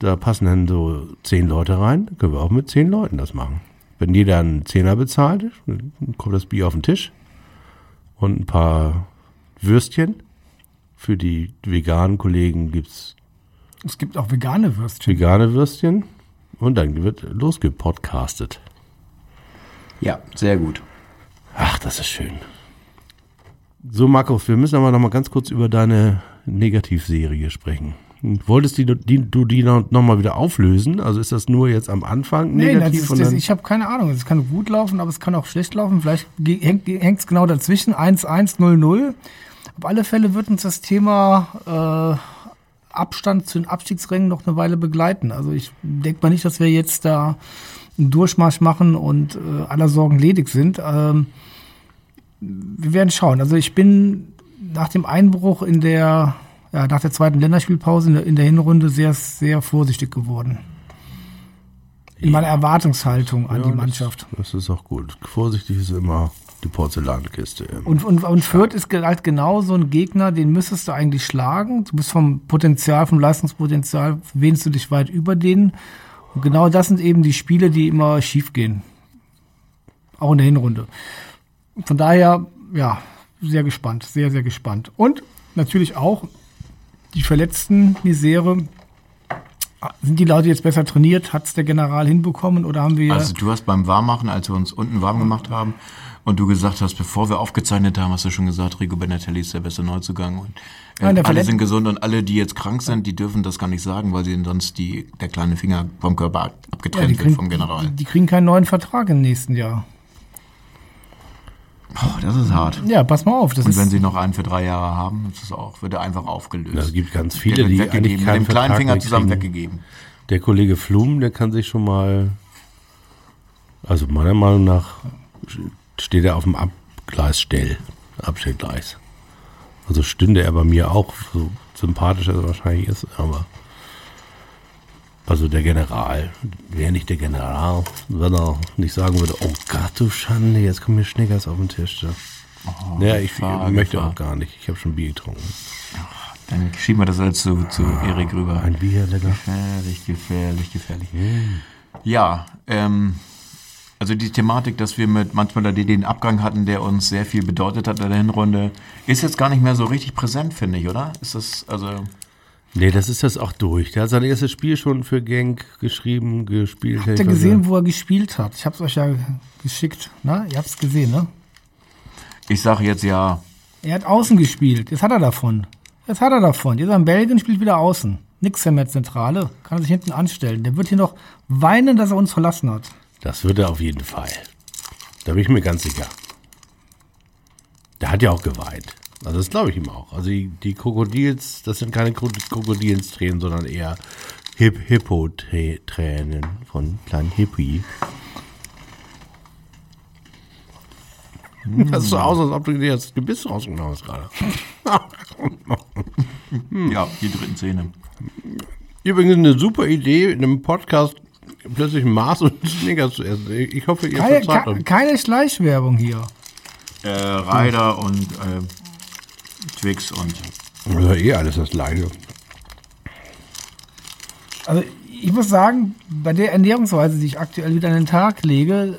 Da 0.00 0.16
passen 0.16 0.46
dann 0.46 0.66
so 0.66 1.06
zehn 1.22 1.48
Leute 1.48 1.78
rein. 1.78 2.06
Da 2.06 2.14
können 2.16 2.32
wir 2.32 2.40
auch 2.40 2.50
mit 2.50 2.68
zehn 2.68 2.88
Leuten 2.88 3.18
das 3.18 3.34
machen. 3.34 3.60
Wenn 3.98 4.14
jeder 4.14 4.40
einen 4.40 4.66
Zehner 4.66 4.96
bezahlt, 4.96 5.44
dann 5.66 5.92
kommt 6.18 6.34
das 6.34 6.46
Bier 6.46 6.66
auf 6.66 6.74
den 6.74 6.82
Tisch 6.82 7.12
und 8.16 8.40
ein 8.40 8.46
paar 8.46 9.06
Würstchen. 9.60 10.16
Für 10.96 11.16
die 11.16 11.52
veganen 11.62 12.18
Kollegen 12.18 12.72
gibt's 12.72 13.14
Es 13.84 13.98
gibt 13.98 14.16
auch 14.16 14.30
vegane 14.30 14.76
Würstchen. 14.76 15.14
vegane 15.14 15.52
Würstchen 15.52 16.04
und 16.58 16.76
dann 16.76 17.02
wird 17.02 17.22
losgepodcastet. 17.30 18.60
Ja, 20.04 20.18
sehr 20.34 20.56
gut. 20.58 20.82
Ach, 21.56 21.78
das 21.78 21.98
ist 21.98 22.06
schön. 22.08 22.32
So, 23.90 24.06
Markus, 24.08 24.48
wir 24.48 24.56
müssen 24.56 24.76
aber 24.76 24.90
noch 24.90 24.98
mal 24.98 25.08
ganz 25.10 25.30
kurz 25.30 25.50
über 25.50 25.68
deine 25.68 26.22
Negativserie 26.46 27.50
sprechen. 27.50 27.94
Wolltest 28.46 28.78
die, 28.78 28.86
die, 28.86 29.18
du 29.30 29.44
die 29.44 29.62
noch, 29.62 29.90
noch 29.90 30.02
mal 30.02 30.18
wieder 30.18 30.36
auflösen? 30.36 30.98
Also 31.00 31.20
ist 31.20 31.30
das 31.32 31.48
nur 31.48 31.68
jetzt 31.68 31.90
am 31.90 32.04
Anfang 32.04 32.54
Nee, 32.54 32.72
das 32.72 32.74
negativ? 32.74 33.10
ist, 33.10 33.20
das, 33.20 33.32
ich 33.32 33.50
habe 33.50 33.62
keine 33.62 33.88
Ahnung. 33.88 34.10
Es 34.10 34.24
kann 34.24 34.48
gut 34.48 34.70
laufen, 34.70 35.00
aber 35.00 35.10
es 35.10 35.20
kann 35.20 35.34
auch 35.34 35.44
schlecht 35.44 35.74
laufen. 35.74 36.00
Vielleicht 36.00 36.26
hängt 36.42 37.18
es 37.18 37.26
genau 37.26 37.44
dazwischen. 37.44 37.94
1-1-0-0. 37.94 39.14
Auf 39.78 39.84
alle 39.84 40.04
Fälle 40.04 40.32
wird 40.32 40.48
uns 40.48 40.62
das 40.62 40.80
Thema 40.80 42.16
äh, 42.16 42.96
Abstand 42.96 43.46
zu 43.46 43.58
den 43.58 43.68
Abstiegsrängen 43.68 44.28
noch 44.28 44.46
eine 44.46 44.56
Weile 44.56 44.78
begleiten. 44.78 45.30
Also 45.30 45.52
ich 45.52 45.72
denke 45.82 46.20
mal 46.22 46.30
nicht, 46.30 46.44
dass 46.46 46.60
wir 46.60 46.70
jetzt 46.70 47.04
da 47.04 47.36
einen 47.98 48.10
Durchmarsch 48.10 48.60
machen 48.60 48.94
und 48.94 49.36
äh, 49.36 49.38
aller 49.68 49.88
Sorgen 49.88 50.18
ledig 50.18 50.48
sind. 50.48 50.80
Ähm, 50.84 51.26
wir 52.40 52.92
werden 52.92 53.10
schauen. 53.10 53.40
Also 53.40 53.56
ich 53.56 53.74
bin 53.74 54.28
nach 54.72 54.88
dem 54.88 55.06
Einbruch 55.06 55.62
in 55.62 55.80
der, 55.80 56.34
ja, 56.72 56.86
nach 56.86 57.00
der 57.00 57.10
zweiten 57.12 57.40
Länderspielpause 57.40 58.08
in 58.08 58.14
der, 58.14 58.26
in 58.26 58.36
der 58.36 58.44
Hinrunde 58.44 58.88
sehr, 58.88 59.14
sehr 59.14 59.62
vorsichtig 59.62 60.10
geworden. 60.10 60.58
In 62.18 62.30
meiner 62.30 62.46
Erwartungshaltung 62.48 63.48
an 63.50 63.56
Ja, 63.56 63.62
die 63.64 63.68
das- 63.70 63.76
Mannschaft. 63.76 64.26
Das 64.36 64.54
ist 64.54 64.70
auch 64.70 64.84
gut. 64.84 65.16
Vorsichtig 65.22 65.76
ist 65.78 65.90
immer 65.90 66.32
die 66.62 66.68
Porzellankiste. 66.68 67.66
Und, 67.84 68.04
und, 68.04 68.24
und 68.24 68.42
Fürth 68.44 68.72
ist 68.72 68.90
halt 68.92 69.22
genau 69.22 69.60
so 69.60 69.74
ein 69.74 69.90
Gegner, 69.90 70.32
den 70.32 70.50
müsstest 70.50 70.88
du 70.88 70.92
eigentlich 70.92 71.26
schlagen. 71.26 71.84
Du 71.84 71.96
bist 71.96 72.10
vom 72.10 72.40
Potenzial, 72.46 73.06
vom 73.06 73.20
Leistungspotenzial, 73.20 74.18
wähnst 74.32 74.64
du 74.64 74.70
dich 74.70 74.90
weit 74.90 75.10
über 75.10 75.36
denen. 75.36 75.72
Und 76.34 76.42
genau 76.42 76.68
das 76.68 76.88
sind 76.88 77.00
eben 77.00 77.22
die 77.22 77.32
Spiele, 77.32 77.70
die 77.70 77.88
immer 77.88 78.20
schief 78.20 78.52
gehen. 78.52 78.82
Auch 80.18 80.32
in 80.32 80.38
der 80.38 80.44
Hinrunde. 80.46 80.86
Von 81.84 81.96
daher, 81.96 82.46
ja, 82.72 83.00
sehr 83.40 83.62
gespannt, 83.62 84.04
sehr, 84.04 84.30
sehr 84.30 84.42
gespannt. 84.42 84.90
Und 84.96 85.22
natürlich 85.54 85.96
auch 85.96 86.24
die 87.14 87.22
verletzten 87.22 87.96
Misere. 88.02 88.58
Sind 90.02 90.18
die 90.18 90.24
Leute 90.24 90.48
jetzt 90.48 90.62
besser 90.62 90.84
trainiert? 90.84 91.32
Hat 91.32 91.44
es 91.44 91.54
der 91.54 91.64
General 91.64 92.06
hinbekommen 92.06 92.64
oder 92.64 92.82
haben 92.82 92.96
wir. 92.96 93.12
Also 93.12 93.34
du 93.34 93.50
hast 93.50 93.66
beim 93.66 93.86
Warmmachen, 93.86 94.28
als 94.28 94.48
wir 94.48 94.56
uns 94.56 94.72
unten 94.72 95.02
warm 95.02 95.18
gemacht 95.18 95.50
haben 95.50 95.74
und 96.24 96.40
du 96.40 96.46
gesagt 96.46 96.80
hast, 96.80 96.94
bevor 96.94 97.28
wir 97.28 97.38
aufgezeichnet 97.38 97.98
haben, 97.98 98.12
hast 98.12 98.24
du 98.24 98.30
schon 98.30 98.46
gesagt, 98.46 98.80
Rico 98.80 98.96
Benatelli 98.96 99.40
ist 99.40 99.52
der 99.52 99.60
beste 99.60 99.82
Neuzugang 99.82 100.38
und 100.38 100.48
äh, 101.00 101.04
Nein, 101.04 101.14
der 101.16 101.26
alle 101.26 101.44
sind 101.44 101.58
gesund 101.58 101.86
und 101.86 102.02
alle, 102.02 102.22
die 102.22 102.34
jetzt 102.36 102.54
krank 102.56 102.80
sind, 102.82 103.06
die 103.06 103.14
dürfen 103.14 103.42
das 103.42 103.58
gar 103.58 103.66
nicht 103.68 103.82
sagen, 103.82 104.12
weil 104.12 104.24
sie 104.24 104.40
sonst 104.44 104.78
die, 104.78 105.06
der 105.20 105.28
kleine 105.28 105.56
Finger 105.56 105.86
vom 106.00 106.16
Körper 106.16 106.44
ab- 106.44 106.54
Ja, 106.66 106.72
abgetrennt 106.72 107.06
die, 107.10 107.10
wird 107.10 107.20
kriegen, 107.20 107.34
vom 107.36 107.48
General. 107.50 107.88
die 107.88 108.04
kriegen 108.04 108.26
keinen 108.26 108.44
neuen 108.46 108.64
Vertrag 108.64 109.08
im 109.10 109.20
nächsten 109.20 109.54
Jahr. 109.54 109.84
Boah, 111.94 112.18
das 112.22 112.34
ist 112.36 112.50
hart. 112.52 112.82
Ja, 112.86 113.04
pass 113.04 113.24
mal 113.24 113.38
auf. 113.38 113.54
Das 113.54 113.64
Und 113.66 113.70
ist, 113.70 113.78
wenn 113.78 113.88
sie 113.88 114.00
noch 114.00 114.16
einen 114.16 114.32
für 114.32 114.42
drei 114.42 114.64
Jahre 114.64 114.96
haben, 114.96 115.26
ist 115.32 115.44
es 115.44 115.52
auch, 115.52 115.80
wird 115.80 115.92
er 115.94 116.00
einfach 116.00 116.26
aufgelöst. 116.26 116.76
Es 116.88 116.92
gibt 116.92 117.12
ganz 117.12 117.36
viele, 117.36 117.68
die 117.68 117.82
eigentlich 117.82 118.16
mit 118.18 118.24
keinen 118.24 118.42
dem 118.42 118.46
kleinen 118.46 118.46
Vertrag 118.46 118.76
Finger 118.78 118.98
zusammen 118.98 119.28
kriegen. 119.28 119.42
weggegeben. 119.42 119.78
Der 120.30 120.40
Kollege 120.40 120.74
Flum, 120.76 121.20
der 121.20 121.30
kann 121.30 121.52
sich 121.52 121.68
schon 121.68 121.84
mal, 121.84 122.30
also 123.86 124.06
meiner 124.08 124.34
Meinung 124.34 124.64
nach 124.64 124.94
steht 126.00 126.24
er 126.24 126.36
auf 126.36 126.44
dem 126.44 126.56
Abgleisstell, 126.56 127.78
Abstellgleis. 128.18 128.96
Also 129.88 130.02
stünde 130.02 130.42
er 130.42 130.52
bei 130.52 130.64
mir 130.64 130.90
auch, 130.90 131.12
so 131.32 131.50
sympathisch 131.74 132.28
er 132.28 132.42
wahrscheinlich 132.42 132.88
ist, 132.88 133.06
aber 133.16 133.46
also 135.26 135.48
der 135.48 135.62
General, 135.62 136.30
wäre 136.68 136.92
nicht 136.92 137.08
der 137.08 137.16
General, 137.16 137.82
wenn 138.08 138.34
er 138.34 138.58
nicht 138.76 138.92
sagen 138.92 139.18
würde, 139.20 139.34
oh 139.40 139.52
Gott, 139.68 139.92
du 139.96 140.10
Schande, 140.10 140.60
jetzt 140.60 140.82
kommen 140.82 140.98
mir 140.98 141.04
Schnickers 141.04 141.48
auf 141.48 141.56
den 141.56 141.68
Tisch. 141.68 142.02
Ja, 142.02 142.10
Oh, 142.66 142.98
ja 143.02 143.16
ich 143.18 143.34
Gefahr, 143.34 143.70
möchte 143.70 143.98
Gefahr. 143.98 144.10
auch 144.10 144.14
gar 144.14 144.36
nicht, 144.36 144.56
ich 144.58 144.68
habe 144.68 144.78
schon 144.78 144.94
Bier 144.94 145.08
getrunken. 145.08 145.42
Dann 146.48 146.72
schieben 146.78 147.02
wir 147.02 147.06
das 147.06 147.20
alles 147.20 147.42
zu, 147.42 147.64
zu 147.64 147.82
Erik 147.82 148.32
rüber. 148.32 148.62
Ein 148.62 148.74
Bier, 148.74 149.06
lecker. 149.06 149.28
Gefährlich, 149.28 150.06
gefährlich, 150.06 150.72
gefährlich. 150.72 151.08
Ja, 152.04 152.46
ähm, 152.66 153.16
also 153.98 154.14
die 154.14 154.30
Thematik, 154.30 154.76
dass 154.76 154.98
wir 154.98 155.06
mit 155.06 155.34
manchmal 155.34 155.72
den 155.72 155.86
den 155.86 156.04
Abgang 156.04 156.42
hatten, 156.42 156.66
der 156.66 156.82
uns 156.82 157.08
sehr 157.08 157.24
viel 157.24 157.44
bedeutet 157.44 157.88
hat 157.88 158.00
in 158.00 158.08
der 158.08 158.18
Hinrunde, 158.18 158.70
ist 159.06 159.22
jetzt 159.22 159.38
gar 159.38 159.48
nicht 159.48 159.62
mehr 159.62 159.76
so 159.76 159.84
richtig 159.84 160.14
präsent, 160.14 160.52
finde 160.54 160.78
ich, 160.78 160.88
oder? 160.88 161.12
Ist 161.20 161.34
das, 161.34 161.64
also, 161.68 162.04
Nee, 162.76 162.90
das 162.90 163.08
ist 163.08 163.22
das 163.22 163.38
auch 163.38 163.52
durch. 163.52 163.92
Der 163.92 164.02
hat 164.02 164.10
sein 164.10 164.24
erstes 164.24 164.50
Spiel 164.50 164.76
schon 164.76 165.04
für 165.04 165.22
Genk 165.22 165.64
geschrieben, 165.78 166.44
gespielt. 166.44 167.06
habt 167.06 167.20
ihr 167.20 167.24
gesehen, 167.24 167.66
wo 167.66 167.76
er 167.76 167.82
gespielt 167.82 168.36
hat? 168.36 168.56
Ich 168.56 168.66
hab's 168.66 168.80
euch 168.80 168.96
ja 168.96 169.14
geschickt. 169.62 170.10
Ne? 170.24 170.46
Ihr 170.50 170.58
habt's 170.58 170.76
gesehen, 170.76 171.12
ne? 171.12 171.28
ich 172.48 172.60
sage 172.60 172.84
jetzt 172.84 173.04
ja, 173.04 173.42
Er 173.82 173.94
hat 173.94 174.04
außen 174.04 174.36
gespielt. 174.36 174.90
Jetzt 174.90 175.02
hat 175.04 175.12
er 175.12 175.20
davon. 175.20 175.68
Jetzt 176.08 176.20
hat 176.20 176.32
er 176.32 176.40
davon. 176.40 176.78
Jetzt 176.78 176.90
in 176.90 177.04
Belgien 177.04 177.38
spielt 177.38 177.60
wieder 177.60 177.78
außen. 177.78 178.18
Nix 178.40 178.64
mehr 178.66 178.88
Zentrale. 178.88 179.50
Kann 179.62 179.78
sich 179.78 179.88
hinten 179.88 180.10
anstellen. 180.10 180.64
Der 180.64 180.76
wird 180.76 180.88
hier 180.88 180.98
noch 180.98 181.14
weinen, 181.48 181.96
dass 181.96 182.10
er 182.10 182.16
uns 182.16 182.32
verlassen 182.32 182.70
hat. 182.70 182.90
Das 183.24 183.42
wird 183.42 183.58
er 183.58 183.70
auf 183.70 183.80
jeden 183.80 184.04
Fall. 184.04 184.28
Da 185.24 185.32
bin 185.32 185.40
ich 185.40 185.48
mir 185.48 185.62
ganz 185.62 185.82
sicher. 185.82 186.06
Der 188.02 188.10
hat 188.10 188.22
ja 188.22 188.30
auch 188.30 188.42
geweint. 188.42 188.94
Also 189.24 189.38
das 189.38 189.48
glaube 189.48 189.70
ich 189.70 189.78
ihm 189.78 189.88
auch. 189.88 190.12
Also 190.12 190.28
die, 190.28 190.48
die 190.62 190.74
Krokodils, 190.74 191.62
das 191.62 191.78
sind 191.78 191.90
keine 191.90 192.10
Kro- 192.10 192.28
Krokodilstränen, 192.50 193.40
sondern 193.40 193.64
eher 193.64 193.96
Hip 194.56 194.78
Hippo-Tränen 194.78 196.42
von 196.70 196.98
kleinen 197.06 197.30
Hippie. 197.30 197.82
Das 201.90 202.04
ist 202.04 202.10
so 202.10 202.18
aus, 202.18 202.38
als 202.38 202.50
ob 202.50 202.66
du 202.66 202.74
dir 202.74 202.92
das 202.92 203.14
Gebiss 203.14 203.48
rausgenommen 203.48 203.92
hast 203.92 204.04
gerade. 204.04 204.28
ja, 206.92 207.08
die 207.22 207.32
dritten 207.32 207.56
Zähne. 207.56 207.90
Übrigens 209.02 209.36
eine 209.36 209.58
super 209.58 209.86
Idee, 209.86 210.30
in 210.30 210.44
einem 210.44 210.60
Podcast 210.60 211.23
plötzlich 211.74 212.04
Mars 212.04 212.42
und 212.42 212.54
Snickers 212.80 213.14
zu 213.14 213.24
essen. 213.24 213.46
Ich 213.50 213.86
hoffe, 213.86 214.08
ihr 214.08 214.18
Keine, 214.18 214.42
verzeiht 214.44 214.76
ke 214.76 214.82
keine 214.84 215.18
Schleichwerbung 215.18 215.96
hier. 215.96 216.22
Äh, 217.02 217.08
Ryder 217.10 217.98
und 217.98 218.22
äh, 218.32 219.76
Twix 219.80 220.10
und 220.12 220.34
Das 220.86 220.94
ist 220.94 221.02
ja 221.08 221.14
eh 221.14 221.34
alles 221.34 221.56
das 221.56 221.70
Gleiche. 221.70 222.06
Also 224.66 224.82
ich 225.22 225.32
muss 225.32 225.48
sagen, 225.48 225.94
bei 226.08 226.32
der 226.32 226.52
Ernährungsweise, 226.52 227.18
die 227.18 227.26
ich 227.26 227.38
aktuell 227.38 227.74
wieder 227.74 227.88
an 227.88 227.94
den 227.94 228.06
Tag 228.06 228.42
lege, 228.44 228.98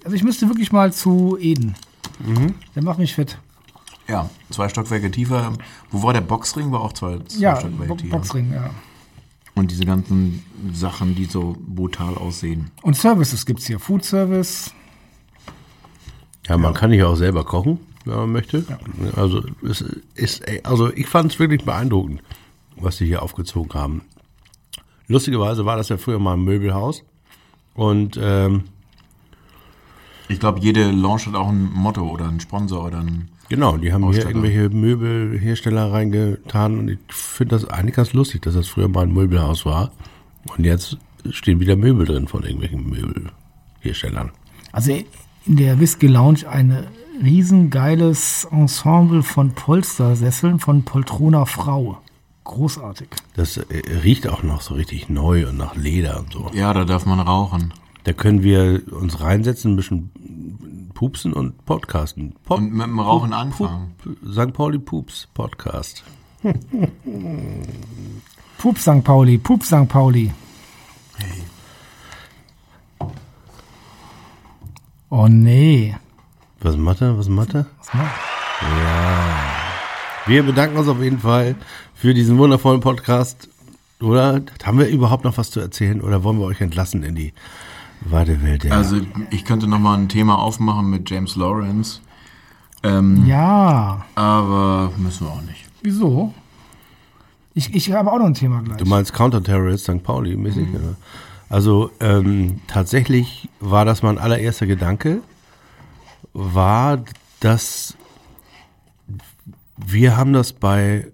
äh, 0.00 0.04
also 0.04 0.16
ich 0.16 0.22
müsste 0.24 0.48
wirklich 0.48 0.72
mal 0.72 0.92
zu 0.92 1.36
Eden. 1.40 1.74
Der 2.74 2.82
macht 2.82 2.98
mich 2.98 3.14
fit. 3.14 3.38
ja, 4.06 4.30
zwei 4.50 4.68
Stockwerke 4.68 5.10
tiefer. 5.10 5.52
Wo 5.90 6.02
war 6.02 6.12
der 6.12 6.20
Boxring? 6.20 6.70
War 6.72 6.80
auch 6.80 6.92
zwei, 6.92 7.18
zwei 7.26 7.38
Ja, 7.40 7.56
Stockwerke 7.56 7.86
Bo 7.88 7.94
tiefer. 7.96 8.16
Boxring, 8.16 8.52
ja. 8.52 8.70
Und 9.54 9.70
diese 9.70 9.84
ganzen 9.84 10.44
Sachen, 10.72 11.14
die 11.14 11.26
so 11.26 11.56
brutal 11.60 12.16
aussehen. 12.16 12.70
Und 12.82 12.96
Services 12.96 13.46
gibt's 13.46 13.66
hier. 13.66 13.78
Food 13.78 14.04
Service. 14.04 14.74
Ja, 16.48 16.58
man 16.58 16.74
kann 16.74 16.90
hier 16.90 17.08
auch 17.08 17.14
selber 17.14 17.44
kochen, 17.44 17.78
wenn 18.04 18.16
man 18.16 18.32
möchte. 18.32 18.64
Also, 19.14 19.42
es 19.62 19.80
ist, 20.14 20.42
also 20.64 20.92
ich 20.92 21.06
fand 21.06 21.32
es 21.32 21.38
wirklich 21.38 21.64
beeindruckend, 21.64 22.20
was 22.76 22.96
sie 22.98 23.06
hier 23.06 23.22
aufgezogen 23.22 23.72
haben. 23.74 24.02
Lustigerweise 25.06 25.64
war 25.64 25.76
das 25.76 25.88
ja 25.88 25.98
früher 25.98 26.18
mal 26.18 26.34
ein 26.34 26.44
Möbelhaus. 26.44 27.04
Und 27.74 28.18
ähm, 28.20 28.64
Ich 30.34 30.40
glaube, 30.40 30.58
jede 30.58 30.90
Launch 30.90 31.28
hat 31.28 31.36
auch 31.36 31.48
ein 31.48 31.70
Motto 31.72 32.02
oder 32.02 32.26
einen 32.26 32.40
Sponsor 32.40 32.86
oder 32.86 32.98
ein. 32.98 33.28
genau, 33.48 33.76
die 33.76 33.92
haben 33.92 34.10
hier 34.12 34.26
irgendwelche 34.26 34.68
Möbelhersteller 34.68 35.92
reingetan. 35.92 36.76
Und 36.76 36.88
ich 36.88 36.98
finde 37.08 37.54
das 37.54 37.68
eigentlich 37.68 37.94
ganz 37.94 38.12
lustig, 38.14 38.42
dass 38.42 38.54
das 38.54 38.66
früher 38.66 38.88
mal 38.88 39.04
ein 39.04 39.12
Möbelhaus 39.12 39.64
war. 39.64 39.92
Und 40.56 40.64
jetzt 40.64 40.98
stehen 41.30 41.60
wieder 41.60 41.76
Möbel 41.76 42.04
drin 42.04 42.26
von 42.26 42.42
irgendwelchen 42.42 42.90
Möbelherstellern. 42.90 44.32
Also 44.72 44.92
in 45.46 45.56
der 45.56 45.78
Whisky 45.78 46.08
Lounge 46.08 46.48
ein 46.48 46.84
riesengeiles 47.22 48.48
Ensemble 48.50 49.22
von 49.22 49.52
Polstersesseln 49.52 50.58
von 50.58 50.82
Poltrona 50.82 51.44
Frau. 51.44 51.98
Großartig. 52.42 53.06
Das 53.36 53.56
äh, 53.56 53.64
riecht 54.02 54.28
auch 54.28 54.42
noch 54.42 54.62
so 54.62 54.74
richtig 54.74 55.08
neu 55.08 55.48
und 55.48 55.58
nach 55.58 55.76
Leder 55.76 56.18
und 56.18 56.32
so. 56.32 56.50
Ja, 56.52 56.74
da 56.74 56.84
darf 56.84 57.06
man 57.06 57.20
rauchen. 57.20 57.72
Da 58.04 58.12
können 58.12 58.42
wir 58.42 58.82
uns 58.92 59.20
reinsetzen, 59.20 59.72
ein 59.72 59.76
bisschen 59.76 60.90
pupsen 60.94 61.32
und 61.32 61.64
podcasten. 61.64 62.34
Pop, 62.44 62.58
Und 62.58 62.72
mit 62.72 62.86
dem 62.86 63.00
Rauchen 63.00 63.32
anfangen. 63.32 63.94
St. 64.30 64.52
Pauli 64.52 64.78
Pups 64.78 65.26
Podcast. 65.32 66.04
Pup 68.58 68.78
St. 68.78 69.02
Pauli, 69.02 69.38
Pup 69.38 69.64
St. 69.64 69.88
Pauli. 69.88 70.32
Oh 75.08 75.26
nee. 75.28 75.94
Was 76.60 76.76
macht 76.76 77.00
er? 77.00 77.16
Was 77.16 77.28
macht 77.28 77.54
er? 77.54 77.66
Was 77.78 77.94
macht? 77.94 78.14
Wir 80.26 80.42
bedanken 80.42 80.76
uns 80.76 80.88
auf 80.88 81.00
jeden 81.02 81.20
Fall 81.20 81.54
für 81.94 82.12
diesen 82.14 82.36
wundervollen 82.38 82.80
Podcast. 82.80 83.48
Oder 84.00 84.42
haben 84.62 84.78
wir 84.78 84.88
überhaupt 84.88 85.24
noch 85.24 85.38
was 85.38 85.50
zu 85.50 85.60
erzählen 85.60 86.00
oder 86.00 86.24
wollen 86.24 86.38
wir 86.38 86.46
euch 86.46 86.60
entlassen 86.60 87.02
in 87.02 87.14
die 87.14 87.32
weite 88.00 88.42
Welt 88.42 88.64
der 88.64 88.72
Also, 88.72 89.00
ich 89.30 89.44
könnte 89.44 89.66
noch 89.66 89.78
mal 89.78 89.96
ein 89.96 90.08
Thema 90.08 90.38
aufmachen 90.38 90.90
mit 90.90 91.08
James 91.08 91.36
Lawrence. 91.36 92.00
Ähm, 92.82 93.24
Ja. 93.26 94.04
Aber 94.14 94.92
müssen 94.96 95.26
wir 95.26 95.32
auch 95.32 95.42
nicht. 95.42 95.64
Wieso? 95.82 96.34
Ich, 97.54 97.74
ich 97.74 97.92
habe 97.92 98.12
auch 98.12 98.18
noch 98.18 98.26
ein 98.26 98.34
Thema 98.34 98.62
gleich. 98.62 98.78
Du 98.78 98.84
meinst 98.84 99.12
Counterterrorist 99.12 99.84
St. 99.84 100.02
Pauli 100.02 100.36
mäßig? 100.36 100.66
Ja. 100.72 100.80
Also 101.48 101.90
ähm, 102.00 102.60
tatsächlich 102.66 103.48
war 103.60 103.84
das 103.84 104.02
mein 104.02 104.18
allererster 104.18 104.66
Gedanke, 104.66 105.20
war, 106.32 107.04
dass 107.40 107.96
wir 109.76 110.16
haben 110.16 110.32
das 110.32 110.52
bei, 110.52 111.06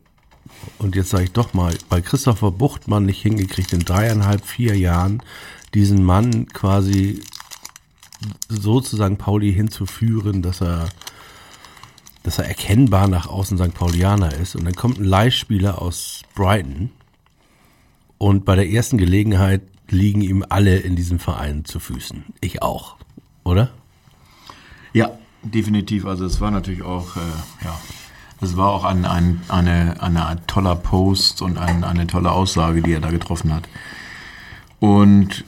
und 0.78 0.96
jetzt 0.96 1.10
sage 1.10 1.24
ich 1.24 1.32
doch 1.32 1.52
mal, 1.52 1.74
bei 1.88 2.00
Christopher 2.00 2.50
Buchtmann 2.50 3.04
nicht 3.04 3.20
hingekriegt, 3.20 3.72
in 3.72 3.80
dreieinhalb, 3.80 4.44
vier 4.44 4.76
Jahren 4.78 5.22
diesen 5.74 6.04
Mann 6.04 6.46
quasi 6.48 7.22
so 8.48 8.80
zu 8.80 8.96
St. 8.96 9.18
Pauli 9.18 9.52
hinzuführen, 9.52 10.42
dass 10.42 10.60
er 10.60 10.88
dass 12.22 12.38
er 12.38 12.46
erkennbar 12.46 13.08
nach 13.08 13.28
außen 13.28 13.56
St. 13.56 13.72
Paulianer 13.72 14.34
ist. 14.34 14.54
Und 14.54 14.66
dann 14.66 14.74
kommt 14.74 14.98
ein 14.98 15.04
Leihspieler 15.04 15.80
aus 15.80 16.20
Brighton 16.34 16.90
und 18.18 18.44
bei 18.44 18.56
der 18.56 18.68
ersten 18.68 18.98
Gelegenheit 18.98 19.62
liegen 19.88 20.20
ihm 20.20 20.44
alle 20.48 20.76
in 20.76 20.96
diesem 20.96 21.18
Verein 21.18 21.64
zu 21.64 21.80
Füßen. 21.80 22.24
Ich 22.40 22.62
auch, 22.62 22.96
oder? 23.44 23.70
Ja, 24.92 25.10
definitiv. 25.42 26.04
Also 26.04 26.26
es 26.26 26.40
war 26.40 26.50
natürlich 26.50 26.82
auch, 26.82 27.16
äh, 27.16 27.64
ja, 27.64 27.80
es 28.42 28.56
war 28.56 28.70
auch 28.70 28.84
ein, 28.84 29.06
ein, 29.06 29.40
eine, 29.48 30.02
eine 30.02 30.38
toller 30.46 30.76
Post 30.76 31.40
und 31.40 31.56
ein, 31.56 31.82
eine 31.82 32.06
tolle 32.06 32.30
Aussage, 32.30 32.82
die 32.82 32.92
er 32.92 33.00
da 33.00 33.10
getroffen 33.10 33.54
hat. 33.54 33.64
Und 34.78 35.44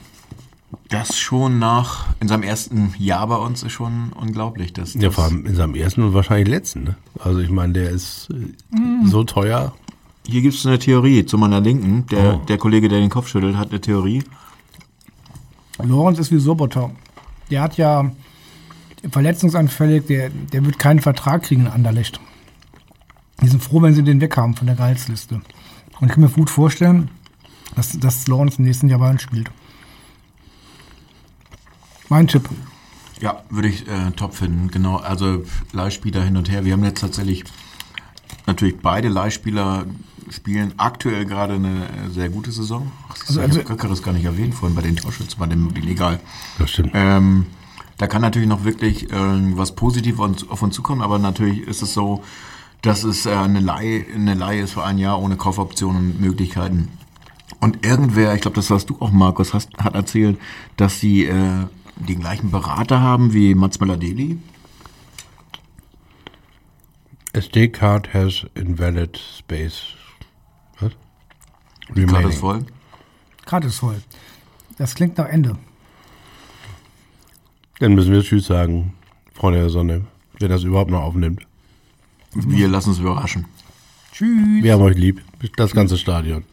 das 0.93 1.17
schon 1.17 1.59
nach, 1.59 2.05
in 2.19 2.27
seinem 2.27 2.43
ersten 2.43 2.93
Jahr 2.99 3.27
bei 3.27 3.35
uns 3.37 3.63
ist 3.63 3.71
schon 3.73 4.11
unglaublich. 4.13 4.73
Dass, 4.73 4.93
Ja, 4.93 5.01
das- 5.01 5.15
vor 5.15 5.25
allem 5.25 5.45
in 5.45 5.55
seinem 5.55 5.75
ersten 5.75 6.03
und 6.03 6.13
wahrscheinlich 6.13 6.47
letzten. 6.47 6.83
Ne? 6.83 6.95
Also 7.19 7.39
ich 7.39 7.49
meine, 7.49 7.73
der 7.73 7.89
ist 7.89 8.29
äh, 8.31 9.07
so 9.07 9.23
teuer. 9.23 9.73
Hier 10.25 10.41
gibt 10.41 10.53
es 10.55 10.65
eine 10.65 10.79
Theorie 10.79 11.25
zu 11.25 11.37
meiner 11.37 11.59
Linken. 11.59 12.05
Der, 12.07 12.35
Oh. 12.35 12.45
der 12.47 12.57
Kollege, 12.57 12.87
der 12.87 12.99
den 12.99 13.09
Kopf 13.09 13.27
schüttelt, 13.27 13.57
hat 13.57 13.71
eine 13.71 13.81
Theorie. 13.81 14.23
Lorenz 15.81 16.19
ist 16.19 16.31
wie 16.31 16.39
Sobotta. 16.39 16.91
Der 17.49 17.61
hat 17.61 17.77
ja 17.77 18.09
verletzungsanfällig, 19.11 20.05
der, 20.07 20.29
der 20.29 20.63
wird 20.65 20.79
keinen 20.79 20.99
Vertrag 21.01 21.43
kriegen 21.43 21.61
in 21.63 21.67
Anderlecht. 21.67 22.19
Die 23.41 23.47
sind 23.47 23.61
froh, 23.63 23.81
wenn 23.81 23.93
sie 23.93 24.03
den 24.03 24.21
weg 24.21 24.37
haben 24.37 24.55
von 24.55 24.67
der 24.67 24.75
Gehaltsliste. 24.75 25.41
Und 25.99 26.07
ich 26.07 26.13
kann 26.13 26.23
mir 26.23 26.29
gut 26.29 26.49
vorstellen, 26.49 27.09
dass, 27.75 27.97
dass 27.99 28.27
Lorenz 28.27 28.57
im 28.59 28.65
nächsten 28.65 28.87
Jahr 28.87 28.99
bei 28.99 29.09
uns 29.09 29.21
spielt. 29.21 29.49
Mein 32.13 32.27
Tipp. 32.27 32.47
Ja, 33.21 33.41
würde 33.49 33.69
ich 33.69 33.87
äh, 33.87 34.11
top 34.15 34.35
finden. 34.35 34.69
Genau, 34.69 34.97
also 34.97 35.43
Leihspieler 35.71 36.21
hin 36.23 36.37
und 36.37 36.47
her. 36.51 36.63
Wir 36.63 36.73
haben 36.73 36.83
jetzt 36.83 37.01
tatsächlich 37.01 37.43
natürlich 38.45 38.77
beide 38.79 39.07
Leihspieler 39.09 39.85
spielen 40.29 40.75
aktuell 40.77 41.25
gerade 41.25 41.55
eine 41.55 41.85
äh, 41.85 42.09
sehr 42.11 42.29
gute 42.29 42.51
Saison. 42.51 42.91
Ach, 43.09 43.15
Also- 43.27 43.41
also, 43.41 43.41
also- 43.41 43.61
ich 43.61 43.67
habe 43.79 43.87
das 43.89 44.03
gar 44.03 44.11
nicht 44.13 44.25
erwähnt 44.25 44.53
vorhin 44.53 44.75
bei 44.75 44.83
den 44.83 44.95
Torschützen, 44.95 45.39
bei 45.39 45.47
dem 45.47 45.75
illegal. 45.75 46.19
Das 46.59 46.69
stimmt. 46.69 46.91
Ähm, 46.93 47.47
da 47.97 48.05
kann 48.05 48.21
natürlich 48.21 48.47
noch 48.47 48.63
wirklich 48.63 49.11
äh, 49.11 49.57
was 49.57 49.73
Positives 49.73 50.19
auf 50.19 50.25
uns- 50.27 50.47
auf 50.51 50.61
uns 50.61 50.75
zukommen, 50.75 51.01
aber 51.01 51.17
natürlich 51.17 51.61
ist 51.67 51.81
es 51.81 51.95
so, 51.95 52.23
dass 52.83 53.03
es 53.03 53.25
äh, 53.25 53.31
eine 53.33 53.59
Leihe, 53.59 54.05
eine 54.13 54.35
Leihe 54.35 54.61
ist 54.61 54.73
für 54.73 54.83
ein 54.83 54.99
Jahr 54.99 55.19
ohne 55.19 55.35
Kaufoptionen 55.35 56.11
und 56.11 56.21
Möglichkeiten. 56.21 56.89
Und 57.59 57.83
irgendwer, 57.83 58.35
ich 58.35 58.41
glaube, 58.41 58.53
das 58.55 58.69
hast 58.69 58.91
du 58.91 58.97
auch, 58.99 59.09
Markus, 59.09 59.55
hast, 59.55 59.75
hat 59.79 59.95
erzählt, 59.95 60.37
dass 60.77 60.99
sie 60.99 61.25
äh, 61.25 61.65
den 61.95 62.19
gleichen 62.19 62.51
Berater 62.51 63.01
haben 63.01 63.33
wie 63.33 63.55
Mats 63.55 63.79
Möller-Deli. 63.79 64.37
SD 67.33 67.69
card 67.69 68.13
has 68.13 68.45
invalid 68.53 69.17
space. 69.17 69.95
Was? 70.79 70.91
Die 71.95 72.05
Karte 72.05 72.29
ist 72.29 72.39
voll. 72.39 72.65
Karte 73.45 73.67
ist 73.67 73.79
voll. 73.79 74.01
Das 74.77 74.95
klingt 74.95 75.17
nach 75.17 75.27
Ende. 75.27 75.57
Dann 77.79 77.95
müssen 77.95 78.11
wir 78.11 78.21
Tschüss 78.21 78.45
sagen, 78.45 78.93
Freunde 79.33 79.59
der 79.59 79.69
Sonne, 79.69 80.05
wenn 80.39 80.49
das 80.49 80.63
überhaupt 80.63 80.91
noch 80.91 81.01
aufnimmt. 81.01 81.45
Wir 82.33 82.67
lassen 82.67 82.89
uns 82.89 82.99
überraschen. 82.99 83.45
Tschüss. 84.11 84.63
Wir 84.63 84.73
haben 84.73 84.81
euch 84.81 84.97
lieb, 84.97 85.21
das 85.55 85.71
ganze 85.73 85.97
Stadion. 85.97 86.43